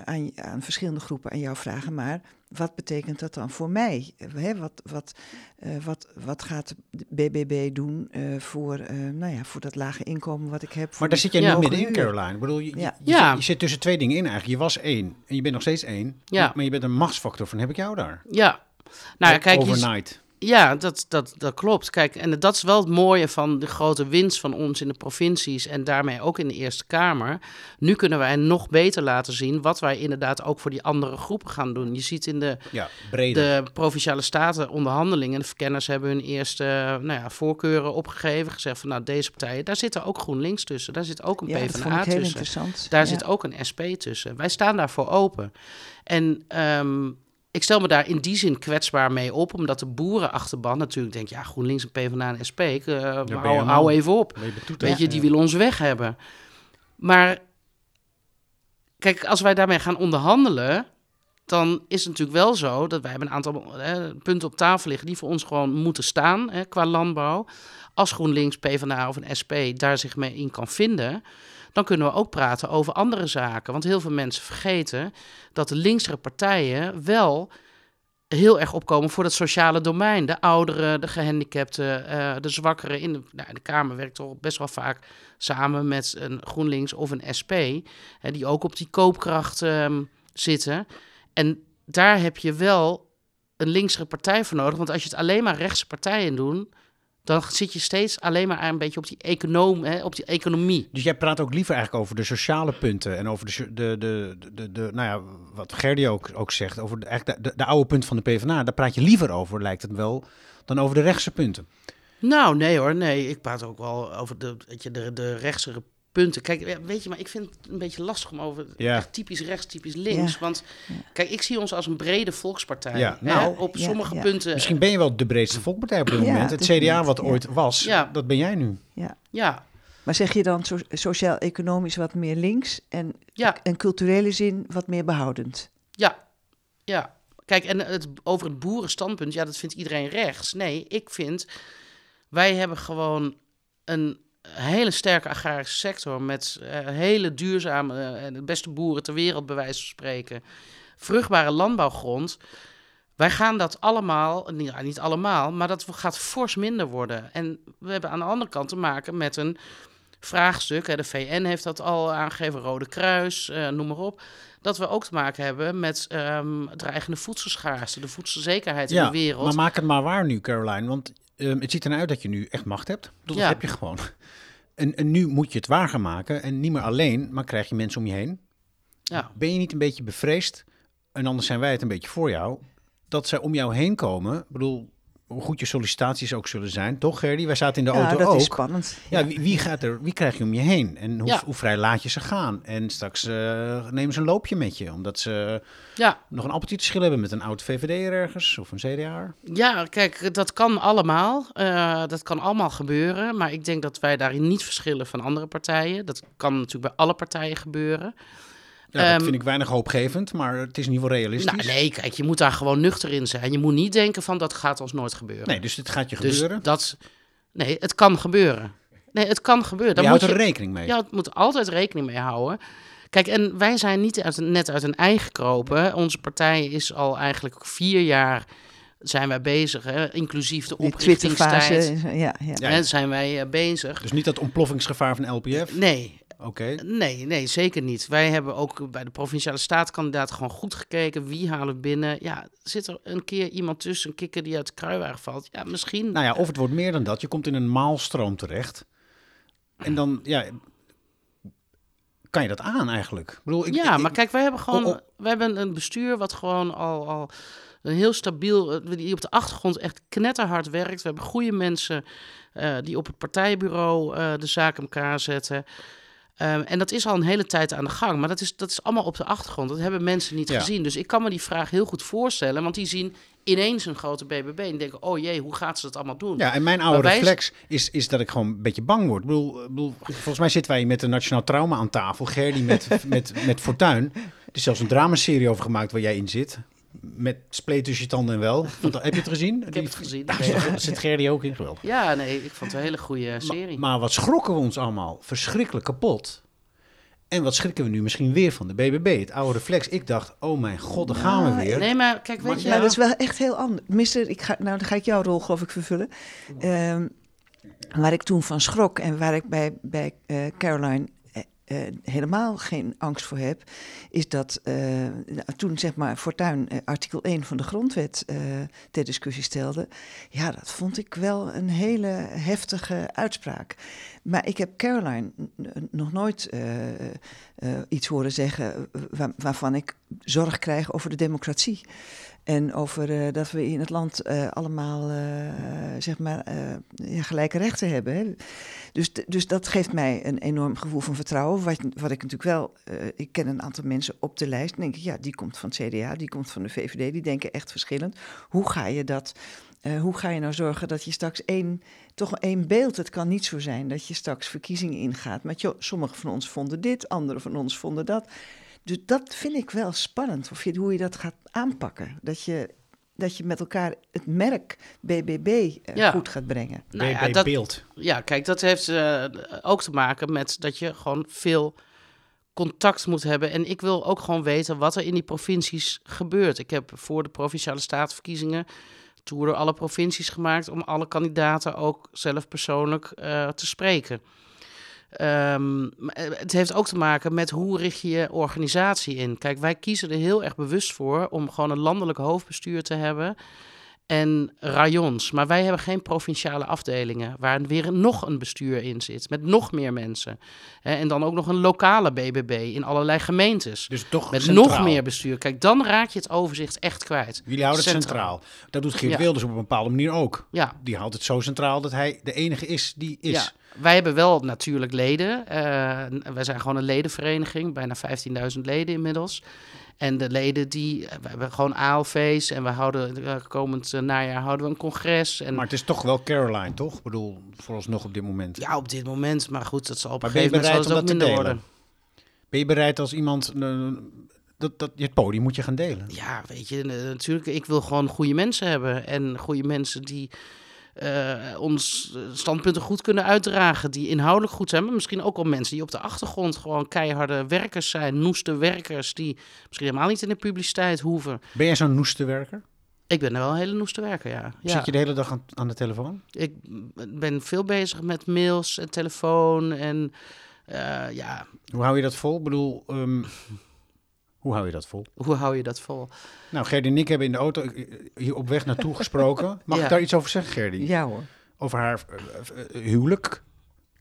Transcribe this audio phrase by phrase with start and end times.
[0.03, 4.11] aan, aan, verschillende groepen aan jou vragen, maar wat betekent dat dan voor mij?
[4.17, 5.15] Hè, wat, wat,
[5.59, 8.79] uh, wat, wat gaat de BBB doen uh, voor,
[9.13, 10.99] nou ja, voor dat lage inkomen wat ik heb?
[10.99, 12.33] Maar daar zit jij niet middenin, Caroline.
[12.33, 12.95] Ik bedoel, je, ja.
[13.03, 14.53] Je, je, je, zit tussen twee dingen in eigenlijk.
[14.53, 16.51] Je was één en je bent nog steeds één, ja.
[16.55, 18.21] maar je bent een machtsfactor van heb ik jou daar.
[18.29, 18.59] Ja,
[19.17, 20.21] nou kijk, overnight.
[20.39, 21.89] Ja, dat, dat, dat klopt.
[21.89, 24.93] Kijk, en dat is wel het mooie van de grote winst van ons in de
[24.93, 27.39] provincies en daarmee ook in de Eerste Kamer.
[27.79, 31.49] Nu kunnen wij nog beter laten zien wat wij inderdaad ook voor die andere groepen
[31.49, 31.93] gaan doen.
[31.93, 36.63] Je ziet in de, ja, de provinciale staten onderhandelingen, de verkenners hebben hun eerste
[37.01, 40.93] nou ja, voorkeuren opgegeven, gezegd van nou deze partijen, daar zit er ook GroenLinks tussen,
[40.93, 43.05] daar zit ook een ja, PvdA tussen, daar ja.
[43.05, 44.35] zit ook een SP tussen.
[44.35, 45.53] Wij staan daarvoor open.
[46.03, 46.43] En
[46.79, 47.17] um,
[47.57, 51.29] ik stel me daar in die zin kwetsbaar mee op, omdat de boerenachterban natuurlijk denkt,
[51.29, 54.39] ja, GroenLinks en PvdA en SP, uh, ja, hou, hou, even op.
[54.77, 56.17] Weet je, die willen ons weg hebben.
[56.95, 57.37] Maar
[58.99, 60.85] kijk, als wij daarmee gaan onderhandelen,
[61.45, 64.89] dan is het natuurlijk wel zo dat wij hebben een aantal hè, punten op tafel
[64.89, 67.45] liggen die voor ons gewoon moeten staan hè, qua landbouw.
[67.93, 71.23] Als GroenLinks, PvdA of een SP daar zich mee in kan vinden,
[71.71, 73.71] dan kunnen we ook praten over andere zaken.
[73.71, 75.13] Want heel veel mensen vergeten
[75.53, 77.51] dat de linkse partijen wel
[78.27, 80.25] heel erg opkomen voor het sociale domein.
[80.25, 82.99] De ouderen, de gehandicapten, uh, de zwakkeren.
[82.99, 84.99] In de, nou, de Kamer werkt toch best wel vaak
[85.37, 87.51] samen met een GroenLinks of een SP,
[88.19, 90.87] hè, die ook op die koopkracht um, zitten.
[91.33, 93.11] En daar heb je wel
[93.57, 94.77] een linkse partij voor nodig.
[94.77, 96.67] Want als je het alleen maar rechtse partijen doet,
[97.27, 100.87] dan zit je steeds alleen maar een beetje op die, econoom, hè, op die economie.
[100.91, 104.37] Dus jij praat ook liever eigenlijk over de sociale punten en over de, de, de,
[104.53, 105.21] de, de nou ja,
[105.53, 108.63] wat Gerdy ook, ook zegt, over de, eigenlijk de, de, oude punten van de PvdA.
[108.63, 110.23] Daar praat je liever over, lijkt het wel,
[110.65, 111.67] dan over de rechtse punten.
[112.19, 113.27] Nou, nee hoor, nee.
[113.27, 115.83] Ik praat ook wel over de, weet je, de, de rechtse
[116.21, 116.41] punten.
[116.41, 118.95] Kijk, weet je, maar ik vind het een beetje lastig om over ja.
[118.95, 120.33] echt typisch rechts, typisch links.
[120.33, 120.39] Ja.
[120.39, 120.63] Want
[121.13, 122.99] kijk, ik zie ons als een brede volkspartij.
[122.99, 124.21] Ja, hè, nou, op ja, sommige ja.
[124.21, 124.53] punten.
[124.53, 126.49] Misschien ben je wel de breedste volkpartij op dit Ja, moment.
[126.49, 127.23] Het CDA niet, wat ja.
[127.23, 128.09] ooit was, Ja.
[128.13, 128.77] dat ben jij nu.
[128.93, 129.17] Ja.
[129.29, 129.65] Ja,
[130.03, 134.87] Maar zeg je dan so- sociaal-economisch wat meer links en ja, in culturele zin wat
[134.87, 135.69] meer behoudend?
[135.91, 136.27] ja,
[136.83, 137.15] ja.
[137.45, 140.53] Kijk, en het, over het boerenstandpunt, ja, dat vindt iedereen rechts.
[140.53, 141.47] Nee, ik vind,
[142.29, 143.35] wij hebben gewoon
[143.85, 144.17] een
[144.49, 149.45] hele sterke agrarische sector met eh, hele duurzame eh, en de beste boeren ter wereld,
[149.45, 150.43] bij wijze van spreken.
[150.95, 152.37] Vruchtbare landbouwgrond.
[153.15, 157.33] Wij gaan dat allemaal, niet, ja, niet allemaal, maar dat gaat fors minder worden.
[157.33, 159.57] En we hebben aan de andere kant te maken met een
[160.19, 160.87] vraagstuk.
[160.87, 164.21] Hè, de VN heeft dat al aangegeven, Rode Kruis, eh, noem maar op.
[164.61, 169.45] Dat we ook te maken hebben met ehm dreigende voedselschaarste, de voedselzekerheid in de wereld.
[169.45, 170.87] maar maak het maar waar nu, Caroline.
[170.87, 173.11] Want ehm, het ziet ernaar uit dat je nu echt macht hebt.
[173.25, 173.47] Dat Ja.
[173.47, 173.97] heb je gewoon.
[174.75, 176.41] En, en nu moet je het waar gaan maken.
[176.43, 178.39] En niet meer alleen, maar krijg je mensen om je heen.
[179.03, 179.31] Ja.
[179.35, 180.63] Ben je niet een beetje bevreesd,
[181.11, 182.59] en anders zijn wij het een beetje voor jou,
[183.07, 184.39] dat zij om jou heen komen?
[184.39, 184.89] Ik bedoel,
[185.27, 187.45] hoe goed je sollicitaties ook zullen zijn, toch Gerdy?
[187.45, 188.39] Wij zaten in de ja, auto dat ook.
[188.39, 188.97] is spannend.
[189.09, 190.97] Ja, wie, wie, gaat er, wie krijg je om je heen?
[190.97, 191.41] En hoe, Ja.
[191.45, 192.63] hoe vrij laat je ze gaan?
[192.65, 195.61] En straks eh, nemen ze een loopje met je, omdat ze
[195.95, 199.33] ja, nog een appeltje te schillen hebben met een oud VVD'er ergens of een CDA.
[199.53, 201.45] Ja, kijk, dat kan allemaal.
[201.53, 203.37] Eh, dat kan allemaal gebeuren.
[203.37, 206.05] Maar ik denk dat wij daarin niet verschillen van andere partijen.
[206.05, 208.15] Dat kan natuurlijk bij alle partijen gebeuren.
[208.89, 211.65] Ja, dat Ehm, vind ik weinig hoopgevend, maar het is in ieder geval realistisch.
[211.65, 213.51] Nou, nee, kijk, je moet daar gewoon nuchter in zijn.
[213.51, 215.47] Je moet niet denken van dat gaat ons nooit gebeuren.
[215.47, 216.63] Nee, dus het gaat je dus gebeuren.
[216.63, 216.97] dat,
[217.51, 218.71] nee, het kan gebeuren.
[219.11, 219.95] Nee, het kan gebeuren.
[219.95, 220.87] je Daar houdt moet er je, rekening mee.
[220.87, 222.59] ja, het moet altijd rekening mee houden.
[223.09, 225.93] Kijk, en wij zijn niet uit, net uit een ei gekropen.
[225.93, 228.45] Onze partij is al eigenlijk vier jaar
[228.99, 231.93] zijn wij bezig, hè, inclusief de oprichtingstijd.
[232.13, 232.81] Ja, ja.
[232.81, 234.01] Zijn wij eh, bezig.
[234.01, 235.75] Dus niet dat ontploffingsgevaar van LPF?
[235.75, 236.63] Nee, Oké.
[236.83, 238.07] nee, nee, zeker niet.
[238.07, 241.25] Wij hebben ook bij de provinciale staatkandidaat gewoon goed gekeken.
[241.25, 242.17] Wie halen we binnen?
[242.21, 245.47] Ja, zit er een keer iemand tussen, een kikker die uit de kruiwagen valt?
[245.51, 246.11] Ja, misschien.
[246.11, 247.21] Nou ja, of het wordt meer dan dat.
[247.21, 248.85] Je komt in een maalstroom terecht.
[249.77, 250.45] En dan, ja,
[252.29, 253.31] kan je dat aan eigenlijk?
[253.31, 254.97] Ik bedoel, ik, ja, ik- maar kijk, wij hebben gewoon Oh, oh.
[255.17, 257.29] wij hebben een bestuur wat gewoon al, al
[257.81, 261.01] een heel stabiel, eh, die op de achtergrond echt knetterhard werkt.
[261.01, 262.05] We hebben goede mensen
[262.53, 265.63] eh, die op het partijbureau eh, de zaak elkaar zetten.
[266.37, 268.69] Ehm, en dat is al een hele tijd aan de gang, maar dat is, dat
[268.69, 269.69] is allemaal op de achtergrond.
[269.69, 270.59] Dat hebben mensen niet Ja.
[270.59, 270.83] gezien.
[270.83, 274.25] Dus ik kan me die vraag heel goed voorstellen, want die zien ineens een grote
[274.25, 276.37] BBB en denken: oh jee, hoe gaat ze dat allemaal doen?
[276.37, 279.21] Ja, en mijn oude reflex is, is dat ik gewoon een beetje bang word.
[279.21, 282.25] Ik bedoel, ik bedoel, volgens mij zitten wij met een nationaal trauma aan tafel.
[282.25, 284.11] Gerdy met, met, met Fortuin.
[284.13, 286.59] Er is zelfs een dramaserie over gemaakt waar jij in zit.
[287.01, 288.65] Met spleet tussen je tanden en wel.
[288.81, 289.67] Want, heb je het gezien?
[289.67, 290.25] Ik heb het gezien.
[290.25, 290.59] Daar Nee.
[290.59, 291.55] zit- zit Gerdy ook in.
[291.55, 291.81] Geweldig.
[291.83, 293.77] Ja, nee, ik vond het een hele goede Ma- serie.
[293.77, 295.17] Maar, wat schrokken we ons allemaal?
[295.21, 296.45] Verschrikkelijk kapot.
[297.27, 299.19] En wat schrikken we nu misschien weer van de BBB?
[299.19, 299.87] Het oude reflex.
[299.87, 301.77] Ik dacht, oh mijn god, daar gaan we weer.
[301.79, 302.67] Nee, maar kijk, weet Maar- je...
[302.69, 303.81] Nou, dat is wel echt heel anders.
[303.87, 306.09] Mister, ik ga, nou, dan ga ik jouw rol geloof ik vervullen.
[306.59, 307.07] Ehm,
[307.97, 311.07] waar ik toen van schrok en waar ik bij, bij eh, Caroline
[311.67, 313.63] eh, helemaal geen angst voor heb,
[314.09, 315.07] is dat eh,
[315.55, 318.25] toen zeg maar Fortuyn eh, artikel 1 van de grondwet
[318.91, 319.87] ter discussie stelde.
[320.29, 323.75] Ja, dat vond ik wel een hele heftige uitspraak.
[324.27, 325.31] Maar ik heb Caroline
[325.91, 327.15] nog nooit eh, eh,
[327.89, 331.81] iets horen zeggen waar- waarvan ik zorg krijg over de democratie.
[332.43, 335.17] En over eh, dat we in het land eh, allemaal eh,
[335.99, 338.13] zeg maar, eh, gelijke rechten hebben.
[338.15, 338.35] Hè.
[338.91, 341.63] Dus, dus dat geeft mij een enorm gevoel van vertrouwen.
[341.63, 344.75] Wat, wat ik natuurlijk wel, eh, ik ken een aantal mensen op de lijst.
[344.75, 347.21] En denk ik, ja, die komt van het CDA, die komt van de VVD, die
[347.21, 348.15] denken echt verschillend.
[348.49, 349.31] Hoe ga je dat?
[349.87, 351.81] Eh, hoe ga je nou zorgen dat je straks één,
[352.15, 355.43] toch één beeld, het kan niet zo zijn dat je straks verkiezingen ingaat.
[355.43, 358.27] Maar joh, sommigen van ons vonden dit, anderen van ons vonden dat.
[358.83, 362.19] Dus dat vind ik wel spannend, of je, hoe je dat gaat aanpakken.
[362.21, 362.75] Dat je
[363.15, 366.11] dat je met elkaar het merk BBB eh, Ja.
[366.11, 366.83] goed gaat brengen.
[366.89, 367.83] Nou ja, dat, Beeld.
[367.95, 369.25] Ja, kijk, dat heeft eh,
[369.61, 371.75] ook te maken met dat je gewoon veel
[372.53, 373.51] contact moet hebben.
[373.51, 376.57] En ik wil ook gewoon weten wat er in die provincies gebeurt.
[376.59, 378.65] Ik heb voor de provinciale statenverkiezingen
[379.27, 384.21] tour door alle provincies gemaakt om alle kandidaten ook zelf persoonlijk eh, te spreken.
[385.09, 389.37] Ehm, eh, het heeft ook te maken met hoe richt je je organisatie in.
[389.37, 393.35] Kijk, wij kiezen er heel erg bewust voor om gewoon een landelijk hoofdbestuur te hebben
[394.07, 395.31] en rayons.
[395.31, 399.71] Maar wij hebben geen provinciale afdelingen waar weer nog een bestuur in zit met nog
[399.71, 400.39] meer mensen.
[400.81, 403.87] En dan ook nog een lokale BBB in allerlei gemeentes.
[403.87, 404.65] Dus toch Met centraal.
[404.67, 405.37] nog meer bestuur.
[405.37, 407.41] Kijk, dan raak je het overzicht echt kwijt.
[407.45, 408.39] Jullie houden het Centraal.
[408.39, 408.67] centraal.
[408.69, 409.17] Dat doet Geert Ja.
[409.17, 410.47] Wilders op een bepaalde manier ook.
[410.51, 413.31] Ja, Die houdt het zo centraal dat hij de enige is die is.
[413.31, 413.51] Ja,
[413.81, 415.47] wij hebben wel natuurlijk leden.
[415.47, 419.43] Eh, wij zijn gewoon een ledenvereniging, bijna 15.000 leden inmiddels.
[419.97, 424.41] En de leden die, we hebben gewoon ALV's en we houden eh, komend eh, najaar
[424.41, 425.41] houden we een congres.
[425.41, 426.97] En Maar het is toch wel Caroline, toch?
[426.97, 428.57] Ik bedoel, vooralsnog op dit moment.
[428.57, 431.03] ja, op dit moment, maar goed, dat zal op Maar een je gegeven moment ook
[431.03, 431.35] minder delen?
[431.43, 431.61] worden.
[432.49, 433.53] Ben je bereid als iemand...
[433.59, 433.87] eh,
[434.57, 436.05] dat, dat, het podium moet je gaan delen.
[436.07, 439.07] Ja, weet je, eh, natuurlijk, ik wil gewoon goede mensen hebben.
[439.07, 440.37] En goede mensen die eh,
[441.59, 443.91] ons eh, standpunten goed kunnen uitdragen.
[443.91, 444.83] Die inhoudelijk goed zijn.
[444.83, 448.19] Maar misschien ook wel mensen die op de achtergrond gewoon keiharde werkers zijn.
[448.19, 449.37] Noeste werkers die
[449.67, 451.41] misschien helemaal niet in de publiciteit hoeven.
[451.53, 452.61] Ben jij zo'n noeste werker?
[453.07, 454.53] Ik ben wel een hele noeste werker, ja.
[454.61, 454.71] ja.
[454.71, 456.21] Zit je de hele dag aan, aan de telefoon?
[456.31, 456.53] Ik
[457.09, 460.13] ben veel bezig met mails en telefoon en
[460.65, 462.37] eh, ja, Hoe hou je dat vol?
[462.37, 463.23] Ik bedoel, ehm,
[464.47, 465.05] hoe hou je dat vol?
[465.13, 466.07] hoe hou je dat vol?
[466.49, 467.83] Nou, Gerdy en ik hebben in de auto eh,
[468.15, 469.61] hier op weg naartoe gesproken.
[469.65, 469.83] Mag Ja.
[469.83, 470.77] ik daar iets over zeggen, Gerdy?
[470.77, 471.23] Ja hoor.
[471.57, 472.19] Over haar eh,
[472.75, 473.43] eh, huwelijk.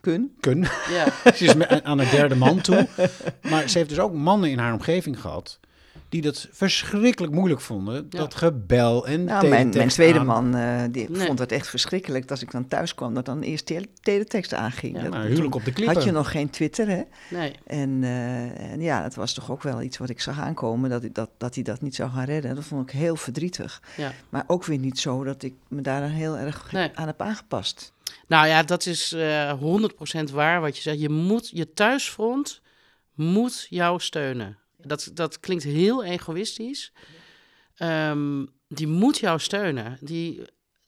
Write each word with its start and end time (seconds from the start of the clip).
Kun. 0.00 0.36
Kun. 0.40 0.66
Ja, 0.90 1.06
Ze 1.34 1.44
is 1.44 1.82
aan 1.82 1.98
een 1.98 2.10
derde 2.10 2.34
man 2.34 2.60
toe. 2.60 2.88
Maar 3.50 3.68
ze 3.68 3.78
heeft 3.78 3.90
dus 3.90 3.98
ook 3.98 4.12
mannen 4.12 4.50
in 4.50 4.58
haar 4.58 4.72
omgeving 4.72 5.20
gehad. 5.20 5.60
Die 6.08 6.22
dat 6.22 6.48
verschrikkelijk 6.52 7.32
moeilijk 7.32 7.60
vonden. 7.60 7.94
Ja. 7.94 8.18
Dat 8.18 8.34
gebel 8.34 9.06
en 9.06 9.24
Nou, 9.24 9.48
mijn, 9.48 9.68
mijn 9.68 9.88
tweede 9.88 10.18
aan. 10.18 10.26
man 10.26 10.54
eh, 10.54 10.82
die 10.90 11.10
Nee. 11.10 11.26
vond 11.26 11.38
het 11.38 11.52
echt 11.52 11.68
verschrikkelijk 11.68 12.22
dat 12.22 12.30
als 12.30 12.42
ik 12.42 12.50
dan 12.50 12.68
thuis 12.68 12.94
kwam, 12.94 13.14
dat 13.14 13.24
dan 13.24 13.40
eerst 13.42 13.66
tele 13.66 13.86
teletext 14.00 14.54
aanging. 14.54 14.96
Ja, 14.96 15.02
Dat- 15.02 15.12
Nou, 15.12 15.26
huwelijk 15.28 15.54
op 15.54 15.64
de 15.64 15.72
klippen. 15.72 15.94
had 15.96 16.04
je 16.04 16.10
nog 16.12 16.30
geen 16.30 16.50
Twitter, 16.50 16.88
hè? 16.88 17.02
nee. 17.30 17.52
En, 17.66 17.98
eh, 18.04 18.70
en 18.72 18.80
ja, 18.80 19.02
dat 19.02 19.14
was 19.14 19.32
toch 19.34 19.50
ook 19.50 19.62
wel 19.62 19.82
iets 19.82 19.98
wat 19.98 20.08
ik 20.08 20.20
zag 20.20 20.40
aankomen, 20.40 20.90
dat, 20.90 21.00
hij- 21.02 21.12
dat, 21.12 21.30
dat 21.38 21.54
hij 21.54 21.64
dat 21.64 21.80
niet 21.80 21.94
zou 21.94 22.10
gaan 22.10 22.24
redden. 22.24 22.54
Dat 22.54 22.64
vond 22.64 22.90
ik 22.90 22.96
heel 22.98 23.16
verdrietig. 23.16 23.82
Ja. 23.96 24.12
Maar 24.28 24.44
ook 24.46 24.64
weer 24.64 24.78
niet 24.78 24.98
zo 24.98 25.24
dat 25.24 25.42
ik 25.42 25.54
me 25.68 25.80
daar 25.82 26.00
dan 26.00 26.10
heel 26.10 26.36
erg 26.36 26.72
Nee. 26.72 26.90
aan 26.94 27.06
heb 27.06 27.20
aangepast. 27.22 27.92
Nou 28.28 28.46
ja, 28.46 28.62
dat 28.62 28.86
is 28.86 29.12
eh 29.12 29.52
100% 29.52 30.30
waar 30.30 30.60
wat 30.60 30.76
je 30.76 30.82
zegt. 30.82 31.00
Je 31.00 31.08
moet, 31.08 31.50
je 31.52 31.72
thuisfront 31.72 32.60
moet 33.14 33.66
jou 33.70 34.00
steunen. 34.00 34.58
Dat, 34.86 35.10
dat 35.14 35.40
klinkt 35.40 35.64
heel 35.64 36.04
egoïstisch. 36.04 36.92
Ehm, 37.76 38.44
die 38.68 38.86
moet 38.86 39.18
jou 39.18 39.38
steunen. 39.38 39.98
Die, 40.00 40.42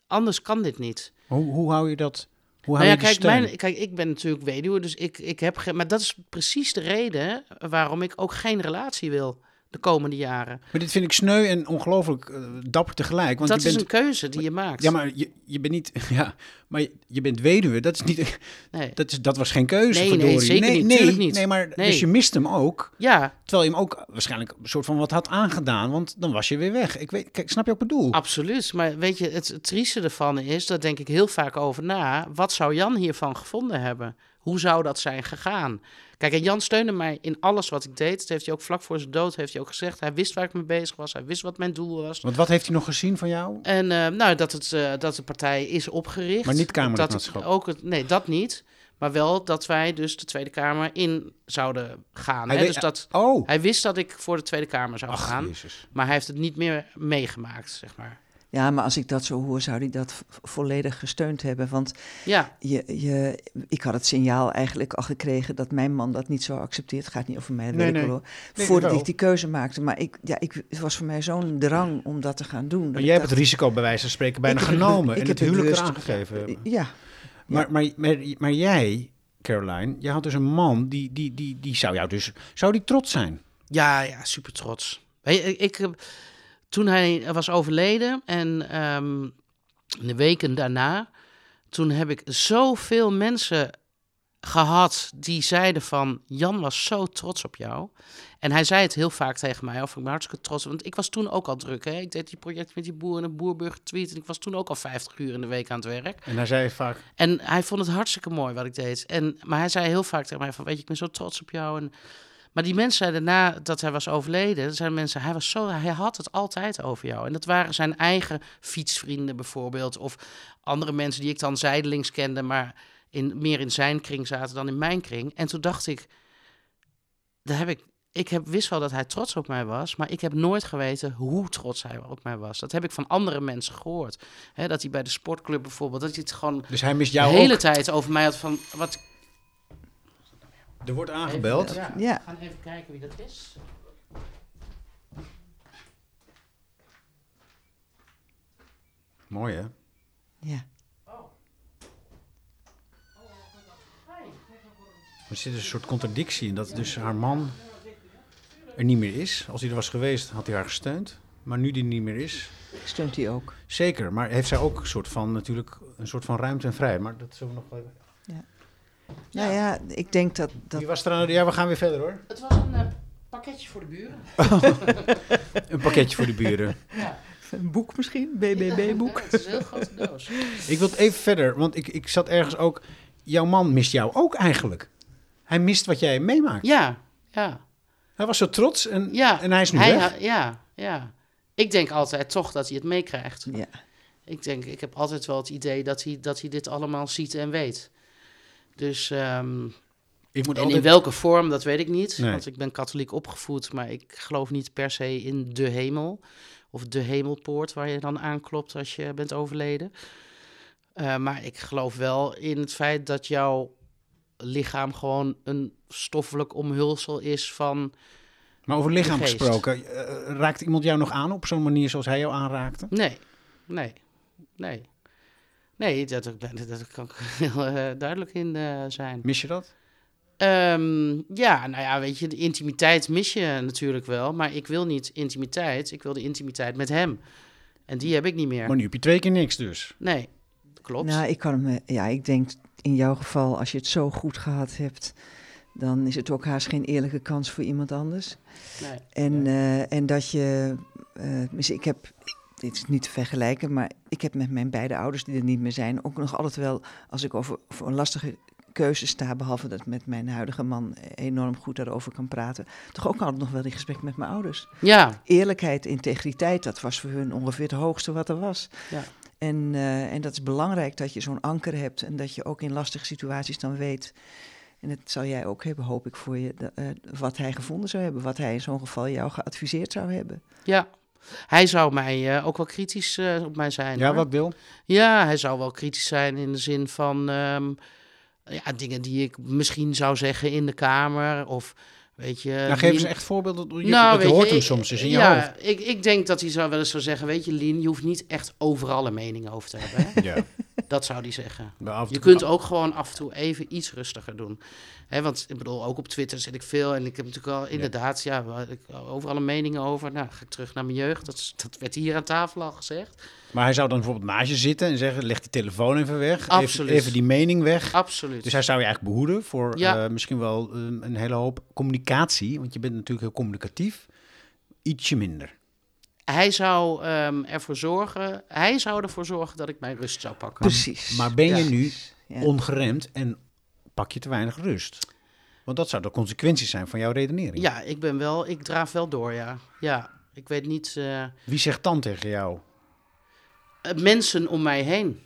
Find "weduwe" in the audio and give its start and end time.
4.42-4.80, 17.40-17.80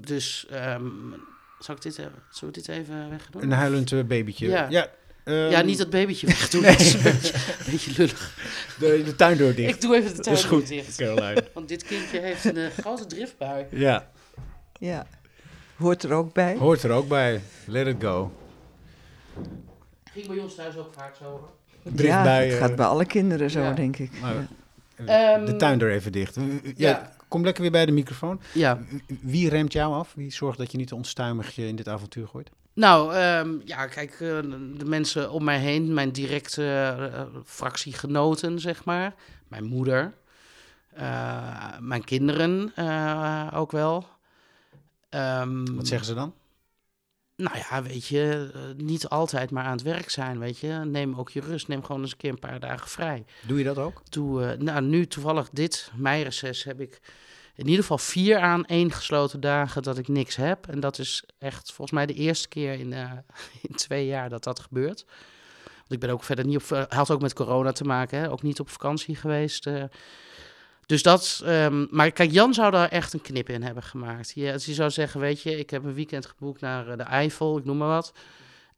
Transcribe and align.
Dus, 0.00 0.46
ehm 0.50 0.86
zal 1.58 1.74
ik 1.74 1.82
dit, 1.82 1.98
even- 1.98 2.22
zullen 2.30 2.54
we 2.54 2.60
dit 2.60 2.68
even 2.68 3.10
wegdoen? 3.10 3.42
Een 3.42 3.52
huilend 3.52 3.92
eh, 3.92 4.04
babytje. 4.04 4.48
Ja. 4.48 4.88
Ehm, 5.24 5.50
ja, 5.50 5.60
niet 5.62 5.78
dat 5.78 5.90
babytje 5.90 6.26
wegdoen, 6.26 6.62
dat 6.62 6.80
is 6.80 6.92
een 6.94 7.02
beetje, 7.12 7.34
een 7.34 7.70
beetje 7.70 7.92
lullig. 7.96 8.36
de, 8.78 9.02
de 9.04 9.16
tuindeur 9.16 9.54
dicht. 9.54 9.74
Ik 9.74 9.80
doe 9.80 9.94
even 9.96 10.08
de 10.08 10.14
dat 10.14 10.24
tuin 10.24 10.36
is 10.36 10.44
goed, 10.44 10.68
dicht. 10.68 10.96
Caroline. 10.96 11.44
Want 11.54 11.68
dit 11.68 11.84
kindje 11.84 12.20
heeft 12.20 12.44
een 12.44 12.56
eh, 12.56 12.70
grote 12.80 13.06
driftbui. 13.06 13.66
Ja, 13.70 14.08
Ja. 14.78 15.06
Hoort 15.76 16.02
er 16.02 16.12
ook 16.12 16.32
bij. 16.32 16.56
hoort 16.56 16.82
er 16.82 16.90
ook 16.90 17.08
bij. 17.08 17.40
Let 17.66 17.86
it 17.86 17.96
go. 18.00 18.32
Ging 20.12 20.26
bij 20.26 20.38
ons 20.38 20.54
thuis 20.54 20.76
ook 20.76 20.92
vaak 20.94 21.14
zo. 21.16 21.50
ja, 21.96 22.22
bij, 22.22 22.48
het 22.48 22.58
gaat 22.58 22.76
bij 22.76 22.86
alle 22.86 23.04
kinderen 23.06 23.50
zo, 23.50 23.60
ja. 23.60 23.72
denk 23.72 23.96
ik. 23.96 24.10
Maar- 24.20 24.34
Ja. 24.34 25.34
Ehm, 25.34 25.44
de 25.44 25.56
tuindeur 25.56 25.90
even 25.90 26.12
dicht. 26.12 26.34
Ja, 26.34 26.42
ja. 26.76 27.12
Kom 27.28 27.44
lekker 27.44 27.62
weer 27.62 27.70
bij 27.70 27.86
de 27.86 27.92
microfoon. 27.92 28.40
Ja, 28.52 28.78
Wie 29.20 29.48
remt 29.48 29.72
jou 29.72 29.94
af? 29.94 30.12
Wie 30.16 30.32
zorgt 30.32 30.58
dat 30.58 30.72
je 30.72 30.78
niet 30.78 30.88
te 30.88 30.94
onstuimig 30.94 31.54
je 31.54 31.66
in 31.66 31.76
dit 31.76 31.88
avontuur 31.88 32.28
gooit? 32.28 32.50
Nou, 32.80 33.14
ehm, 33.14 33.58
ja, 33.64 33.86
kijk, 33.86 34.12
eh, 34.12 34.18
de 34.76 34.84
mensen 34.84 35.30
om 35.30 35.44
mij 35.44 35.58
heen, 35.58 35.94
mijn 35.94 36.10
directe 36.12 36.62
eh, 37.12 37.22
fractiegenoten, 37.44 38.60
zeg 38.60 38.84
maar. 38.84 39.14
Mijn 39.48 39.64
moeder, 39.64 40.14
eh, 40.94 41.78
mijn 41.78 42.04
kinderen 42.04 42.72
ook 43.54 43.70
wel. 43.70 44.06
Ehm, 45.08 45.74
Wat 45.74 45.86
zeggen 45.86 46.06
ze 46.06 46.14
dan? 46.14 46.34
Nou 47.36 47.56
ja, 47.56 47.82
weet 47.82 48.06
je, 48.06 48.50
niet 48.76 49.08
altijd 49.08 49.50
maar 49.50 49.64
aan 49.64 49.72
het 49.72 49.82
werk 49.82 50.10
zijn, 50.10 50.38
weet 50.38 50.58
je. 50.58 50.72
Neem 50.72 51.14
ook 51.14 51.30
je 51.30 51.40
rust, 51.40 51.68
neem 51.68 51.84
gewoon 51.84 52.00
eens 52.00 52.10
een 52.10 52.16
keer 52.16 52.30
een 52.30 52.38
paar 52.38 52.60
dagen 52.60 52.88
vrij. 52.88 53.24
Doe 53.46 53.58
je 53.58 53.64
dat 53.64 53.78
ook? 53.78 54.02
Doe, 54.08 54.56
nou, 54.58 54.82
nu 54.82 55.06
toevallig 55.06 55.48
dit 55.52 55.90
meireces 55.94 56.64
heb 56.64 56.80
ik 56.80 57.00
in 57.60 57.66
ieder 57.66 57.80
geval 57.80 57.98
vier 57.98 58.38
aan 58.38 58.64
één 58.64 58.92
gesloten 58.92 59.40
dagen 59.40 59.82
dat 59.82 59.98
ik 59.98 60.08
niks 60.08 60.36
heb. 60.36 60.66
En 60.66 60.80
dat 60.80 60.98
is 60.98 61.24
echt 61.38 61.72
volgens 61.72 61.90
mij 61.90 62.06
de 62.06 62.14
eerste 62.14 62.48
keer 62.48 62.72
in, 62.72 62.92
eh, 62.92 63.10
in 63.68 63.74
twee 63.74 64.06
jaar 64.06 64.28
dat 64.28 64.44
dat 64.44 64.60
gebeurt. 64.60 65.04
Want 65.64 65.92
ik 65.92 66.00
ben 66.00 66.10
ook 66.10 66.24
verder 66.24 66.44
niet 66.46 66.56
op, 66.56 66.70
eh, 66.72 66.82
had 66.88 67.10
ook 67.10 67.20
met 67.20 67.32
corona 67.32 67.72
te 67.72 67.84
maken, 67.84 68.18
hè? 68.18 68.30
ook 68.30 68.42
niet 68.42 68.60
op 68.60 68.70
vakantie 68.70 69.16
geweest. 69.16 69.66
eh. 69.66 69.84
dus 70.86 71.02
dat, 71.02 71.42
ehm, 71.44 71.86
maar 71.90 72.10
kijk, 72.10 72.30
Jan 72.30 72.54
zou 72.54 72.70
daar 72.70 72.88
echt 72.88 73.12
een 73.12 73.22
knip 73.22 73.48
in 73.48 73.62
hebben 73.62 73.82
gemaakt. 73.82 74.34
Die, 74.34 74.56
die 74.56 74.74
zou 74.74 74.90
zeggen, 74.90 75.20
weet 75.20 75.42
je, 75.42 75.58
ik 75.58 75.70
heb 75.70 75.84
een 75.84 75.94
weekend 75.94 76.26
geboekt 76.26 76.60
naar 76.60 76.96
de 76.96 77.02
Eifel, 77.02 77.58
ik 77.58 77.64
noem 77.64 77.76
maar 77.76 77.88
wat. 77.88 78.12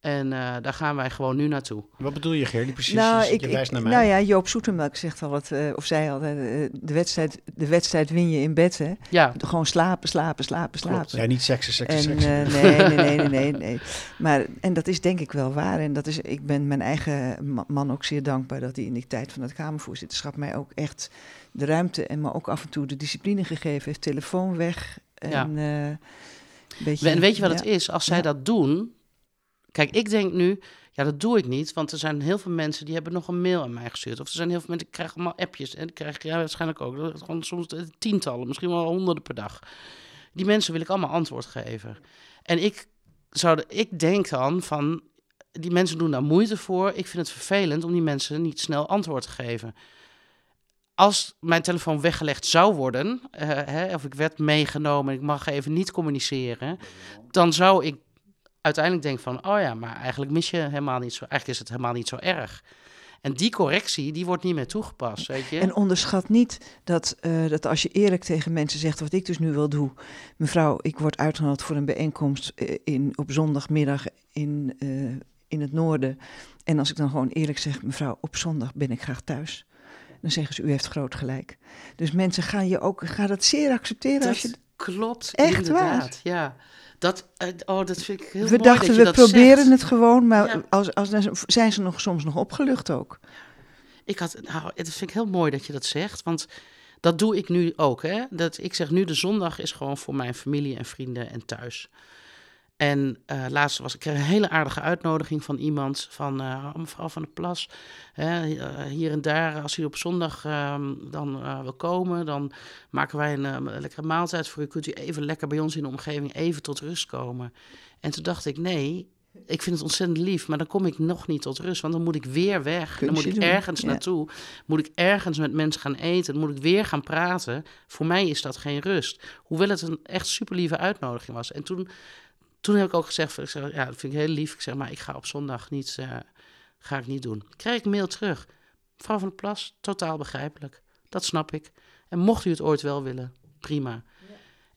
En 0.03 0.32
eh, 0.32 0.55
daar 0.62 0.72
gaan 0.72 0.96
wij 0.96 1.11
gewoon 1.11 1.36
nu 1.36 1.48
naartoe. 1.48 1.82
Wat 1.98 2.12
bedoel 2.14 2.32
je, 2.32 2.44
Gerdy? 2.46 2.72
Precies, 2.72 2.94
Nou, 2.94 3.20
dus 3.20 3.30
ik, 3.30 3.40
je 3.40 3.46
ik- 3.46 3.53
wijst 3.53 3.72
naar 3.72 3.82
mij. 3.82 3.92
nou 3.92 4.05
ja, 4.05 4.20
Joop 4.20 4.48
Zoetemelk 4.48 4.96
zegt 4.96 5.22
al, 5.22 5.32
het, 5.32 5.53
eh, 5.53 5.70
of 5.74 5.84
zij 5.84 6.12
al, 6.12 6.22
eh, 6.22 6.30
de, 6.72 6.94
wedstrijd, 6.94 7.40
de 7.55 7.66
wedstrijd 7.66 8.11
win 8.11 8.30
je 8.30 8.40
in 8.40 8.55
bed. 8.55 8.78
Hè? 8.78 8.92
Ja, 9.11 9.32
Gewoon 9.38 9.66
slapen, 9.66 10.09
slapen, 10.09 10.44
slapen, 10.44 10.78
slapen. 10.78 11.18
Ja, 11.20 11.26
niet 11.26 11.42
seksen, 11.42 11.72
seksen, 11.72 11.98
En 11.98 12.20
seksen. 12.20 12.46
eh, 12.46 12.62
nee, 12.62 12.76
nee, 12.76 12.96
nee, 12.96 13.16
nee, 13.16 13.28
nee, 13.28 13.53
nee. 13.53 13.80
Maar, 14.18 14.46
en 14.61 14.72
dat 14.72 14.88
is 14.88 15.00
denk 15.00 15.20
ik 15.20 15.32
wel 15.32 15.53
waar. 15.53 15.78
En 15.80 15.92
dat 15.92 16.07
is, 16.07 16.18
ik 16.18 16.46
ben 16.46 16.66
mijn 16.66 16.82
eigen 16.82 17.36
ma- 17.55 17.64
man 17.68 17.92
ook 17.92 18.05
zeer 18.05 18.22
dankbaar 18.22 18.61
dat 18.61 18.76
hij 18.76 18.84
in 18.84 18.92
die 18.94 19.07
tijd 19.07 19.32
van 19.32 19.42
het 19.42 19.53
Kamervoorzitterschap 19.53 20.36
mij 20.36 20.57
ook 20.57 20.70
echt 20.74 21.11
de 21.53 21.64
ruimte 21.64 22.07
en 22.07 22.20
maar 22.20 22.34
ook 22.34 22.48
af 22.48 22.62
en 22.62 22.68
toe 22.68 22.86
de 22.86 22.96
discipline 22.96 23.44
gegeven 23.44 23.82
heeft. 23.84 24.00
Telefoon 24.00 24.57
weg. 24.57 24.98
En, 25.14 25.30
Ja. 25.30 25.48
eh, 25.57 25.86
een 25.86 25.98
beetje, 26.84 27.11
en 27.11 27.20
weet 27.20 27.36
je 27.36 27.42
wat 27.42 27.50
ja. 27.50 27.57
het 27.57 27.66
is? 27.66 27.90
Als 27.90 28.05
zij 28.05 28.16
Ja. 28.16 28.22
dat 28.22 28.44
doen... 28.46 28.92
Kijk, 29.72 29.90
ik 29.90 30.10
denk 30.10 30.32
nu, 30.32 30.60
ja, 30.92 31.04
dat 31.04 31.20
doe 31.20 31.38
ik 31.38 31.46
niet. 31.46 31.72
Want 31.72 31.92
er 31.92 31.98
zijn 31.98 32.20
heel 32.20 32.38
veel 32.38 32.52
mensen 32.52 32.84
die 32.84 32.94
hebben 32.94 33.12
nog 33.12 33.28
een 33.28 33.40
mail 33.40 33.62
aan 33.62 33.72
mij 33.72 33.90
gestuurd. 33.90 34.20
Of 34.20 34.26
er 34.26 34.32
zijn 34.34 34.50
heel 34.50 34.58
veel 34.58 34.68
mensen, 34.68 34.86
ik 34.86 34.92
krijg 34.92 35.14
allemaal 35.14 35.36
appjes. 35.36 35.74
En 35.74 35.88
ik 35.88 35.94
krijg 35.94 36.22
jij 36.22 36.36
waarschijnlijk 36.36 36.80
ook. 36.80 36.96
Dat 36.96 37.44
soms 37.44 37.66
tientallen, 37.98 38.46
misschien 38.46 38.68
wel 38.68 38.84
honderden 38.84 39.22
per 39.22 39.34
dag. 39.34 39.58
Die 40.32 40.44
mensen 40.44 40.72
wil 40.72 40.80
ik 40.80 40.88
allemaal 40.88 41.10
antwoord 41.10 41.46
geven. 41.46 41.96
En 42.42 42.62
ik, 42.62 42.86
zou 43.30 43.62
ik 43.68 43.98
denk 43.98 44.28
dan 44.28 44.62
van, 44.62 45.02
die 45.52 45.70
mensen 45.70 45.98
doen 45.98 46.10
daar 46.10 46.22
moeite 46.22 46.56
voor. 46.56 46.88
Ik 46.88 47.06
vind 47.06 47.26
het 47.26 47.36
vervelend 47.36 47.84
om 47.84 47.92
die 47.92 48.02
mensen 48.02 48.42
niet 48.42 48.60
snel 48.60 48.88
antwoord 48.88 49.22
te 49.22 49.28
geven. 49.28 49.74
Als 50.94 51.36
mijn 51.40 51.62
telefoon 51.62 52.00
weggelegd 52.00 52.46
zou 52.46 52.74
worden, 52.74 53.20
eh, 53.30 53.48
hè, 53.48 53.94
of 53.94 54.04
ik 54.04 54.14
werd 54.14 54.38
meegenomen 54.38 55.12
en 55.12 55.18
ik 55.18 55.24
mag 55.24 55.46
even 55.46 55.72
niet 55.72 55.90
communiceren, 55.90 56.78
dan 57.30 57.52
zou 57.52 57.84
ik 57.84 57.96
uiteindelijk 58.62 59.04
denken 59.04 59.22
van, 59.22 59.46
oh 59.46 59.60
ja, 59.60 59.74
maar 59.74 59.96
eigenlijk 59.96 60.30
mis 60.30 60.50
je 60.50 60.56
helemaal 60.56 60.98
niet 60.98 61.14
zo, 61.14 61.24
eigenlijk 61.24 61.48
is 61.48 61.58
het 61.58 61.68
helemaal 61.68 61.92
niet 61.92 62.08
zo 62.08 62.16
erg. 62.16 62.62
En 63.22 63.32
die 63.32 63.50
correctie, 63.50 64.12
die 64.12 64.26
wordt 64.26 64.42
niet 64.42 64.54
meer 64.54 64.66
toegepast, 64.66 65.26
weet 65.26 65.48
je? 65.48 65.58
En 65.58 65.74
onderschat 65.74 66.28
niet 66.28 66.78
dat, 66.84 67.16
eh, 67.20 67.48
dat 67.48 67.66
als 67.66 67.82
je 67.82 67.88
eerlijk 67.88 68.24
tegen 68.24 68.52
mensen 68.52 68.78
zegt, 68.78 69.00
wat 69.00 69.12
ik 69.12 69.26
dus 69.26 69.38
nu 69.38 69.52
wel 69.52 69.68
doe. 69.68 69.90
Mevrouw, 70.36 70.78
ik 70.80 70.98
word 70.98 71.16
uitgenodigd 71.16 71.62
voor 71.62 71.76
een 71.76 71.84
bijeenkomst 71.84 72.52
eh, 72.54 72.78
in, 72.84 73.12
op 73.14 73.32
zondagmiddag 73.32 74.04
in, 74.32 74.74
eh, 74.78 74.88
in 75.48 75.60
het 75.60 75.72
noorden. 75.72 76.18
En 76.64 76.78
als 76.78 76.90
ik 76.90 76.96
dan 76.96 77.10
gewoon 77.10 77.28
eerlijk 77.28 77.58
zeg, 77.58 77.82
mevrouw, 77.82 78.18
op 78.20 78.36
zondag 78.36 78.74
ben 78.74 78.90
ik 78.90 79.02
graag 79.02 79.20
thuis. 79.20 79.66
Dan 80.20 80.30
zeggen 80.30 80.54
ze, 80.54 80.62
u 80.62 80.70
heeft 80.70 80.86
groot 80.86 81.14
gelijk. 81.14 81.58
Dus 81.96 82.10
mensen 82.10 82.42
gaan 82.42 82.68
je 82.68 82.80
ook, 82.80 83.06
gaan 83.06 83.26
dat 83.26 83.44
zeer 83.44 83.70
accepteren 83.70 84.28
als 84.28 84.42
je... 84.42 84.48
dat 84.48 84.58
klopt, 84.76 85.34
Echt 85.34 85.56
inderdaad. 85.56 86.20
Ja, 86.22 86.56
dat, 87.03 87.26
eh, 87.36 87.48
oh, 87.64 87.86
dat 87.86 88.03
vind 88.03 88.20
ik 88.20 88.28
heel 88.32 88.46
we 88.46 88.59
dachten, 88.59 88.86
dat 88.86 88.96
we 88.96 89.05
dat 89.05 89.14
proberen 89.14 89.57
zegt. 89.57 89.68
het 89.70 89.82
gewoon, 89.82 90.26
maar 90.26 90.46
Ja. 90.46 90.62
als, 90.68 90.94
als, 90.94 91.11
zijn 91.46 91.72
ze 91.72 91.80
nog, 91.82 92.00
soms 92.00 92.24
nog 92.24 92.36
opgelucht 92.36 92.90
ook. 92.90 93.18
Ik 94.05 94.18
had, 94.18 94.36
nou, 94.42 94.70
het 94.74 94.90
vind 94.90 95.11
ik 95.11 95.16
heel 95.16 95.26
mooi 95.26 95.50
dat 95.50 95.66
je 95.66 95.72
dat 95.72 95.84
zegt, 95.84 96.22
want 96.22 96.46
dat 97.00 97.18
doe 97.18 97.36
ik 97.36 97.48
nu 97.48 97.72
ook. 97.76 98.03
Hè? 98.03 98.24
Dat, 98.30 98.59
ik 98.59 98.74
zeg 98.74 98.90
nu, 98.90 99.05
de 99.05 99.14
zondag 99.14 99.59
is 99.59 99.72
gewoon 99.72 99.96
voor 99.96 100.14
mijn 100.14 100.34
familie 100.34 100.76
en 100.76 100.84
vrienden 100.84 101.30
en 101.30 101.44
thuis. 101.46 101.88
En 102.83 103.18
eh, 103.26 103.45
laatst 103.49 103.78
was 103.78 103.95
ik 103.95 104.01
kreeg 104.01 104.14
een 104.14 104.20
hele 104.20 104.49
aardige 104.49 104.80
uitnodiging 104.80 105.45
van 105.45 105.57
iemand 105.57 106.07
van 106.11 106.41
eh, 106.41 106.74
mevrouw 106.74 107.09
van 107.09 107.22
der 107.22 107.30
Plas. 107.30 107.68
Hè, 108.12 108.55
eh, 108.55 108.85
hier 108.85 109.11
en 109.11 109.22
daar, 109.22 109.62
als 109.62 109.76
u 109.76 109.85
op 109.85 109.97
zondag 109.97 110.45
ehm, 110.45 110.95
dan 111.11 111.43
eh, 111.43 111.62
wil 111.62 111.72
komen, 111.72 112.26
dan 112.26 112.53
maken 112.91 113.18
wij 113.18 113.33
een 113.33 113.45
eh, 113.45 113.80
lekkere 113.80 114.07
maaltijd 114.07 114.49
voor 114.49 114.62
u. 114.62 114.66
Kunt 114.66 114.87
u 114.87 114.91
even 114.91 115.24
lekker 115.24 115.49
bij 115.49 115.61
ons 115.61 115.76
in 115.76 115.83
de 115.83 115.89
omgeving 115.89 116.35
even 116.35 116.62
tot 116.62 116.80
rust 116.80 117.07
komen. 117.07 117.53
En 118.01 118.11
toen 118.11 118.22
dacht 118.22 118.47
ik, 118.47 118.59
nee, 118.59 119.09
ik 119.47 119.62
vind 119.62 119.74
het 119.76 119.85
ontzettend 119.85 120.18
lief, 120.18 120.49
maar 120.49 120.59
dan 120.59 120.66
kom 120.66 120.87
ik 120.87 120.99
nog 120.99 121.26
niet 121.26 121.43
tot 121.43 121.59
rust. 121.59 121.80
Want 121.80 121.95
dan 121.95 122.03
moet 122.03 122.14
ik 122.14 122.24
weer 122.24 122.62
weg. 122.62 122.99
Dan 122.99 123.14
moet 123.14 123.24
ik 123.24 123.35
doen, 123.35 123.43
ergens 123.43 123.80
ja. 123.80 123.87
naartoe. 123.87 124.28
Moet 124.66 124.87
ik 124.87 124.93
ergens 124.95 125.39
met 125.39 125.53
mensen 125.53 125.80
gaan 125.80 125.95
eten. 125.95 126.35
Dan 126.35 126.43
moet 126.43 126.57
ik 126.57 126.62
weer 126.62 126.85
gaan 126.85 127.03
praten. 127.03 127.64
Voor 127.87 128.07
mij 128.07 128.28
is 128.28 128.43
dat 128.43 128.57
geen 128.57 128.78
rust. 128.78 129.22
Hoewel 129.43 129.68
het 129.68 129.83
een 129.83 129.99
echt 130.03 130.26
super 130.26 130.57
lieve 130.57 130.76
uitnodiging 130.76 131.37
was. 131.37 131.53
En 131.53 131.62
toen, 131.62 131.89
toen 132.62 132.76
heb 132.76 132.86
ik 132.86 132.94
ook 132.94 133.06
gezegd, 133.06 133.38
ik 133.38 133.48
zeg, 133.48 133.74
ja, 133.74 133.84
dat 133.84 133.96
vind 133.96 134.12
ik 134.12 134.18
heel 134.18 134.28
lief. 134.28 134.54
Ik 134.54 134.60
zeg, 134.60 134.74
maar 134.74 134.90
ik 134.90 134.98
ga 134.98 135.14
op 135.14 135.26
zondag 135.26 135.70
niet, 135.70 135.96
eh, 135.98 136.16
ga 136.78 136.98
ik 136.98 137.06
niet 137.06 137.22
doen. 137.22 137.42
Krijg 137.56 137.78
ik 137.78 137.84
een 137.84 137.90
mail 137.90 138.06
terug. 138.06 138.48
Mevrouw 138.96 139.18
van 139.18 139.28
der 139.28 139.36
Plas, 139.36 139.76
totaal 139.80 140.18
begrijpelijk. 140.18 140.82
Dat 141.08 141.24
snap 141.24 141.52
ik. 141.52 141.72
En 142.08 142.18
mocht 142.18 142.44
u 142.44 142.50
het 142.50 142.60
ooit 142.60 142.80
wel 142.80 143.02
willen, 143.02 143.34
prima. 143.60 144.02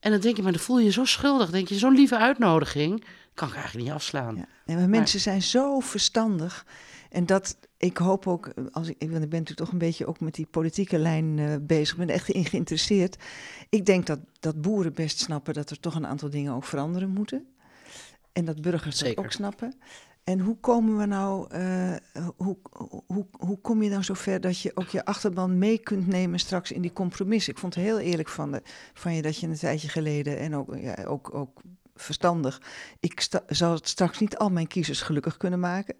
En 0.00 0.10
dan 0.10 0.20
denk 0.20 0.36
je, 0.36 0.42
maar 0.42 0.52
dan 0.52 0.60
voel 0.60 0.78
je 0.78 0.84
je 0.84 0.90
zo 0.90 1.04
schuldig. 1.04 1.50
Denk 1.50 1.68
je, 1.68 1.78
zo'n 1.78 1.94
lieve 1.94 2.18
uitnodiging 2.18 3.04
kan 3.34 3.48
ik 3.48 3.54
eigenlijk 3.54 3.84
niet 3.84 3.94
afslaan. 3.94 4.36
Ja. 4.36 4.48
Nee, 4.64 4.76
maar 4.76 4.88
mensen 4.88 5.20
zijn 5.20 5.42
zo 5.42 5.80
verstandig. 5.80 6.66
En 7.10 7.26
dat, 7.26 7.56
ik 7.76 7.96
hoop 7.96 8.26
ook, 8.26 8.52
als 8.70 8.88
ik, 8.88 8.94
ik 8.98 9.10
ben 9.10 9.20
natuurlijk 9.20 9.58
toch 9.58 9.72
een 9.72 9.78
beetje 9.78 10.06
ook 10.06 10.20
met 10.20 10.34
die 10.34 10.46
politieke 10.46 10.98
lijn 10.98 11.38
eh, 11.38 11.54
bezig, 11.60 11.92
ik 11.92 12.06
ben 12.06 12.14
echt 12.14 12.28
in 12.28 12.44
geïnteresseerd. 12.44 13.16
Ik 13.68 13.86
denk 13.86 14.06
dat, 14.06 14.18
dat 14.40 14.60
boeren 14.60 14.94
best 14.94 15.18
snappen 15.18 15.54
dat 15.54 15.70
er 15.70 15.80
toch 15.80 15.94
een 15.94 16.06
aantal 16.06 16.30
dingen 16.30 16.52
ook 16.52 16.64
veranderen 16.64 17.10
moeten. 17.10 17.46
En 18.36 18.44
dat 18.44 18.60
burgers 18.60 18.98
Zeker. 18.98 19.16
dat 19.16 19.24
ook 19.24 19.32
snappen. 19.32 19.74
En 20.24 20.40
hoe 20.40 20.56
komen 20.56 20.96
we 20.96 21.06
nou, 21.06 21.50
eh, 21.50 21.96
hoe, 22.36 22.56
hoe, 23.06 23.26
hoe 23.38 23.60
kom 23.60 23.82
je 23.82 23.90
nou 23.90 24.02
zover 24.02 24.40
dat 24.40 24.60
je 24.60 24.70
ook 24.74 24.88
je 24.88 25.04
achterban 25.04 25.58
mee 25.58 25.78
kunt 25.78 26.06
nemen 26.06 26.38
straks 26.38 26.72
in 26.72 26.80
die 26.80 26.92
compromis? 26.92 27.48
Ik 27.48 27.58
vond 27.58 27.74
het 27.74 27.84
heel 27.84 27.98
eerlijk 27.98 28.28
van, 28.28 28.52
de, 28.52 28.62
van 28.94 29.14
je 29.14 29.22
dat 29.22 29.38
je 29.38 29.46
een 29.46 29.54
tijdje 29.54 29.88
geleden 29.88 30.38
en 30.38 30.56
ook, 30.56 30.76
ja, 30.76 31.04
ook, 31.04 31.34
ook 31.34 31.60
verstandig. 31.94 32.62
Ik 33.00 33.20
sta, 33.20 33.42
zal 33.46 33.72
het 33.72 33.88
straks 33.88 34.18
niet 34.18 34.36
al 34.36 34.50
mijn 34.50 34.66
kiezers 34.66 35.02
gelukkig 35.02 35.36
kunnen 35.36 35.60
maken. 35.60 35.96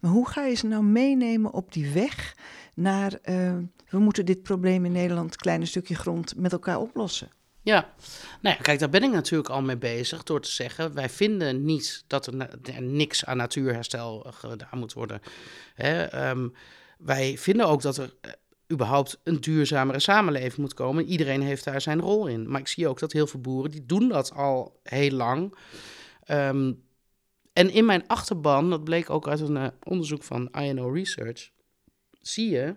Maar 0.00 0.10
hoe 0.10 0.28
ga 0.28 0.44
je 0.44 0.54
ze 0.54 0.66
nou 0.66 0.84
meenemen 0.84 1.52
op 1.52 1.72
die 1.72 1.92
weg 1.92 2.36
naar, 2.74 3.12
eh, 3.22 3.56
we 3.88 3.98
moeten 3.98 4.26
dit 4.26 4.42
probleem 4.42 4.84
in 4.84 4.92
Nederland, 4.92 5.36
kleine 5.36 5.66
stukje 5.66 5.94
grond, 5.94 6.36
met 6.36 6.52
elkaar 6.52 6.80
oplossen? 6.80 7.28
Ja, 7.66 7.92
nou 8.40 8.56
ja, 8.56 8.62
kijk, 8.62 8.78
daar 8.78 8.88
ben 8.88 9.02
ik 9.02 9.10
natuurlijk 9.10 9.48
al 9.48 9.62
mee 9.62 9.76
bezig 9.76 10.22
door 10.22 10.40
te 10.40 10.50
zeggen: 10.50 10.94
wij 10.94 11.08
vinden 11.08 11.64
niet 11.64 12.04
dat 12.06 12.26
er, 12.26 12.82
niks 12.82 13.24
aan 13.24 13.36
natuurherstel 13.36 14.24
eh, 14.24 14.32
gedaan 14.32 14.78
moet 14.78 14.92
worden. 14.92 15.20
Hè, 15.74 16.02
ehm, 16.02 16.48
wij 16.98 17.38
vinden 17.38 17.66
ook 17.66 17.82
dat 17.82 17.96
er 17.96 18.14
eh, 18.20 18.30
überhaupt 18.72 19.20
een 19.22 19.40
duurzamere 19.40 19.98
samenleving 19.98 20.56
moet 20.56 20.74
komen. 20.74 21.04
Iedereen 21.04 21.42
heeft 21.42 21.64
daar 21.64 21.80
zijn 21.80 22.00
rol 22.00 22.26
in. 22.26 22.50
Maar 22.50 22.60
ik 22.60 22.68
zie 22.68 22.88
ook 22.88 22.98
dat 22.98 23.12
heel 23.12 23.26
veel 23.26 23.40
boeren 23.40 23.70
die 23.70 23.86
doen 23.86 24.08
dat 24.08 24.32
al 24.32 24.80
heel 24.82 25.10
lang. 25.10 25.56
Ehm, 26.24 26.72
en 27.52 27.70
in 27.70 27.84
mijn 27.84 28.06
achterban, 28.06 28.70
dat 28.70 28.84
bleek 28.84 29.10
ook 29.10 29.28
uit 29.28 29.40
een 29.40 29.56
eh, 29.56 29.66
onderzoek 29.82 30.22
van 30.22 30.50
INO 30.50 30.88
Research, 30.88 31.50
zie 32.20 32.50
je 32.50 32.76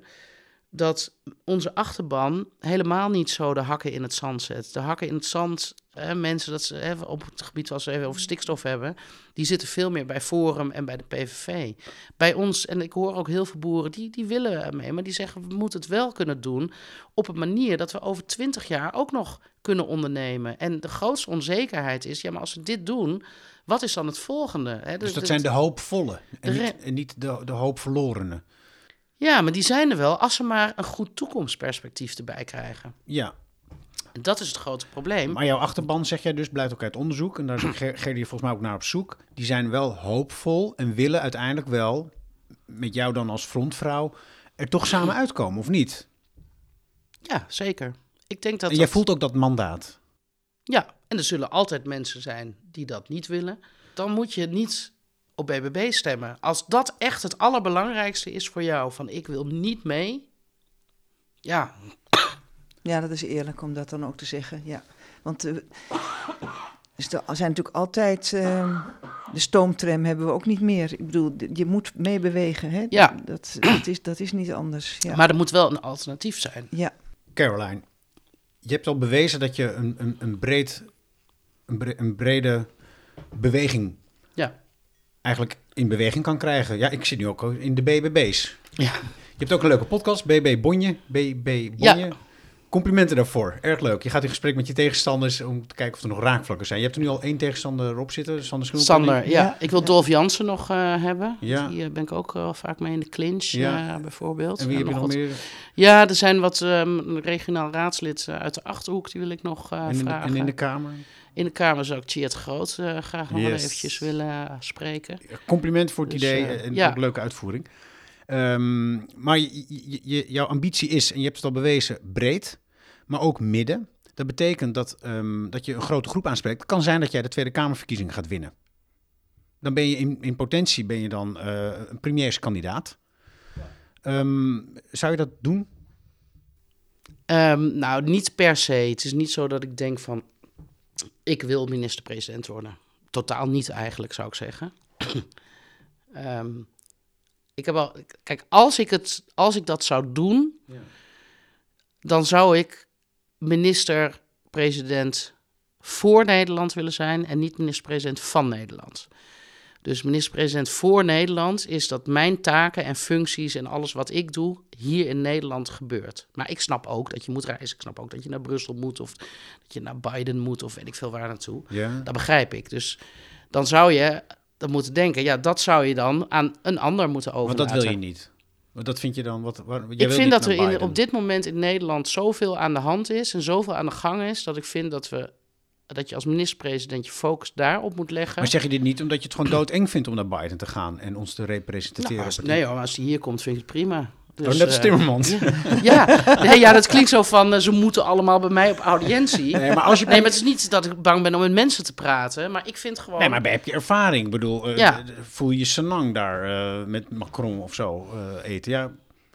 dat 0.70 1.16
onze 1.46 1.76
achterban 1.76 2.48
helemaal 2.60 3.10
niet 3.10 3.30
zo 3.30 3.54
de 3.54 3.60
hakken 3.60 3.92
in 3.92 4.04
het 4.04 4.14
zand 4.14 4.42
zet. 4.42 4.74
De 4.74 4.80
hakken 4.80 5.08
in 5.08 5.14
het 5.14 5.26
zand, 5.26 5.74
hè, 5.92 6.16
mensen 6.16 6.52
dat 6.52 6.64
ze 6.64 6.76
hè, 6.76 6.94
op 7.02 7.26
het 7.26 7.42
gebied 7.42 7.70
waar 7.70 7.82
ze 7.82 7.92
even 7.92 8.08
over 8.08 8.22
stikstof 8.22 8.64
hebben, 8.64 8.96
die 9.34 9.46
zitten 9.46 9.68
veel 9.68 9.92
meer 9.92 10.06
bij 10.06 10.22
Forum 10.22 10.72
en 10.72 10.86
bij 10.86 10.98
de 10.98 11.04
PVV. 11.04 11.74
Bij 12.18 12.34
ons, 12.34 12.66
en 12.66 12.82
ik 12.82 12.94
hoor 12.94 13.16
ook 13.16 13.28
heel 13.28 13.46
veel 13.46 13.60
boeren, 13.60 13.92
die, 13.92 14.10
die 14.10 14.26
willen 14.26 14.64
ermee, 14.64 14.94
maar 14.94 15.04
die 15.04 15.14
zeggen 15.14 15.48
we 15.48 15.56
moeten 15.56 15.80
het 15.80 15.90
wel 15.90 16.12
kunnen 16.12 16.42
doen 16.42 16.72
op 17.14 17.28
een 17.28 17.40
manier 17.40 17.78
dat 17.78 17.92
we 17.92 18.02
over 18.02 18.26
twintig 18.26 18.68
jaar 18.68 18.94
ook 18.94 19.12
nog 19.12 19.42
kunnen 19.62 19.88
ondernemen. 19.88 20.60
En 20.60 20.80
de 20.80 20.88
grootste 20.88 21.30
onzekerheid 21.30 22.06
is, 22.06 22.22
ja, 22.22 22.32
maar 22.32 22.42
als 22.42 22.54
we 22.54 22.62
dit 22.62 22.86
doen, 22.86 23.24
wat 23.66 23.82
is 23.82 23.94
dan 23.94 24.06
het 24.06 24.18
volgende? 24.18 24.80
Hè? 24.84 24.98
Dus 24.98 25.14
dat 25.14 25.28
zijn 25.28 25.42
de 25.42 25.50
hoopvolle 25.50 26.20
niet, 26.42 26.76
en 26.84 26.94
niet 26.94 27.22
de, 27.22 27.42
de 27.46 27.52
hoopverlorenen. 27.52 28.44
Ja, 29.20 29.42
maar 29.42 29.52
die 29.52 29.62
zijn 29.62 29.92
er 29.92 29.98
wel 29.98 30.18
als 30.18 30.36
ze 30.36 30.44
maar 30.44 30.74
een 30.76 30.84
goed 30.84 31.16
toekomstperspectief 31.16 32.16
erbij 32.16 32.44
krijgen. 32.44 32.94
Ja, 33.04 33.34
En 34.14 34.22
dat 34.22 34.40
is 34.40 34.48
het 34.48 34.58
grote 34.58 34.88
probleem. 34.88 35.32
maar 35.32 35.46
jouw 35.46 35.58
achterban, 35.58 36.06
zeg 36.06 36.24
jij 36.24 36.34
dus, 36.34 36.50
blijkt 36.50 36.74
ook 36.74 36.84
uit 36.84 36.96
onderzoek. 36.96 37.40
En 37.40 37.46
daar 37.48 37.64
is 37.66 37.78
Gerdy 37.78 38.20
volgens 38.20 38.42
mij 38.42 38.52
ook 38.52 38.62
naar 38.62 38.76
op 38.76 38.84
zoek. 38.84 39.18
Die 39.34 39.46
zijn 39.46 39.70
wel 39.70 39.96
hoopvol 39.96 40.74
en 40.76 40.94
willen 40.94 41.22
uiteindelijk 41.22 41.68
wel, 41.68 42.10
met 42.66 42.94
jou 42.94 43.14
dan 43.14 43.30
als 43.30 43.46
frontvrouw, 43.46 44.14
er 44.56 44.68
toch 44.68 44.88
samen 44.88 45.16
uitkomen, 45.24 45.60
of 45.60 45.70
niet? 45.70 46.08
Ja, 47.22 47.46
zeker. 47.48 47.94
Ik 48.28 48.42
denk 48.42 48.60
dat 48.60 48.70
En 48.70 48.76
jij 48.76 48.86
dat- 48.86 48.94
voelt 48.94 49.10
ook 49.10 49.20
dat 49.20 49.34
mandaat. 49.36 50.00
Ja, 50.64 50.86
en 51.08 51.18
er 51.18 51.24
zullen 51.24 51.50
altijd 51.50 51.86
mensen 51.86 52.22
zijn 52.22 52.56
die 52.72 52.86
dat 52.86 53.10
niet 53.10 53.28
willen. 53.28 53.60
Dan 53.94 54.12
moet 54.12 54.34
je 54.34 54.48
niet 54.48 54.92
op 55.40 55.48
BBB 55.48 55.92
stemmen. 55.92 56.38
Als 56.40 56.66
dat 56.68 56.96
echt 56.98 57.24
het 57.24 57.38
allerbelangrijkste 57.38 58.32
is 58.32 58.50
voor 58.50 58.64
jou, 58.64 58.92
van 58.92 59.10
ik 59.10 59.28
wil 59.28 59.46
niet 59.46 59.84
mee. 59.84 60.28
Ja, 61.42 61.74
Ja, 62.82 63.00
dat 63.02 63.10
is 63.10 63.22
eerlijk 63.22 63.62
om 63.62 63.74
dat 63.74 63.90
dan 63.90 64.06
ook 64.06 64.18
te 64.18 64.26
zeggen. 64.26 64.62
Ja. 64.66 64.84
Want 65.22 65.44
eh, 65.46 65.54
dus 66.96 67.12
er 67.14 67.36
zijn 67.36 67.50
natuurlijk 67.50 67.76
altijd. 67.76 68.34
eh, 68.34 68.86
de 69.34 69.40
stoomtram 69.40 70.06
hebben 70.06 70.26
we 70.26 70.32
ook 70.32 70.46
niet 70.46 70.62
meer. 70.62 70.94
Ik 70.94 71.06
bedoel, 71.06 71.36
je 71.54 71.66
moet 71.66 71.92
meebewegen. 71.96 72.70
Hè? 72.72 72.86
Ja. 72.90 73.16
Dat, 73.26 73.58
dat, 73.60 73.88
is, 73.88 74.02
dat 74.02 74.20
is 74.20 74.32
niet 74.32 74.54
anders. 74.54 74.98
Ja. 75.00 75.16
maar 75.16 75.30
er 75.30 75.36
moet 75.36 75.50
wel 75.52 75.72
een 75.72 75.82
alternatief 75.82 76.40
zijn. 76.40 76.68
ja. 76.72 76.94
Caroline, 77.34 77.82
je 78.60 78.74
hebt 78.74 78.88
al 78.88 78.98
bewezen 78.98 79.40
dat 79.40 79.56
je 79.56 79.72
een, 79.74 79.96
een, 79.98 80.16
een, 80.20 80.40
breed, 80.40 80.84
een, 81.66 81.78
bre- 81.78 81.94
een 81.98 82.16
brede 82.16 82.66
beweging 83.36 83.96
eigenlijk 85.22 85.58
in 85.74 85.88
beweging 85.88 86.24
kan 86.24 86.38
krijgen. 86.38 86.78
Ja, 86.78 86.90
ik 86.90 87.06
zit 87.06 87.18
nu 87.20 87.28
ook 87.28 87.54
in 87.60 87.76
de 87.76 87.82
BBB's. 87.82 88.56
Ja. 88.72 88.84
Je 89.30 89.46
hebt 89.46 89.52
ook 89.54 89.62
een 89.64 89.68
leuke 89.70 89.86
podcast, 89.86 90.26
BB 90.26 90.62
Bonje. 90.62 90.96
BB 91.06 91.44
Bonje. 91.44 91.74
Ja. 91.78 92.08
Complimenten 92.70 93.16
daarvoor. 93.16 93.58
Erg 93.62 93.80
leuk. 93.80 94.04
Je 94.04 94.10
gaat 94.10 94.24
in 94.24 94.30
gesprek 94.30 94.56
met 94.56 94.68
je 94.68 94.74
tegenstanders 94.74 95.42
om 95.42 95.68
te 95.68 95.76
kijken 95.76 95.96
of 95.98 96.02
er 96.04 96.10
nog 96.10 96.20
raakvlakken 96.22 96.68
zijn. 96.68 96.80
Je 96.80 96.86
hebt 96.86 96.98
er 96.98 97.04
nu 97.04 97.10
al 97.10 97.22
één 97.22 97.38
tegenstander 97.38 97.98
op 97.98 98.12
zitten, 98.12 98.44
Sander 98.44 98.68
Schulp. 98.68 98.84
Sander, 98.84 99.16
ja. 99.16 99.22
Ja. 99.30 99.56
Ik 99.60 99.70
wil 99.72 99.84
Dolf 99.84 100.08
Jansen 100.08 100.46
nog 100.46 100.70
eh, 100.70 101.04
hebben. 101.04 101.38
Ja. 101.40 101.68
Die 101.68 101.84
eh, 101.84 101.90
ben 101.92 102.04
ik 102.04 102.12
ook 102.12 102.32
wel 102.34 102.54
vaak 102.54 102.80
mee 102.80 102.94
in 102.94 103.00
de 103.00 103.10
clinch, 103.10 103.44
Ja. 103.46 103.96
eh, 103.96 104.02
bijvoorbeeld. 104.02 104.60
En 104.60 104.68
wie 104.68 104.78
heb 104.78 104.86
je 104.88 104.92
nog 104.94 105.02
wat- 105.02 105.14
meer? 105.16 105.30
Ja, 105.74 106.08
er 106.08 106.16
zijn 106.16 106.40
wat 106.40 106.62
ehm, 106.62 107.18
regionaal 107.18 107.72
raadslid 107.72 108.26
eh, 108.30 108.36
uit 108.36 108.54
de 108.54 108.64
Achterhoek, 108.64 109.12
die 109.12 109.22
wil 109.22 109.30
ik 109.30 109.42
nog 109.42 109.72
eh, 109.72 109.80
En 109.80 109.90
in, 109.92 109.98
de, 109.98 110.04
vragen. 110.04 110.30
en 110.30 110.36
in 110.36 110.46
de 110.46 110.52
Kamer? 110.52 110.92
In 111.34 111.44
de 111.44 111.52
Kamer 111.52 111.86
zou 111.86 112.00
ik 112.00 112.06
Tjeerd 112.06 112.34
Groot 112.34 112.78
eh, 112.80 112.98
graag 112.98 113.32
nog 113.32 113.42
wel 113.42 113.52
eventjes 113.52 114.00
willen 114.00 114.58
spreken. 114.60 115.20
Compliment 115.48 115.92
voor 115.92 116.04
het 116.04 116.14
Dus, 116.14 116.22
idee 116.22 116.46
eh, 116.46 116.66
en 116.66 116.74
ja. 116.74 116.90
ook 116.90 116.98
leuke 116.98 117.20
uitvoering. 117.20 117.68
Ehm, 118.26 118.94
maar 119.16 119.40
je, 119.40 120.26
jouw 120.28 120.46
ambitie 120.46 120.90
is, 120.90 121.12
en 121.12 121.18
je 121.18 121.24
hebt 121.24 121.36
het 121.36 121.46
al 121.46 121.52
bewezen, 121.52 122.00
breed, 122.14 122.60
maar 123.06 123.22
ook 123.22 123.40
midden. 123.40 123.88
Dat 124.14 124.28
betekent 124.28 124.74
dat, 124.74 124.98
ehm, 125.02 125.50
dat 125.50 125.66
je 125.66 125.74
een 125.74 125.82
grote 125.82 126.10
groep 126.10 126.28
aanspreekt. 126.28 126.58
Het 126.58 126.68
kan 126.70 126.82
zijn 126.82 127.00
dat 127.00 127.12
jij 127.12 127.22
de 127.22 127.28
Tweede 127.28 127.52
Kamerverkiezingen 127.52 128.14
gaat 128.14 128.28
winnen. 128.28 128.54
Dan 129.60 129.74
ben 129.74 129.88
je 129.88 129.98
in, 129.98 130.18
in 130.22 130.36
potentie 130.36 130.86
ben 130.86 131.00
je 131.00 131.10
dan 131.10 131.40
eh, 131.40 131.72
een 131.90 132.00
premierskandidaat. 132.00 132.98
Ehm, 134.02 134.60
zou 134.92 135.12
je 135.12 135.18
dat 135.18 135.30
doen? 135.42 135.68
Nou, 137.74 138.04
niet 138.04 138.36
per 138.36 138.56
se. 138.56 138.74
Het 138.74 139.06
is 139.06 139.14
niet 139.14 139.32
zo 139.32 139.48
dat 139.48 139.64
ik 139.64 139.78
denk 139.78 140.00
van, 140.00 140.24
ik 141.24 141.42
wil 141.42 141.66
minister-president 141.66 142.48
worden. 142.48 142.78
Totaal 143.10 143.48
niet 143.48 143.70
eigenlijk, 143.70 144.14
zou 144.14 144.28
ik 144.28 144.36
zeggen. 144.36 144.74
Ehm, 146.14 146.52
ik 147.54 147.66
heb 147.66 147.76
al, 147.76 147.96
kijk, 148.24 148.46
als 148.50 148.80
ik, 148.80 148.90
het, 148.90 149.24
als 149.34 149.56
ik 149.56 149.66
dat 149.66 149.84
zou 149.84 150.14
doen, 150.14 150.60
dan 152.02 152.26
zou 152.26 152.58
ik 152.58 152.88
minister-president 153.38 155.34
voor 155.80 156.26
Nederland 156.26 156.74
willen 156.74 156.94
zijn 156.94 157.26
en 157.26 157.40
niet 157.40 157.58
minister-president 157.58 158.20
van 158.20 158.48
Nederland. 158.48 159.08
Dus 159.82 160.02
minister-president 160.02 160.70
voor 160.70 161.06
Nederland 161.06 161.68
is 161.68 161.88
dat 161.88 162.08
mijn 162.08 162.42
taken 162.42 162.84
en 162.84 162.96
functies 162.96 163.56
en 163.56 163.66
alles 163.66 163.94
wat 163.94 164.14
ik 164.14 164.34
doe 164.34 164.58
hier 164.78 165.08
in 165.08 165.22
Nederland 165.22 165.70
gebeurt. 165.70 166.28
Maar 166.34 166.50
ik 166.50 166.60
snap 166.60 166.88
ook 166.88 167.10
dat 167.10 167.26
je 167.26 167.32
moet 167.32 167.46
reizen. 167.46 167.76
Ik 167.76 167.82
snap 167.82 168.00
ook 168.00 168.12
dat 168.12 168.24
je 168.24 168.30
naar 168.30 168.42
Brussel 168.42 168.74
moet 168.74 169.00
of 169.00 169.14
dat 169.62 169.74
je 169.74 169.82
naar 169.82 170.00
Biden 170.00 170.40
moet 170.40 170.64
of 170.64 170.76
weet 170.76 170.88
ik 170.88 170.96
veel 170.96 171.12
waar 171.12 171.28
naartoe. 171.28 171.64
Ja. 171.70 172.02
Dat 172.04 172.14
begrijp 172.14 172.54
ik. 172.54 172.70
Dus 172.70 173.00
dan 173.50 173.68
zou 173.68 173.92
je 173.92 174.24
dan 174.58 174.72
moeten 174.72 174.94
denken, 174.94 175.24
ja, 175.24 175.38
dat 175.38 175.60
zou 175.60 175.86
je 175.86 175.94
dan 175.94 176.26
aan 176.30 176.56
een 176.62 176.80
ander 176.80 177.10
moeten 177.10 177.32
Want 177.32 177.44
overlaten. 177.44 177.76
dat 177.76 177.84
wil 177.84 177.92
je 177.92 177.98
niet. 177.98 178.32
Want 178.72 178.86
dat 178.86 179.00
vind 179.00 179.16
je 179.16 179.24
dan... 179.24 179.42
Wat, 179.42 179.62
waar, 179.66 179.84
jij 179.90 180.08
Ik 180.08 180.14
vind 180.14 180.32
dat 180.32 180.46
er 180.46 180.52
in, 180.52 180.82
op 180.82 180.96
dit 180.96 181.12
moment 181.12 181.46
in 181.46 181.60
Nederland 181.60 182.08
zoveel 182.08 182.58
aan 182.58 182.74
de 182.74 182.80
hand 182.80 183.10
is 183.10 183.34
en 183.34 183.42
zoveel 183.42 183.76
aan 183.76 183.86
de 183.86 183.92
gang 183.92 184.22
is, 184.22 184.44
dat 184.44 184.58
ik 184.58 184.64
vind 184.64 184.92
dat, 184.92 185.10
we, 185.10 185.34
dat 185.94 186.10
je 186.10 186.16
als 186.16 186.26
minister-president 186.26 187.06
je 187.06 187.12
focus 187.12 187.52
daarop 187.56 187.96
moet 187.96 188.12
leggen. 188.12 188.40
Maar 188.40 188.48
zeg 188.48 188.62
je 188.64 188.70
dit 188.70 188.82
niet 188.82 189.02
omdat 189.02 189.18
je 189.18 189.24
het 189.24 189.36
gewoon 189.36 189.52
doodeng 189.52 189.90
vindt 189.90 190.08
om 190.08 190.16
naar 190.16 190.28
Biden 190.28 190.58
te 190.58 190.66
gaan 190.66 191.00
en 191.00 191.16
ons 191.16 191.34
te 191.34 191.46
representeren? 191.46 192.14
Nou, 192.16 192.26
als, 192.26 192.40
nee 192.40 192.66
als 192.66 192.96
hij 192.96 193.06
hier 193.06 193.20
komt, 193.20 193.42
vind 193.42 193.56
ik 193.56 193.62
het 193.62 193.72
prima. 193.72 194.00
Oh, 194.40 194.46
Dus, 194.46 194.58
net 194.58 194.68
als 194.68 194.76
eh, 194.76 194.82
Timmermans. 194.82 195.36
ja, 195.84 196.06
nee, 196.44 196.60
ja, 196.60 196.74
dat 196.74 196.88
klinkt 196.88 197.10
zo 197.10 197.22
van, 197.24 197.54
eh, 197.54 197.60
ze 197.60 197.72
moeten 197.72 198.06
allemaal 198.06 198.40
bij 198.40 198.50
mij 198.50 198.72
op 198.72 198.78
audiëntie. 198.80 199.58
Nee, 199.58 199.74
maar 199.74 199.84
als 199.84 200.00
je... 200.00 200.06
Nee, 200.06 200.16
maar 200.16 200.26
het 200.26 200.36
is 200.36 200.44
niet 200.44 200.70
dat 200.70 200.86
ik 200.86 201.02
bang 201.02 201.24
ben 201.24 201.36
om 201.36 201.42
met 201.42 201.52
mensen 201.52 201.84
te 201.84 201.94
praten, 201.94 202.52
maar 202.52 202.68
ik 202.68 202.78
vind 202.78 203.00
gewoon... 203.00 203.20
Nee, 203.20 203.30
maar 203.30 203.42
heb 203.44 203.66
je 203.66 203.72
ervaring? 203.72 204.26
Ik 204.26 204.32
bedoel, 204.32 204.70
eh, 204.70 204.78
Ja. 204.78 205.04
voel 205.30 205.50
je 205.50 205.58
je 205.58 205.66
senang 205.66 206.14
daar 206.14 206.48
met 206.88 207.10
Macron 207.10 207.62
of 207.62 207.74
zo 207.74 208.08
eten? 208.44 208.72
Ja, 208.72 208.92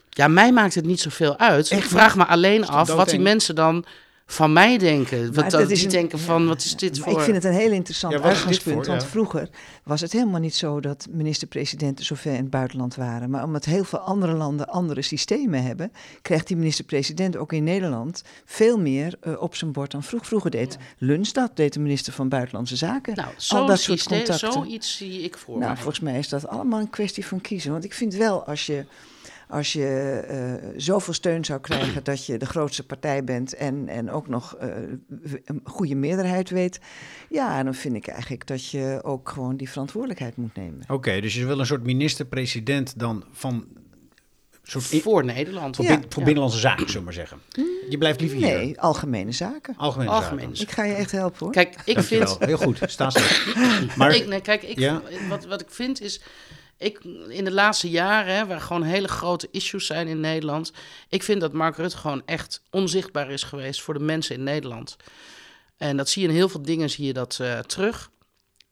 Ja, 0.09 0.27
mij 0.27 0.51
maakt 0.51 0.75
het 0.75 0.85
niet 0.85 0.99
zoveel 0.99 1.37
uit. 1.37 1.71
Echt 1.71 1.83
ik 1.83 1.89
vraag 1.89 2.15
me 2.15 2.25
alleen 2.25 2.67
af 2.67 2.93
wat 2.93 3.09
die 3.09 3.19
mensen 3.19 3.55
dan 3.55 3.85
van 4.27 4.53
mij 4.53 4.77
denken. 4.77 5.33
Wat, 5.33 5.51
dat 5.51 5.67
die 5.67 5.83
een- 5.83 5.89
denken 5.89 6.19
van, 6.19 6.47
wat 6.47 6.63
is 6.63 6.75
dit 6.75 6.99
voor... 6.99 7.11
ik 7.13 7.19
vind 7.19 7.35
het 7.35 7.43
een 7.45 7.53
heel 7.59 7.71
interessant 7.71 8.13
Ja, 8.13 8.21
uitgangspunt. 8.21 8.75
voor? 8.77 8.85
Want 8.85 9.01
Ja. 9.01 9.07
vroeger 9.07 9.49
was 9.83 10.01
het 10.01 10.11
helemaal 10.11 10.39
niet 10.39 10.55
zo 10.55 10.79
dat 10.79 11.07
minister-presidenten 11.11 12.05
zo 12.05 12.15
ver 12.15 12.31
in 12.31 12.37
het 12.41 12.49
buitenland 12.49 12.95
waren. 12.95 13.29
Maar 13.29 13.43
omdat 13.43 13.65
heel 13.65 13.83
veel 13.83 13.99
andere 13.99 14.33
landen 14.33 14.67
andere 14.67 15.01
systemen 15.01 15.63
hebben, 15.63 15.91
krijgt 16.21 16.47
die 16.47 16.57
minister-president 16.57 17.37
ook 17.37 17.53
in 17.53 17.63
Nederland 17.63 18.23
veel 18.45 18.79
meer 18.79 19.17
eh, 19.21 19.41
op 19.41 19.55
zijn 19.55 19.71
bord 19.71 19.91
dan 19.91 20.03
vroeg. 20.03 20.25
Vroeger 20.27 20.51
deed 20.51 20.77
Luns 20.97 21.33
dat, 21.33 21.51
deed 21.55 21.73
de 21.73 21.79
minister 21.79 22.13
van 22.13 22.29
Buitenlandse 22.29 22.75
Zaken. 22.75 23.15
Nou, 23.15 23.27
Al 23.47 23.65
dat 23.65 23.79
soort 23.79 23.99
systeem, 23.99 24.17
contacten. 24.17 24.51
zoiets 24.51 24.97
zie 24.97 25.21
ik 25.21 25.37
voor 25.37 25.57
Nou, 25.57 25.65
mij. 25.67 25.75
volgens 25.75 25.99
mij 25.99 26.19
is 26.19 26.29
dat 26.29 26.47
allemaal 26.47 26.79
een 26.79 26.89
kwestie 26.89 27.25
van 27.25 27.41
kiezen. 27.41 27.71
Want 27.71 27.83
ik 27.83 27.93
vind 27.93 28.13
wel, 28.15 28.45
als 28.45 28.65
je, 28.65 28.85
als 29.49 29.73
je 29.73 29.87
eh, 30.27 30.73
zoveel 30.77 31.13
steun 31.13 31.45
zou 31.45 31.59
krijgen 31.59 32.03
dat 32.03 32.25
je 32.25 32.37
de 32.37 32.45
grootste 32.45 32.85
partij 32.85 33.23
bent 33.23 33.53
en, 33.55 33.87
en 33.87 34.11
ook 34.11 34.27
nog 34.27 34.55
eh, 34.55 34.67
een 35.45 35.61
goede 35.63 35.95
meerderheid 35.95 36.49
weet, 36.49 36.79
ja, 37.29 37.63
dan 37.63 37.73
vind 37.73 37.95
ik 37.95 38.07
eigenlijk 38.07 38.47
dat 38.47 38.69
je 38.69 38.99
ook 39.03 39.29
gewoon 39.29 39.57
die 39.57 39.69
verantwoordelijkheid 39.69 40.35
moet 40.37 40.55
nemen. 40.55 40.83
oké. 40.87 41.19
dus 41.21 41.33
je 41.35 41.45
wil 41.45 41.59
een 41.59 41.65
soort 41.65 41.83
minister-president 41.83 42.99
dan 42.99 43.23
van... 43.31 43.65
Soort 44.67 44.91
in- 44.91 45.01
voor 45.01 45.25
Nederland. 45.25 45.75
voor, 45.75 45.85
Ja. 45.85 45.99
bin- 45.99 46.05
voor 46.11 46.23
binnenlandse 46.23 46.59
zaken, 46.59 46.79
zullen 46.85 46.97
we 46.99 47.03
maar 47.03 47.13
zeggen. 47.13 47.39
Je 47.89 47.97
blijft 47.97 48.19
liever 48.19 48.37
hier. 48.37 48.57
Nee, 48.57 48.79
algemene 48.81 49.31
zaken. 49.31 49.73
Algemene 49.77 50.09
Algemene 50.11 50.55
zaken. 50.55 50.61
Ik 50.61 50.71
ga 50.71 50.83
je 50.83 50.93
echt 50.93 51.11
helpen 51.11 51.39
hoor. 51.39 51.51
Kijk, 51.51 51.75
ik 51.85 51.95
Dankjewel. 51.95 52.27
vind... 52.27 52.45
Heel 52.45 52.57
goed, 52.57 52.79
sta. 52.85 53.11
Maar 53.97 54.15
Ik, 54.15 54.27
nee, 54.27 54.41
kijk, 54.41 54.63
ik, 54.63 54.79
Ja. 54.79 55.01
wat, 55.29 55.45
wat 55.45 55.61
ik 55.61 55.69
vind 55.69 56.01
is... 56.01 56.21
Ik, 56.77 57.03
in 57.29 57.43
de 57.43 57.51
laatste 57.51 57.89
jaren, 57.89 58.35
hè, 58.35 58.45
waar 58.45 58.61
gewoon 58.61 58.83
hele 58.83 59.07
grote 59.07 59.47
issues 59.51 59.85
zijn 59.85 60.07
in 60.07 60.19
Nederland... 60.19 60.71
ik 61.09 61.23
vind 61.23 61.41
dat 61.41 61.53
Mark 61.53 61.77
Rutte 61.77 61.97
gewoon 61.97 62.21
echt 62.25 62.61
onzichtbaar 62.71 63.31
is 63.31 63.43
geweest 63.43 63.81
voor 63.81 63.93
de 63.93 63.99
mensen 63.99 64.35
in 64.35 64.43
Nederland. 64.43 64.97
En 65.77 65.97
dat 65.97 66.09
zie 66.09 66.21
je 66.21 66.27
in 66.27 66.33
heel 66.33 66.49
veel 66.49 66.61
dingen, 66.61 66.89
zie 66.89 67.05
je 67.05 67.13
dat 67.13 67.39
eh, 67.39 67.59
terug. 67.59 68.11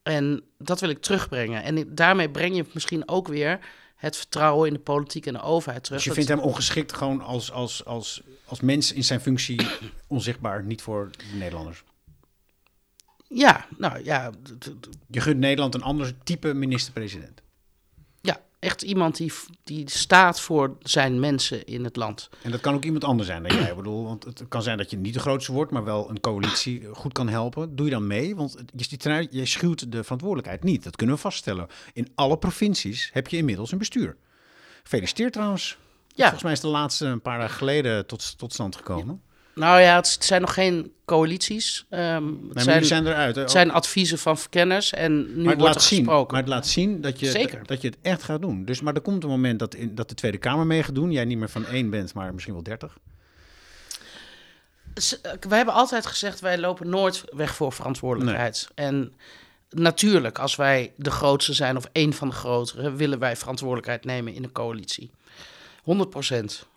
En 0.04 0.44
dat 0.58 0.80
wil 0.80 0.90
ik 0.90 1.02
terugbrengen. 1.02 1.64
En 1.64 1.96
daarmee 1.96 2.30
breng 2.30 2.56
je 2.56 2.66
misschien 2.74 3.08
ook 3.08 3.28
weer 3.28 3.60
het 3.96 4.18
vertrouwen 4.18 4.68
in 4.68 4.74
de 4.74 4.80
politiek 4.80 5.26
en 5.26 5.34
de 5.34 5.42
overheid 5.42 5.84
terug. 5.84 5.98
dus 5.98 6.08
je 6.08 6.14
vindt 6.14 6.30
hem 6.30 6.40
ongeschikt 6.40 6.94
gewoon 6.94 7.22
als, 7.22 7.52
als, 7.52 7.86
als, 7.86 8.22
als 8.46 8.60
mens 8.60 8.92
in 8.92 9.04
zijn 9.04 9.22
functie 9.22 9.68
onzichtbaar, 10.08 10.64
niet 10.64 10.82
voor 10.82 11.10
de 11.18 11.38
Nederlanders. 11.38 11.84
Ja, 13.28 13.66
nou 13.78 14.04
ja, 14.04 14.32
Je 15.08 15.22
gunt 15.22 15.38
Nederland 15.38 15.74
een 15.74 15.84
ander 15.84 16.14
type 16.24 16.54
minister-president. 16.54 17.42
Echt 18.64 18.82
iemand 18.82 19.18
die, 19.18 19.34
die 19.64 19.90
staat 19.90 20.40
voor 20.40 20.78
zijn 20.80 21.20
mensen 21.20 21.66
in 21.66 21.84
het 21.84 21.96
land. 21.96 22.30
En 22.42 22.52
dat 22.52 22.62
kan 22.62 22.74
ook 22.74 22.86
iemand 22.86 23.04
anders 23.04 23.28
zijn 23.28 23.44
dan 23.44 23.58
jij. 23.58 23.70
Ik 23.70 23.76
bedoel, 23.76 24.04
want 24.04 24.24
het 24.24 24.46
kan 24.48 24.64
zijn 24.64 24.78
dat 24.78 24.90
je 24.90 24.98
niet 24.98 25.14
de 25.14 25.20
grootste 25.20 25.52
wordt, 25.52 25.72
maar 25.72 25.84
wel 25.84 26.10
een 26.10 26.20
coalitie 26.20 26.86
goed 26.94 27.14
kan 27.14 27.30
helpen. 27.30 27.76
Doe 27.76 27.86
je 27.86 27.92
dan 27.92 28.08
mee? 28.08 28.36
Want 28.36 28.58
je, 28.76 29.28
je 29.30 29.46
schuwt 29.46 29.92
de 29.92 30.04
verantwoordelijkheid 30.04 30.64
niet. 30.64 30.84
Dat 30.84 30.96
kunnen 30.96 31.16
we 31.16 31.22
vaststellen. 31.22 31.68
In 31.94 32.12
alle 32.16 32.38
provincies 32.38 33.10
heb 33.14 33.28
je 33.28 33.38
inmiddels 33.38 33.72
een 33.72 33.78
bestuur. 33.78 34.18
Gefeliciteerd 34.84 35.34
trouwens. 35.34 35.78
Ja, 36.08 36.22
Volgens 36.22 36.44
mij 36.44 36.52
is 36.52 36.60
de 36.60 36.68
laatste 36.68 37.06
een 37.06 37.22
paar 37.22 37.40
dagen 37.40 37.58
geleden 37.58 38.06
tot, 38.06 38.38
tot 38.38 38.54
stand 38.54 38.76
gekomen. 38.76 39.22
Nou 39.56 39.82
ja, 39.82 39.96
het, 39.96 40.18
zijn 40.20 40.42
nog 40.42 40.54
geen 40.54 40.92
coalities. 41.06 41.86
Ehm, 41.90 42.24
het, 42.54 42.66
Nee, 42.66 42.84
zijn, 42.84 43.08
eruit. 43.08 43.36
hè? 43.36 43.42
het 43.42 43.52
zijn 43.52 43.72
adviezen 43.72 44.18
van 44.18 44.38
verkenners 44.38 44.94
en 44.94 45.12
nu 45.16 45.24
maar 45.26 45.36
het 45.36 45.44
wordt 45.46 45.62
laat 45.62 45.76
er 45.76 45.82
zien, 45.82 45.98
gesproken. 45.98 46.34
maar 46.34 46.42
het 46.42 46.50
laat 46.52 46.68
zien 46.68 47.02
dat 47.02 47.20
je, 47.20 47.32
Zeker. 47.32 47.62
dat 47.66 47.82
je 47.82 47.88
het 47.88 47.98
echt 48.02 48.24
gaat 48.24 48.42
doen. 48.42 48.66
Dus, 48.66 48.82
maar 48.82 48.94
er 48.96 49.02
komt 49.02 49.24
een 49.24 49.30
moment 49.30 49.60
dat, 49.60 49.76
in, 49.76 49.96
dat 49.96 50.10
de 50.10 50.16
Tweede 50.16 50.38
Kamer 50.38 50.66
mee 50.66 50.84
gaat 50.84 50.96
doen. 50.96 51.12
Jij 51.12 51.26
niet 51.26 51.38
meer 51.38 51.50
van 51.50 51.66
één 51.66 51.90
bent, 51.90 52.14
maar 52.14 52.34
misschien 52.34 52.54
wel 52.54 52.64
dertig. 52.64 52.98
Eh, 54.94 55.32
We 55.50 55.56
hebben 55.56 55.74
altijd 55.74 56.06
gezegd, 56.06 56.40
wij 56.40 56.58
lopen 56.58 56.90
nooit 56.90 57.24
weg 57.32 57.56
voor 57.56 57.72
verantwoordelijkheid. 57.74 58.68
En 58.76 59.14
natuurlijk, 59.70 60.40
als 60.40 60.56
wij 60.56 60.92
de 60.96 61.12
grootste 61.12 61.54
zijn 61.54 61.78
of 61.78 61.90
één 61.92 62.14
van 62.14 62.28
de 62.30 62.36
grotere, 62.36 62.94
willen 62.94 63.20
wij 63.20 63.36
verantwoordelijkheid 63.36 64.06
nemen 64.06 64.34
in 64.34 64.44
een 64.44 64.52
coalitie. 64.52 65.12
100 65.84 66.10
procent. 66.10 66.68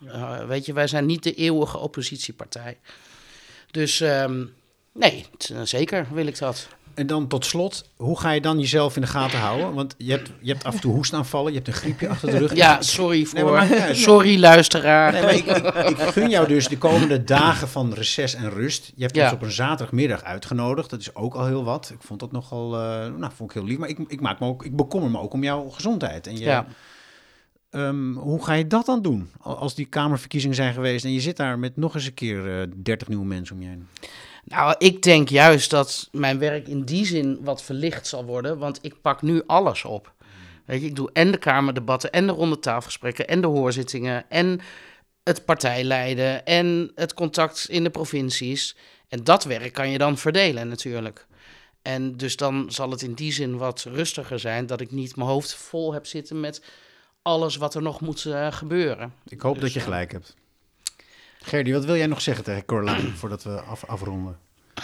weet 0.49 0.67
je, 0.67 0.73
wij 0.73 0.87
zijn 0.87 1.07
niet 1.07 1.23
de 1.23 1.35
eeuwige 1.35 1.79
oppositiepartij. 1.79 2.79
Dus 3.71 4.01
ehm, 4.01 4.45
nee, 4.93 5.27
t- 5.37 5.53
zeker 5.65 6.07
wil 6.13 6.27
ik 6.27 6.39
dat. 6.39 6.69
En 6.95 7.07
dan 7.07 7.29
tot 7.29 7.45
slot, 7.47 7.91
hoe 7.97 8.21
ga 8.21 8.31
je 8.31 8.41
dan 8.41 8.59
jezelf 8.59 8.95
in 8.97 9.03
de 9.03 9.09
gaten 9.09 9.39
houden? 9.39 9.75
Want 9.75 9.95
je 9.99 10.11
hebt, 10.11 10.31
je 10.41 10.53
hebt 10.53 10.65
af 10.65 10.75
en 10.75 10.81
toe 10.81 10.93
hoestaanvallen, 10.93 11.49
je 11.53 11.57
hebt 11.57 11.69
een 11.69 11.75
griepje 11.75 12.09
achter 12.09 12.31
de 12.31 12.39
rug. 12.39 12.55
Ja, 12.55 12.83
sorry 12.83 13.27
Nee, 13.33 13.45
maar 13.45 13.67
voor. 13.67 13.95
sorry, 13.95 14.39
luisteraar. 14.41 15.13
Nee, 15.13 15.23
maar 15.23 15.35
ik, 15.35 15.47
ik, 15.47 15.89
ik 15.89 15.99
gun 15.99 16.31
jou 16.31 16.49
dus 16.49 16.69
de 16.69 16.79
komende 16.79 17.25
dagen 17.25 17.69
van 17.69 17.93
reces 17.93 18.35
en 18.35 18.51
rust. 18.51 18.93
Je 18.95 19.03
hebt 19.03 19.15
Ja. 19.17 19.25
ons 19.25 19.33
op 19.33 19.43
een 19.43 19.51
zaterdagmiddag 19.53 20.23
uitgenodigd. 20.23 20.91
Dat 20.91 21.01
is 21.01 21.15
ook 21.15 21.35
al 21.35 21.47
heel 21.47 21.65
wat. 21.65 21.91
Ik 21.95 22.03
vond 22.03 22.21
dat 22.21 22.33
nogal, 22.33 22.75
eh 22.75 22.81
nou, 23.17 23.33
vond 23.35 23.51
ik 23.51 23.57
heel 23.57 23.65
lief. 23.67 23.79
Maar 23.79 23.89
ik, 23.89 23.99
ik, 24.09 24.21
maak 24.21 24.41
me 24.41 24.47
ook, 24.47 24.65
ik 24.65 24.77
bekommer 24.77 25.11
me 25.11 25.19
ook 25.19 25.33
om 25.33 25.43
jouw 25.43 25.69
gezondheid. 25.69 26.27
En 26.27 26.37
je, 26.39 26.45
Ja. 26.45 26.67
Ehm, 27.77 28.13
hoe 28.13 28.45
ga 28.45 28.53
je 28.53 28.67
dat 28.67 28.87
dan 28.87 29.03
doen? 29.03 29.31
Al- 29.41 29.57
Als 29.57 29.75
die 29.75 29.87
Kamerverkiezingen 29.87 30.57
zijn 30.57 30.75
geweest 30.75 31.05
en 31.05 31.13
je 31.13 31.21
zit 31.21 31.37
daar 31.37 31.59
met 31.59 31.77
nog 31.77 31.95
eens 31.95 32.07
een 32.07 32.15
keer 32.15 32.61
eh 32.61 32.67
30 32.77 33.09
nieuwe 33.09 33.25
mensen 33.25 33.57
om 33.57 33.63
je 33.63 33.69
heen. 33.69 33.89
Nou, 34.45 34.75
ik 34.79 35.03
denk 35.03 35.29
juist 35.29 35.71
dat 35.71 36.09
mijn 36.13 36.39
werk 36.39 36.69
in 36.69 36.83
die 36.85 37.05
zin 37.07 37.39
wat 37.43 37.63
verlicht 37.63 38.07
zal 38.07 38.25
worden, 38.25 38.59
want 38.59 38.79
ik 38.83 39.01
pak 39.01 39.23
nu 39.23 39.43
alles 39.47 39.85
op. 39.85 40.13
Weet 40.65 40.81
je, 40.81 40.87
ik 40.87 40.97
doe 40.97 41.11
en 41.13 41.31
de 41.31 41.39
kamerdebatten 41.39 42.13
en 42.13 42.27
de 42.27 42.33
ronde 42.33 42.59
tafelgesprekken 42.59 43.29
en 43.29 43.41
de 43.41 43.47
hoorzittingen 43.47 44.25
en 44.31 44.61
het 45.23 45.45
partijleiden 45.45 46.45
en 46.45 46.91
het 46.95 47.15
contact 47.15 47.67
in 47.69 47.83
de 47.85 47.91
provincies. 47.91 48.77
En 49.09 49.25
dat 49.25 49.45
werk 49.45 49.73
kan 49.73 49.91
je 49.91 49.99
dan 49.99 50.19
verdelen 50.19 50.69
natuurlijk. 50.69 51.27
En 51.83 52.17
dus 52.17 52.37
dan 52.37 52.67
zal 52.69 52.91
het 52.91 53.03
in 53.03 53.15
die 53.15 53.33
zin 53.33 53.57
wat 53.57 53.87
rustiger 53.93 54.39
zijn 54.39 54.67
dat 54.67 54.81
ik 54.81 54.91
niet 54.91 55.17
mijn 55.17 55.29
hoofd 55.29 55.55
vol 55.55 55.93
heb 55.93 56.07
zitten 56.07 56.41
met 56.41 56.63
alles 57.27 57.57
wat 57.57 57.75
er 57.75 57.83
nog 57.83 58.01
moet 58.01 58.25
uh, 58.25 58.53
gebeuren. 58.53 59.13
Ik 59.29 59.41
hoop 59.41 59.55
Dus, 59.55 59.63
dat 59.63 59.73
je 59.73 59.79
eh, 59.79 59.85
gelijk 59.85 60.13
hebt. 60.13 60.35
Gerdy, 61.41 61.73
wat 61.73 61.85
wil 61.85 61.97
jij 61.97 62.07
nog 62.07 62.21
zeggen 62.21 62.45
tegen 62.45 62.65
Coraline 62.65 63.11
voordat 63.21 63.43
we 63.43 63.61
af, 63.61 63.85
afronden? 63.85 64.39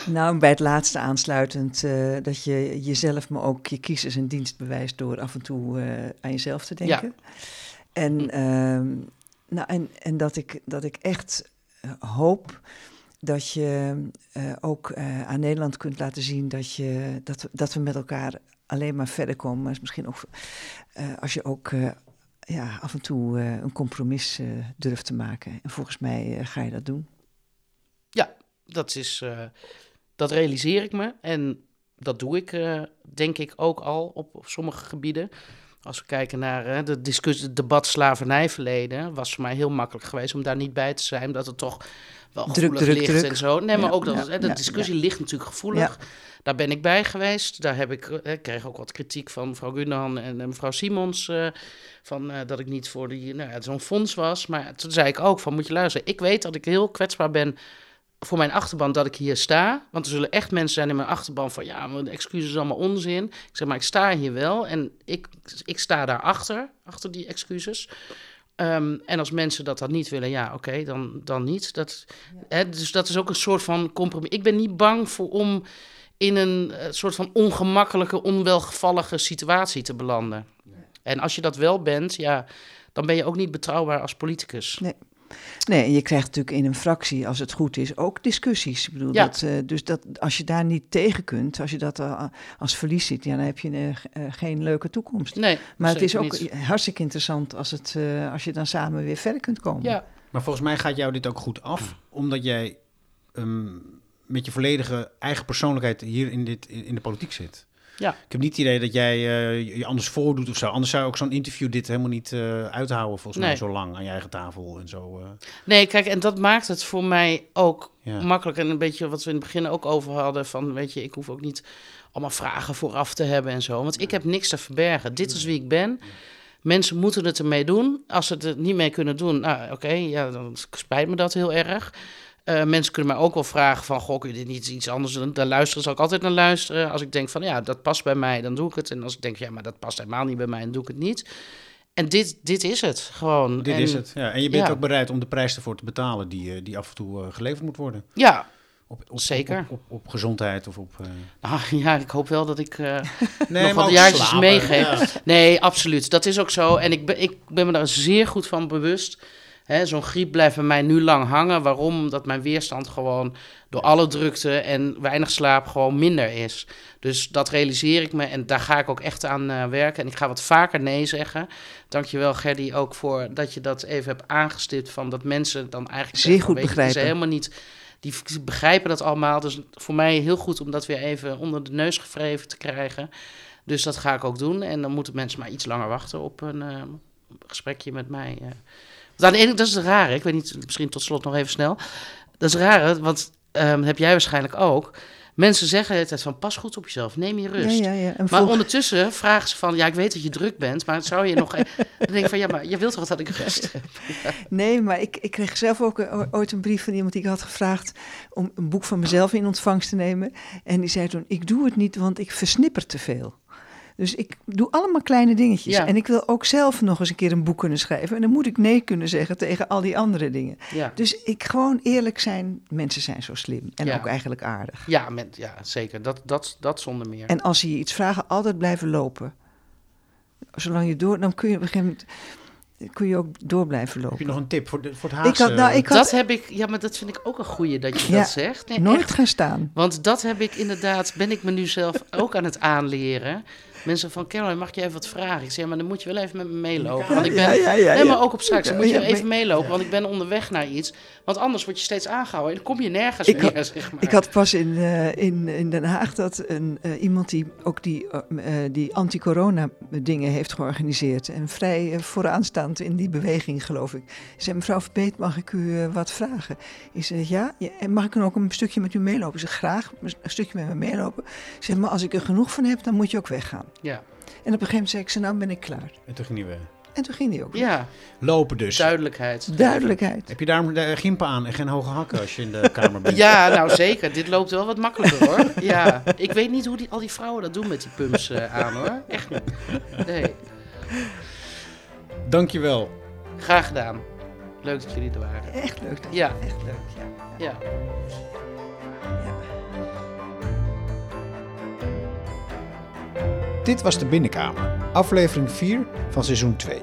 Nou, 0.06 0.38
bij 0.38 0.48
het 0.48 0.60
laatste 0.60 0.98
aansluitend, 0.98 1.84
eh, 1.84 2.16
dat 2.22 2.44
je 2.44 2.80
jezelf, 2.82 3.28
maar 3.28 3.42
ook 3.42 3.66
je 3.66 3.78
kiezers 3.78 4.14
een 4.14 4.28
dienst 4.28 4.58
bewijst 4.58 4.98
door 4.98 5.20
af 5.20 5.34
en 5.34 5.42
toe 5.42 5.80
eh, 5.80 6.08
aan 6.20 6.30
jezelf 6.30 6.64
te 6.64 6.74
denken. 6.74 7.14
En, 7.92 8.30
ehm, 8.30 8.88
nou, 9.48 9.66
en, 9.66 9.90
en 9.98 10.16
dat, 10.16 10.36
ik, 10.36 10.60
dat 10.64 10.84
ik 10.84 10.96
echt 10.96 11.50
eh, 11.80 11.90
hoop 11.98 12.60
dat 13.20 13.52
je 13.52 14.02
eh, 14.32 14.52
ook 14.60 14.90
eh, 14.90 15.28
aan 15.28 15.40
Nederland 15.40 15.76
kunt 15.76 15.98
laten 15.98 16.22
zien 16.22 16.48
dat, 16.48 16.74
je, 16.74 17.20
dat, 17.24 17.42
we, 17.42 17.48
dat 17.52 17.74
we 17.74 17.80
met 17.80 17.94
elkaar 17.94 18.34
alleen 18.66 18.96
maar 18.96 19.08
verder 19.08 19.36
komen. 19.36 19.62
Maar 19.62 19.72
is 19.72 19.80
misschien 19.80 20.06
ook 20.06 20.22
eh, 20.92 21.04
als 21.20 21.34
je 21.34 21.44
ook 21.44 21.68
eh, 21.72 21.90
ja, 22.52 22.78
af 22.80 22.92
en 22.92 23.00
toe 23.00 23.38
eh, 23.38 23.52
een 23.52 23.72
compromis 23.72 24.38
eh, 24.38 24.46
durft 24.76 25.06
te 25.06 25.14
maken. 25.14 25.60
En 25.62 25.70
volgens 25.70 25.98
mij 25.98 26.38
eh, 26.38 26.46
ga 26.46 26.62
je 26.62 26.70
dat 26.70 26.84
doen. 26.84 27.06
Dat, 28.64 28.94
is, 28.94 29.24
dat 30.16 30.30
realiseer 30.30 30.82
ik 30.82 30.92
me 30.92 31.14
en 31.20 31.64
dat 31.98 32.18
doe 32.18 32.36
ik 32.36 32.50
denk 33.14 33.38
ik 33.38 33.52
ook 33.56 33.80
al 33.80 34.06
op, 34.06 34.34
op 34.34 34.46
sommige 34.46 34.84
gebieden. 34.84 35.28
Als 35.82 35.98
we 35.98 36.06
kijken 36.06 36.38
naar 36.38 36.84
de 36.84 37.00
discussie, 37.00 37.46
het 37.46 37.56
debat 37.56 37.86
slavernijverleden, 37.86 39.14
was 39.14 39.34
voor 39.34 39.42
mij 39.42 39.54
heel 39.54 39.70
makkelijk 39.70 40.06
geweest 40.06 40.34
om 40.34 40.42
daar 40.42 40.56
niet 40.56 40.72
bij 40.72 40.94
te 40.94 41.02
zijn, 41.02 41.26
omdat 41.26 41.46
het 41.46 41.58
toch 41.58 41.86
wel 42.32 42.44
Druk, 42.44 42.54
gevoelig 42.56 42.82
druk, 42.82 42.96
ligt 42.96 43.18
druk. 43.18 43.30
en 43.30 43.36
zo. 43.36 43.58
Nee, 43.58 43.76
maar 43.76 43.88
Ja, 43.88 43.94
ook 43.94 44.04
dat 44.04 44.14
ja, 44.14 44.32
hè, 44.32 44.38
de 44.38 44.46
ja, 44.46 44.54
discussie 44.54 44.94
ligt 44.94 45.20
natuurlijk 45.20 45.50
gevoelig. 45.50 45.98
Daar 46.42 46.54
ben 46.54 46.70
ik 46.70 46.82
bij 46.82 47.04
geweest. 47.04 47.62
Daar 47.62 47.76
heb 47.76 47.92
ik, 47.92 48.06
eh, 48.08 48.32
ik 48.32 48.42
kreeg 48.42 48.66
ook 48.66 48.76
wat 48.76 48.92
kritiek 48.92 49.30
van 49.30 49.48
mevrouw 49.48 49.72
Gunnan 49.72 50.18
en 50.18 50.36
mevrouw 50.36 50.70
Simons. 50.70 51.28
eh, 51.28 51.46
van, 52.02 52.30
eh, 52.30 52.46
dat 52.46 52.58
ik 52.60 52.66
niet 52.66 52.88
voor 52.88 53.08
die, 53.08 53.34
nou, 53.34 53.50
ja, 53.50 53.60
zo'n 53.60 53.80
fonds 53.80 54.14
was. 54.14 54.46
Maar 54.46 54.74
toen 54.74 54.90
zei 54.90 55.08
ik 55.08 55.20
ook 55.20 55.40
van, 55.40 55.54
moet 55.54 55.66
je 55.66 55.72
luisteren. 55.72 56.06
Ik 56.06 56.20
weet 56.20 56.42
dat 56.42 56.54
ik 56.54 56.64
heel 56.64 56.88
kwetsbaar 56.88 57.30
ben 57.30 57.56
voor 58.20 58.38
mijn 58.38 58.52
achterban 58.52 58.92
dat 58.92 59.06
ik 59.06 59.16
hier 59.16 59.36
sta. 59.36 59.86
Want 59.90 60.06
er 60.06 60.12
zullen 60.12 60.30
echt 60.30 60.50
mensen 60.50 60.74
zijn 60.74 60.88
in 60.88 60.96
mijn 60.96 61.08
achterban 61.08 61.50
van... 61.50 61.64
ja, 61.64 61.86
mijn 61.86 62.08
excuses 62.08 62.50
is 62.50 62.56
allemaal 62.56 62.76
onzin. 62.76 63.24
Ik 63.24 63.50
zeg, 63.52 63.68
maar 63.68 63.76
ik 63.76 63.82
sta 63.82 64.16
hier 64.16 64.32
wel 64.32 64.66
en 64.66 64.92
ik, 65.04 65.28
ik 65.64 65.78
sta 65.78 66.06
daarachter, 66.06 66.70
achter 66.84 67.10
die 67.10 67.26
excuses. 67.26 67.88
Ehm, 68.54 68.98
en 69.06 69.18
als 69.18 69.30
mensen 69.30 69.64
dat 69.64 69.78
dan 69.78 69.90
niet 69.90 70.08
willen, 70.08 70.28
ja, 70.30 70.54
oké, 70.54 70.84
dan, 70.84 71.20
dan 71.24 71.44
niet. 71.44 71.74
Dat, 71.74 72.04
hè, 72.48 72.68
dus 72.68 72.92
dat 72.92 73.08
is 73.08 73.16
ook 73.16 73.28
een 73.28 73.34
soort 73.34 73.62
van 73.62 73.92
compromis. 73.92 74.28
Ik 74.28 74.42
ben 74.42 74.56
niet 74.56 74.76
bang 74.76 75.08
voor 75.08 75.28
om 75.28 75.62
in 76.22 76.36
een 76.36 76.70
eh, 76.70 76.86
soort 76.90 77.14
van 77.14 77.30
ongemakkelijke, 77.32 78.22
onwelgevallige 78.22 79.18
situatie 79.18 79.82
te 79.82 79.94
belanden. 79.94 80.46
En 81.02 81.18
als 81.20 81.34
je 81.34 81.40
dat 81.40 81.56
wel 81.56 81.82
bent, 81.82 82.14
ja, 82.14 82.46
dan 82.92 83.06
ben 83.06 83.16
je 83.16 83.24
ook 83.24 83.36
niet 83.36 83.50
betrouwbaar 83.50 84.00
als 84.00 84.14
politicus. 84.14 84.80
Nee, 85.68 85.82
en 85.84 85.92
je 85.92 86.02
krijgt 86.02 86.26
natuurlijk 86.26 86.56
in 86.56 86.64
een 86.64 86.74
fractie, 86.74 87.28
als 87.28 87.38
het 87.38 87.52
goed 87.52 87.76
is, 87.76 87.96
ook 87.96 88.22
discussies. 88.22 88.86
Ik 88.86 88.92
bedoel, 88.92 89.14
Ja. 89.14 89.24
dat, 89.24 89.42
eh, 89.42 89.50
dus 89.64 89.84
dat, 89.84 90.00
als 90.20 90.36
je 90.36 90.44
daar 90.44 90.64
niet 90.64 90.82
tegen 90.90 91.24
kunt, 91.24 91.60
als 91.60 91.70
je 91.70 91.78
dat 91.78 91.98
eh, 91.98 92.24
als 92.58 92.76
verlies 92.76 93.06
ziet, 93.06 93.24
ja, 93.24 93.36
dan 93.36 93.44
heb 93.44 93.58
je 93.58 93.92
geen 94.28 94.62
leuke 94.62 94.90
toekomst. 94.90 95.36
Nee, 95.36 95.58
Maar 95.76 95.92
het 95.92 96.02
is 96.02 96.16
ook 96.16 96.40
niet. 96.40 96.52
hartstikke 96.52 97.02
interessant 97.02 97.54
als, 97.54 97.70
het, 97.70 97.94
eh, 97.96 98.32
als 98.32 98.44
je 98.44 98.52
dan 98.52 98.66
samen 98.66 99.04
weer 99.04 99.16
verder 99.16 99.40
kunt 99.40 99.60
komen. 99.60 99.82
Ja, 99.82 100.04
Maar 100.30 100.42
volgens 100.42 100.64
mij 100.64 100.78
gaat 100.78 100.96
jou 100.96 101.12
dit 101.12 101.26
ook 101.26 101.38
goed 101.38 101.62
af, 101.62 101.96
omdat 102.08 102.44
jij 102.44 102.76
ehm, 103.34 103.66
met 104.32 104.44
je 104.44 104.50
volledige 104.52 105.10
eigen 105.18 105.44
persoonlijkheid 105.44 106.00
hier 106.00 106.32
in, 106.32 106.44
dit, 106.44 106.68
in 106.68 106.94
de 106.94 107.00
politiek 107.00 107.32
zit. 107.32 107.66
Ja. 107.98 108.10
Ik 108.10 108.32
heb 108.32 108.40
niet 108.40 108.50
het 108.50 108.58
idee 108.60 108.80
dat 108.80 108.92
jij 108.92 109.14
eh, 109.14 109.76
je 109.76 109.86
anders 109.86 110.08
voordoet 110.08 110.48
of 110.48 110.56
zo. 110.56 110.66
Anders 110.66 110.90
zou 110.90 111.04
ook 111.06 111.16
zo'n 111.16 111.32
interview 111.32 111.72
dit 111.72 111.86
helemaal 111.86 112.08
niet 112.08 112.32
eh, 112.32 112.66
uithouden, 112.66 113.18
volgens 113.18 113.36
mij, 113.36 113.48
Nee. 113.48 113.56
zo 113.56 113.68
lang 113.68 113.96
aan 113.96 114.04
je 114.04 114.10
eigen 114.10 114.30
tafel 114.30 114.78
en 114.80 114.88
zo. 114.88 115.18
eh. 115.18 115.26
nee, 115.64 115.86
kijk, 115.86 116.06
en 116.06 116.20
dat 116.20 116.38
maakt 116.38 116.68
het 116.68 116.84
voor 116.84 117.04
mij 117.04 117.44
ook 117.52 117.92
ja. 118.02 118.22
makkelijk. 118.22 118.58
En 118.58 118.70
een 118.70 118.78
beetje 118.78 119.08
wat 119.08 119.24
we 119.24 119.30
in 119.30 119.36
het 119.36 119.44
begin 119.44 119.68
ook 119.68 119.86
over 119.86 120.12
hadden: 120.12 120.46
van 120.46 120.72
weet 120.72 120.92
je, 120.92 121.02
ik 121.02 121.14
hoef 121.14 121.28
ook 121.30 121.40
niet 121.40 121.64
allemaal 122.12 122.30
vragen 122.30 122.74
vooraf 122.74 123.14
te 123.14 123.22
hebben 123.22 123.52
en 123.52 123.62
zo. 123.62 123.82
Want 123.82 124.00
ik 124.00 124.10
heb 124.10 124.24
niks 124.24 124.48
te 124.48 124.58
verbergen. 124.58 125.14
Dit 125.14 125.30
is 125.32 125.44
wie 125.44 125.54
ik 125.60 125.68
ben. 125.68 126.00
Mensen 126.60 126.96
moeten 126.96 127.24
het 127.24 127.38
ermee 127.38 127.64
doen. 127.64 128.02
Als 128.08 128.26
ze 128.26 128.34
het 128.34 128.44
er 128.44 128.56
niet 128.56 128.74
mee 128.74 128.90
kunnen 128.90 129.16
doen, 129.16 129.40
nou 129.40 129.72
oké, 129.72 129.92
ja, 129.92 130.30
dan 130.30 130.56
spijt 130.70 131.08
me 131.08 131.16
dat 131.16 131.34
heel 131.34 131.52
erg. 131.52 131.94
Eh, 132.44 132.64
mensen 132.64 132.92
kunnen 132.92 133.14
mij 133.14 133.22
ook 133.22 133.34
wel 133.34 133.44
vragen 133.44 133.84
van, 133.84 134.00
goh, 134.00 134.20
kun 134.20 134.30
je 134.30 134.36
dit 134.36 134.46
niet 134.46 134.68
iets 134.68 134.88
anders 134.88 135.12
doen? 135.12 135.32
Daar 135.32 135.46
luisteren 135.46 135.82
zal 135.82 135.92
ik 135.92 135.98
altijd 135.98 136.22
naar 136.22 136.30
luisteren. 136.30 136.90
Als 136.90 137.00
ik 137.02 137.12
denk 137.12 137.28
van, 137.28 137.42
ja, 137.42 137.60
dat 137.60 137.82
past 137.82 138.04
bij 138.04 138.14
mij, 138.14 138.40
dan 138.40 138.54
doe 138.54 138.68
ik 138.68 138.74
het. 138.74 138.90
En 138.90 139.02
als 139.02 139.14
ik 139.14 139.22
denk, 139.22 139.36
ja, 139.36 139.50
maar 139.50 139.62
dat 139.62 139.78
past 139.78 139.98
helemaal 139.98 140.24
niet 140.24 140.36
bij 140.36 140.46
mij, 140.46 140.60
dan 140.60 140.72
doe 140.72 140.82
ik 140.82 140.88
het 140.88 140.98
niet. 140.98 141.30
En 141.94 142.08
dit, 142.08 142.38
dit 142.42 142.64
is 142.64 142.80
het 142.80 143.00
gewoon. 143.00 143.62
Dit 143.62 143.74
en, 143.74 143.80
is 143.80 143.92
het. 143.92 144.12
Ja. 144.14 144.30
En 144.32 144.42
je 144.42 144.48
bent 144.50 144.66
ja. 144.66 144.72
ook 144.72 144.80
bereid 144.80 145.10
om 145.10 145.18
de 145.18 145.26
prijs 145.26 145.56
ervoor 145.56 145.76
te 145.76 145.84
betalen 145.84 146.28
die, 146.28 146.54
eh, 146.54 146.60
die 146.62 146.78
af 146.78 146.88
en 146.88 146.94
toe 146.94 147.24
eh, 147.24 147.32
geleverd 147.32 147.62
moet 147.62 147.76
worden. 147.76 148.04
Ja, 148.14 148.46
Op, 148.86 149.02
op, 149.08 149.20
Zeker. 149.20 149.66
Op, 149.68 149.80
op, 149.88 150.08
gezondheid 150.08 150.66
of 150.66 150.78
op... 150.78 150.92
nou, 151.40 151.60
ja, 151.84 151.96
ik 151.96 152.10
hoop 152.10 152.28
wel 152.28 152.46
dat 152.46 152.58
ik... 152.58 152.78
eh, 152.78 153.00
Nee, 153.48 153.62
Nog 153.62 153.72
wat 153.72 153.90
jaartjes 153.90 154.32
meegeven. 154.32 154.98
ja. 154.98 155.06
Nee, 155.24 155.60
absoluut. 155.60 156.10
Dat 156.10 156.26
is 156.26 156.38
ook 156.38 156.50
zo. 156.50 156.76
En 156.76 156.92
ik 156.92 157.06
ben, 157.06 157.22
ik 157.22 157.36
ben 157.48 157.66
me 157.66 157.72
daar 157.72 157.88
zeer 157.88 158.26
goed 158.26 158.46
van 158.46 158.68
bewust. 158.68 159.22
Zo'n 159.82 160.02
griep 160.02 160.32
blijft 160.32 160.56
bij 160.56 160.64
mij 160.64 160.82
nu 160.82 161.00
lang 161.02 161.28
hangen. 161.28 161.62
Waarom? 161.62 161.98
Omdat 162.00 162.26
mijn 162.26 162.42
weerstand 162.42 162.88
gewoon 162.88 163.34
door 163.68 163.80
alle 163.80 164.06
drukte 164.06 164.56
en 164.58 164.96
weinig 165.00 165.30
slaap 165.30 165.66
gewoon 165.66 165.98
minder 165.98 166.32
is. 166.32 166.66
Dus 167.00 167.28
dat 167.28 167.48
realiseer 167.48 168.02
ik 168.02 168.12
me 168.12 168.24
en 168.24 168.46
daar 168.46 168.60
ga 168.60 168.78
ik 168.78 168.88
ook 168.88 169.00
echt 169.00 169.24
aan 169.24 169.50
eh, 169.50 169.66
werken. 169.66 170.02
En 170.02 170.08
ik 170.08 170.16
ga 170.16 170.28
wat 170.28 170.42
vaker 170.42 170.80
nee 170.80 171.06
zeggen. 171.06 171.48
Dankjewel 171.88 172.34
Gerdy 172.34 172.72
ook 172.74 172.94
voor 172.94 173.28
dat 173.30 173.54
je 173.54 173.60
dat 173.60 173.82
even 173.82 174.10
hebt 174.10 174.28
aangestipt. 174.28 174.90
Van 174.90 175.08
dat 175.08 175.24
mensen 175.24 175.70
dan 175.70 175.88
eigenlijk 175.88 176.22
Zeer 176.22 176.42
goed 176.42 176.54
begrijpen. 176.60 177.02
helemaal 177.02 177.28
niet... 177.28 177.62
Die 178.00 178.14
begrijpen 178.40 178.88
dat 178.88 179.02
allemaal. 179.02 179.40
Dus 179.40 179.60
voor 179.72 179.94
mij 179.94 180.16
heel 180.16 180.36
goed 180.36 180.60
om 180.60 180.70
dat 180.70 180.86
weer 180.86 180.98
even 180.98 181.38
onder 181.38 181.62
de 181.64 181.72
neus 181.72 181.98
gevreven 181.98 182.48
te 182.48 182.56
krijgen. 182.56 183.10
Dus 183.64 183.82
dat 183.82 183.96
ga 183.96 184.14
ik 184.14 184.24
ook 184.24 184.38
doen. 184.38 184.62
En 184.62 184.82
dan 184.82 184.90
moeten 184.92 185.14
mensen 185.14 185.40
maar 185.40 185.50
iets 185.50 185.64
langer 185.66 185.88
wachten 185.88 186.20
op 186.20 186.40
een 186.40 186.62
eh, 186.62 186.82
gesprekje 187.46 187.92
met 187.92 188.08
mij. 188.08 188.38
eh. 188.40 188.48
Dat 189.30 189.66
is 189.66 189.74
het 189.74 189.84
rare. 189.84 190.14
Ik 190.14 190.22
weet 190.22 190.34
niet, 190.34 190.54
misschien 190.64 190.88
tot 190.88 191.02
slot 191.02 191.24
nog 191.24 191.34
even 191.34 191.50
snel. 191.50 191.76
Dat 192.38 192.48
is 192.48 192.52
het 192.52 192.62
rare, 192.62 193.00
want 193.00 193.30
ehm, 193.52 193.82
heb 193.82 193.98
jij 193.98 194.10
waarschijnlijk 194.10 194.56
ook. 194.60 194.90
Mensen 195.34 195.66
zeggen 195.66 196.06
tijd 196.06 196.22
van 196.22 196.38
pas 196.38 196.56
goed 196.56 196.76
op 196.76 196.84
jezelf, 196.84 197.16
neem 197.16 197.38
je 197.38 197.48
rust. 197.48 197.78
Ja, 197.78 197.84
ja, 197.84 197.92
ja. 197.92 198.08
En 198.08 198.14
Maar 198.18 198.28
volg- 198.28 198.50
ondertussen 198.50 199.12
vragen 199.12 199.48
ze 199.48 199.56
van, 199.56 199.76
ja, 199.76 199.86
ik 199.86 199.94
weet 199.94 200.12
dat 200.12 200.22
je 200.22 200.28
druk 200.28 200.58
bent, 200.58 200.86
maar 200.86 201.02
zou 201.02 201.26
je 201.26 201.34
nog... 201.34 201.56
e- 201.56 201.62
dan 201.98 202.06
denk 202.12 202.24
ik 202.24 202.28
van, 202.28 202.38
ja, 202.38 202.46
maar 202.46 202.66
je 202.66 202.76
wilt 202.76 202.92
toch 202.92 203.06
dat 203.06 203.20
ik 203.20 203.28
rust 203.28 203.72
heb? 203.72 203.82
Nee, 204.48 204.80
maar 204.82 205.00
ik, 205.00 205.16
ik 205.16 205.30
kreeg 205.30 205.56
zelf 205.56 205.80
ook 205.80 205.98
eh, 205.98 206.22
ooit 206.30 206.52
een 206.52 206.60
brief 206.60 206.84
van 206.84 206.92
iemand 206.94 207.12
die 207.12 207.22
ik 207.22 207.28
had 207.28 207.42
gevraagd 207.42 207.92
om 208.30 208.50
een 208.54 208.68
boek 208.68 208.84
van 208.84 208.98
mezelf 208.98 209.32
in 209.32 209.46
ontvangst 209.46 209.88
te 209.88 209.96
nemen. 209.96 210.32
En 210.64 210.80
die 210.80 210.90
zei 210.90 211.08
toen, 211.08 211.24
ik 211.28 211.46
doe 211.46 211.64
het 211.64 211.76
niet, 211.76 211.96
want 211.96 212.18
ik 212.18 212.30
versnipper 212.32 212.86
te 212.86 212.98
veel. 212.98 213.34
Dus 213.96 214.14
ik 214.14 214.36
doe 214.44 214.70
allemaal 214.70 215.02
kleine 215.02 215.34
dingetjes. 215.34 215.76
Ja. 215.76 215.86
En 215.86 215.96
ik 215.96 216.06
wil 216.06 216.28
ook 216.28 216.44
zelf 216.44 216.80
nog 216.82 217.00
eens 217.00 217.08
een 217.10 217.14
keer 217.14 217.32
een 217.32 217.44
boek 217.44 217.58
kunnen 217.58 217.78
schrijven. 217.78 218.16
En 218.16 218.22
dan 218.22 218.30
moet 218.30 218.46
ik 218.46 218.56
nee 218.56 218.80
kunnen 218.80 219.08
zeggen 219.08 219.36
tegen 219.38 219.68
al 219.68 219.80
die 219.80 219.98
andere 219.98 220.30
dingen. 220.30 220.58
Ja, 220.74 220.92
Dus 220.94 221.22
ik 221.22 221.42
gewoon 221.44 221.80
eerlijk 221.82 222.18
zijn. 222.18 222.62
Mensen 222.68 223.02
zijn 223.02 223.22
zo 223.22 223.34
slim. 223.34 223.70
En 223.74 223.86
Ja. 223.86 223.96
ook 223.96 224.06
eigenlijk 224.06 224.42
aardig. 224.42 224.84
ja, 224.86 225.08
met, 225.10 225.36
ja 225.36 225.54
zeker. 225.62 226.02
Dat, 226.02 226.22
dat, 226.24 226.56
dat 226.60 226.80
zonder 226.80 227.08
meer. 227.08 227.26
En 227.26 227.40
als 227.40 227.58
ze 227.58 227.70
je 227.70 227.78
iets 227.78 227.92
vragen, 227.92 228.28
altijd 228.28 228.58
blijven 228.58 228.88
lopen. 228.90 229.34
Zolang 230.54 230.86
je 230.88 230.96
door, 230.96 231.18
dan 231.20 231.34
kun 231.34 231.48
je 231.48 231.56
op 231.56 231.62
een 231.62 231.68
gegeven 231.68 231.86
moment 231.88 232.06
kun 232.92 233.06
je 233.08 233.16
ook 233.16 233.26
door 233.44 233.66
blijven 233.66 233.92
Heb 234.00 234.02
je 234.02 234.08
lopen. 234.10 234.26
nog 234.26 234.36
een 234.36 234.46
tip 234.46 234.68
voor, 234.68 234.82
de, 234.82 234.94
voor 234.94 235.10
het 235.10 235.26
Ik 235.26 235.36
had, 235.36 235.54
nou, 235.54 235.76
ik 235.76 235.86
had 235.86 235.98
Dat 235.98 236.10
heb 236.10 236.30
ik, 236.30 236.44
ja, 236.50 236.66
maar 236.66 236.78
dat 236.78 236.98
vind 236.98 237.10
ik 237.10 237.20
ook 237.24 237.38
een 237.38 237.44
goeie 237.44 237.78
dat 237.78 238.00
je 238.00 238.12
Ja, 238.12 238.18
dat 238.18 238.28
zegt. 238.28 238.68
Nee, 238.68 238.80
nooit 238.80 239.00
echt. 239.00 239.12
gaan 239.14 239.26
staan. 239.26 239.70
Want 239.74 240.04
dat 240.04 240.22
heb 240.22 240.40
ik 240.40 240.54
inderdaad, 240.54 241.14
ben 241.16 241.30
ik 241.30 241.42
me 241.42 241.50
nu 241.50 241.66
zelf 241.66 241.96
ook 242.10 242.36
aan 242.36 242.44
het 242.44 242.60
aanleren. 242.60 243.44
Mensen 243.84 244.10
van, 244.10 244.26
Caroline, 244.26 244.58
mag 244.58 244.74
je 244.74 244.80
even 244.80 244.92
wat 244.92 245.08
vragen? 245.08 245.42
Ik 245.42 245.50
zeg, 245.50 245.56
ja, 245.64 245.66
maar 245.66 245.78
dan 245.78 245.86
moet 245.86 246.02
je 246.02 246.12
wel 246.12 246.22
even 246.22 246.36
met 246.36 246.46
me 246.48 246.54
meelopen. 246.54 247.14
Want 247.14 247.26
ik 247.26 247.34
ben, 247.34 247.58
Ja, 247.60 247.72
ja, 247.72 247.94
nee, 247.94 248.04
maar 248.04 248.20
ook 248.22 248.32
op 248.32 248.42
straks, 248.42 248.68
dan 248.68 248.76
moet 248.76 248.88
je 248.88 249.00
even 249.04 249.28
meelopen, 249.28 249.70
want 249.70 249.82
ik 249.82 249.90
ben 249.90 250.04
onderweg 250.04 250.50
naar 250.50 250.66
iets. 250.68 250.92
Want 251.24 251.38
anders 251.38 251.64
word 251.64 251.78
je 251.78 251.84
steeds 251.84 252.08
aangehouden 252.08 252.56
en 252.56 252.62
dan 252.64 252.74
kom 252.74 252.82
je 252.84 252.88
nergens 252.90 253.28
Ik 253.28 253.42
meer, 253.42 253.54
had- 253.56 253.66
zeg 253.66 253.92
maar. 253.92 254.02
Ik 254.02 254.10
had 254.10 254.30
pas 254.30 254.54
in, 254.54 254.76
eh, 254.76 255.16
in, 255.16 255.48
in 255.48 255.70
Den 255.70 255.84
Haag 255.84 256.14
dat 256.14 256.42
een, 256.46 256.78
eh, 256.82 257.02
iemand 257.02 257.28
die 257.28 257.46
ook 257.62 257.82
die, 257.82 258.06
eh, 258.08 258.18
die 258.72 258.94
anti-corona 258.94 259.68
dingen 259.90 260.30
heeft 260.30 260.52
georganiseerd. 260.52 261.28
En 261.28 261.48
vrij 261.48 261.96
vooraanstaand 262.00 262.80
in 262.80 262.96
die 262.96 263.08
beweging, 263.08 263.66
geloof 263.66 263.94
ik. 263.94 264.02
Zei, 264.36 264.56
mevrouw 264.56 264.80
Verbeet, 264.80 265.18
mag 265.18 265.36
ik 265.36 265.52
u 265.52 265.88
wat 265.92 266.12
vragen? 266.12 266.56
Ik 266.92 267.04
zei, 267.04 267.24
ja, 267.28 267.52
en 267.80 267.92
mag 267.92 268.04
ik 268.04 268.12
dan 268.12 268.22
ook 268.22 268.36
een 268.36 268.50
stukje 268.50 268.80
met 268.80 268.94
u 268.94 268.98
meelopen? 268.98 269.34
Ik 269.34 269.40
zeg, 269.40 269.50
graag, 269.56 269.92
een 270.02 270.12
stukje 270.30 270.58
met 270.58 270.68
me 270.68 270.74
meelopen. 270.74 271.24
Zeg, 271.58 271.76
maar 271.76 271.90
als 271.90 272.02
ik 272.02 272.14
er 272.14 272.20
genoeg 272.20 272.52
van 272.52 272.64
heb, 272.64 272.82
dan 272.82 272.94
moet 272.94 273.10
je 273.10 273.16
ook 273.16 273.28
weggaan. 273.28 273.64
Ja, 273.80 273.92
En 273.94 274.00
op 274.34 274.44
een 274.44 274.52
gegeven 274.52 274.72
moment 274.72 274.90
zei 274.90 275.02
ik, 275.02 275.08
zo 275.08 275.20
nou 275.20 275.34
ben 275.36 275.50
ik 275.50 275.60
klaar. 275.60 275.90
En 276.06 276.14
toen 276.14 276.24
ging 276.24 276.38
hij 276.38 276.46
weer 276.48 276.58
En 276.92 277.02
toen 277.02 277.14
ging 277.14 277.34
hij 277.34 277.44
ook. 277.44 277.56
Ja, 277.56 277.86
lopen 278.18 278.56
dus. 278.56 278.76
duidelijkheid. 278.76 279.58
Duidelijkheid. 279.58 280.28
Heb 280.28 280.38
je 280.40 280.46
daarom 280.46 280.74
de 280.74 280.92
gimpen 280.96 281.26
aan 281.26 281.46
en 281.46 281.52
geen 281.52 281.68
hoge 281.68 281.88
hakken 281.88 282.20
als 282.20 282.36
je 282.36 282.42
in 282.42 282.52
de 282.52 282.70
kamer 282.78 283.00
bent? 283.00 283.16
Ja, 283.16 283.48
nou 283.48 283.70
zeker. 283.70 284.12
Dit 284.12 284.28
loopt 284.28 284.50
wel 284.50 284.66
wat 284.66 284.76
makkelijker 284.76 285.26
hoor. 285.26 285.52
Ja, 285.60 286.02
ik 286.16 286.32
weet 286.32 286.50
niet 286.50 286.66
hoe 286.66 286.76
die, 286.76 286.86
al 286.90 286.98
die 286.98 287.10
vrouwen 287.12 287.42
dat 287.42 287.54
doen 287.54 287.68
met 287.68 287.80
die 287.82 287.90
pumps 287.96 288.30
eh, 288.30 288.54
aan 288.54 288.72
hoor. 288.74 289.02
Echt 289.08 289.30
niet. 289.30 289.42
Nee, 290.06 290.34
Dankjewel. 292.28 292.90
graag 293.38 293.66
gedaan. 293.66 294.00
Leuk 294.62 294.82
dat 294.82 294.92
jullie 294.92 295.10
er 295.10 295.18
waren. 295.18 295.52
Echt 295.52 295.80
leuk. 295.82 295.98
Ja, 296.10 296.32
Echt 296.42 296.62
leuk, 296.64 297.04
ja. 297.38 297.44
ja. 297.46 297.58
Dit 303.62 303.82
was 303.82 303.98
de 303.98 304.06
Binnenkamer, 304.06 304.78
aflevering 304.92 305.50
4 305.50 305.86
van 306.10 306.24
seizoen 306.24 306.56
2. 306.56 306.80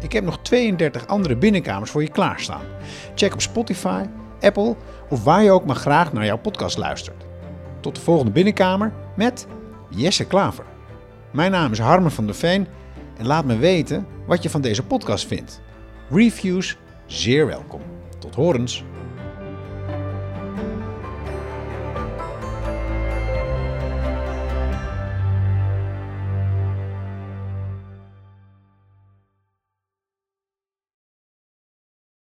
Ik 0.00 0.12
heb 0.12 0.24
nog 0.24 0.38
32 0.42 1.06
andere 1.06 1.36
binnenkamers 1.36 1.90
voor 1.90 2.02
je 2.02 2.08
klaarstaan. 2.08 2.64
Check 3.14 3.32
op 3.32 3.40
Spotify, 3.40 4.04
Apple 4.40 4.76
of 5.08 5.24
waar 5.24 5.42
je 5.42 5.50
ook 5.50 5.64
maar 5.64 5.76
graag 5.76 6.12
naar 6.12 6.24
jouw 6.24 6.38
podcast 6.38 6.78
luistert. 6.78 7.24
Tot 7.80 7.94
de 7.94 8.00
volgende 8.00 8.32
binnenkamer 8.32 8.92
met 9.16 9.46
Jesse 9.88 10.26
Klaver. 10.26 10.64
Mijn 11.32 11.50
naam 11.50 11.72
is 11.72 11.78
Harmen 11.78 12.10
van 12.10 12.26
der 12.26 12.34
Veen 12.34 12.66
en 13.16 13.26
laat 13.26 13.44
me 13.44 13.56
weten 13.56 14.06
wat 14.26 14.42
je 14.42 14.50
van 14.50 14.60
deze 14.60 14.84
podcast 14.84 15.26
vindt. 15.26 15.60
Reviews 16.10 16.76
zeer 17.06 17.46
welkom. 17.46 17.80
Tot 18.18 18.34
horens. 18.34 18.84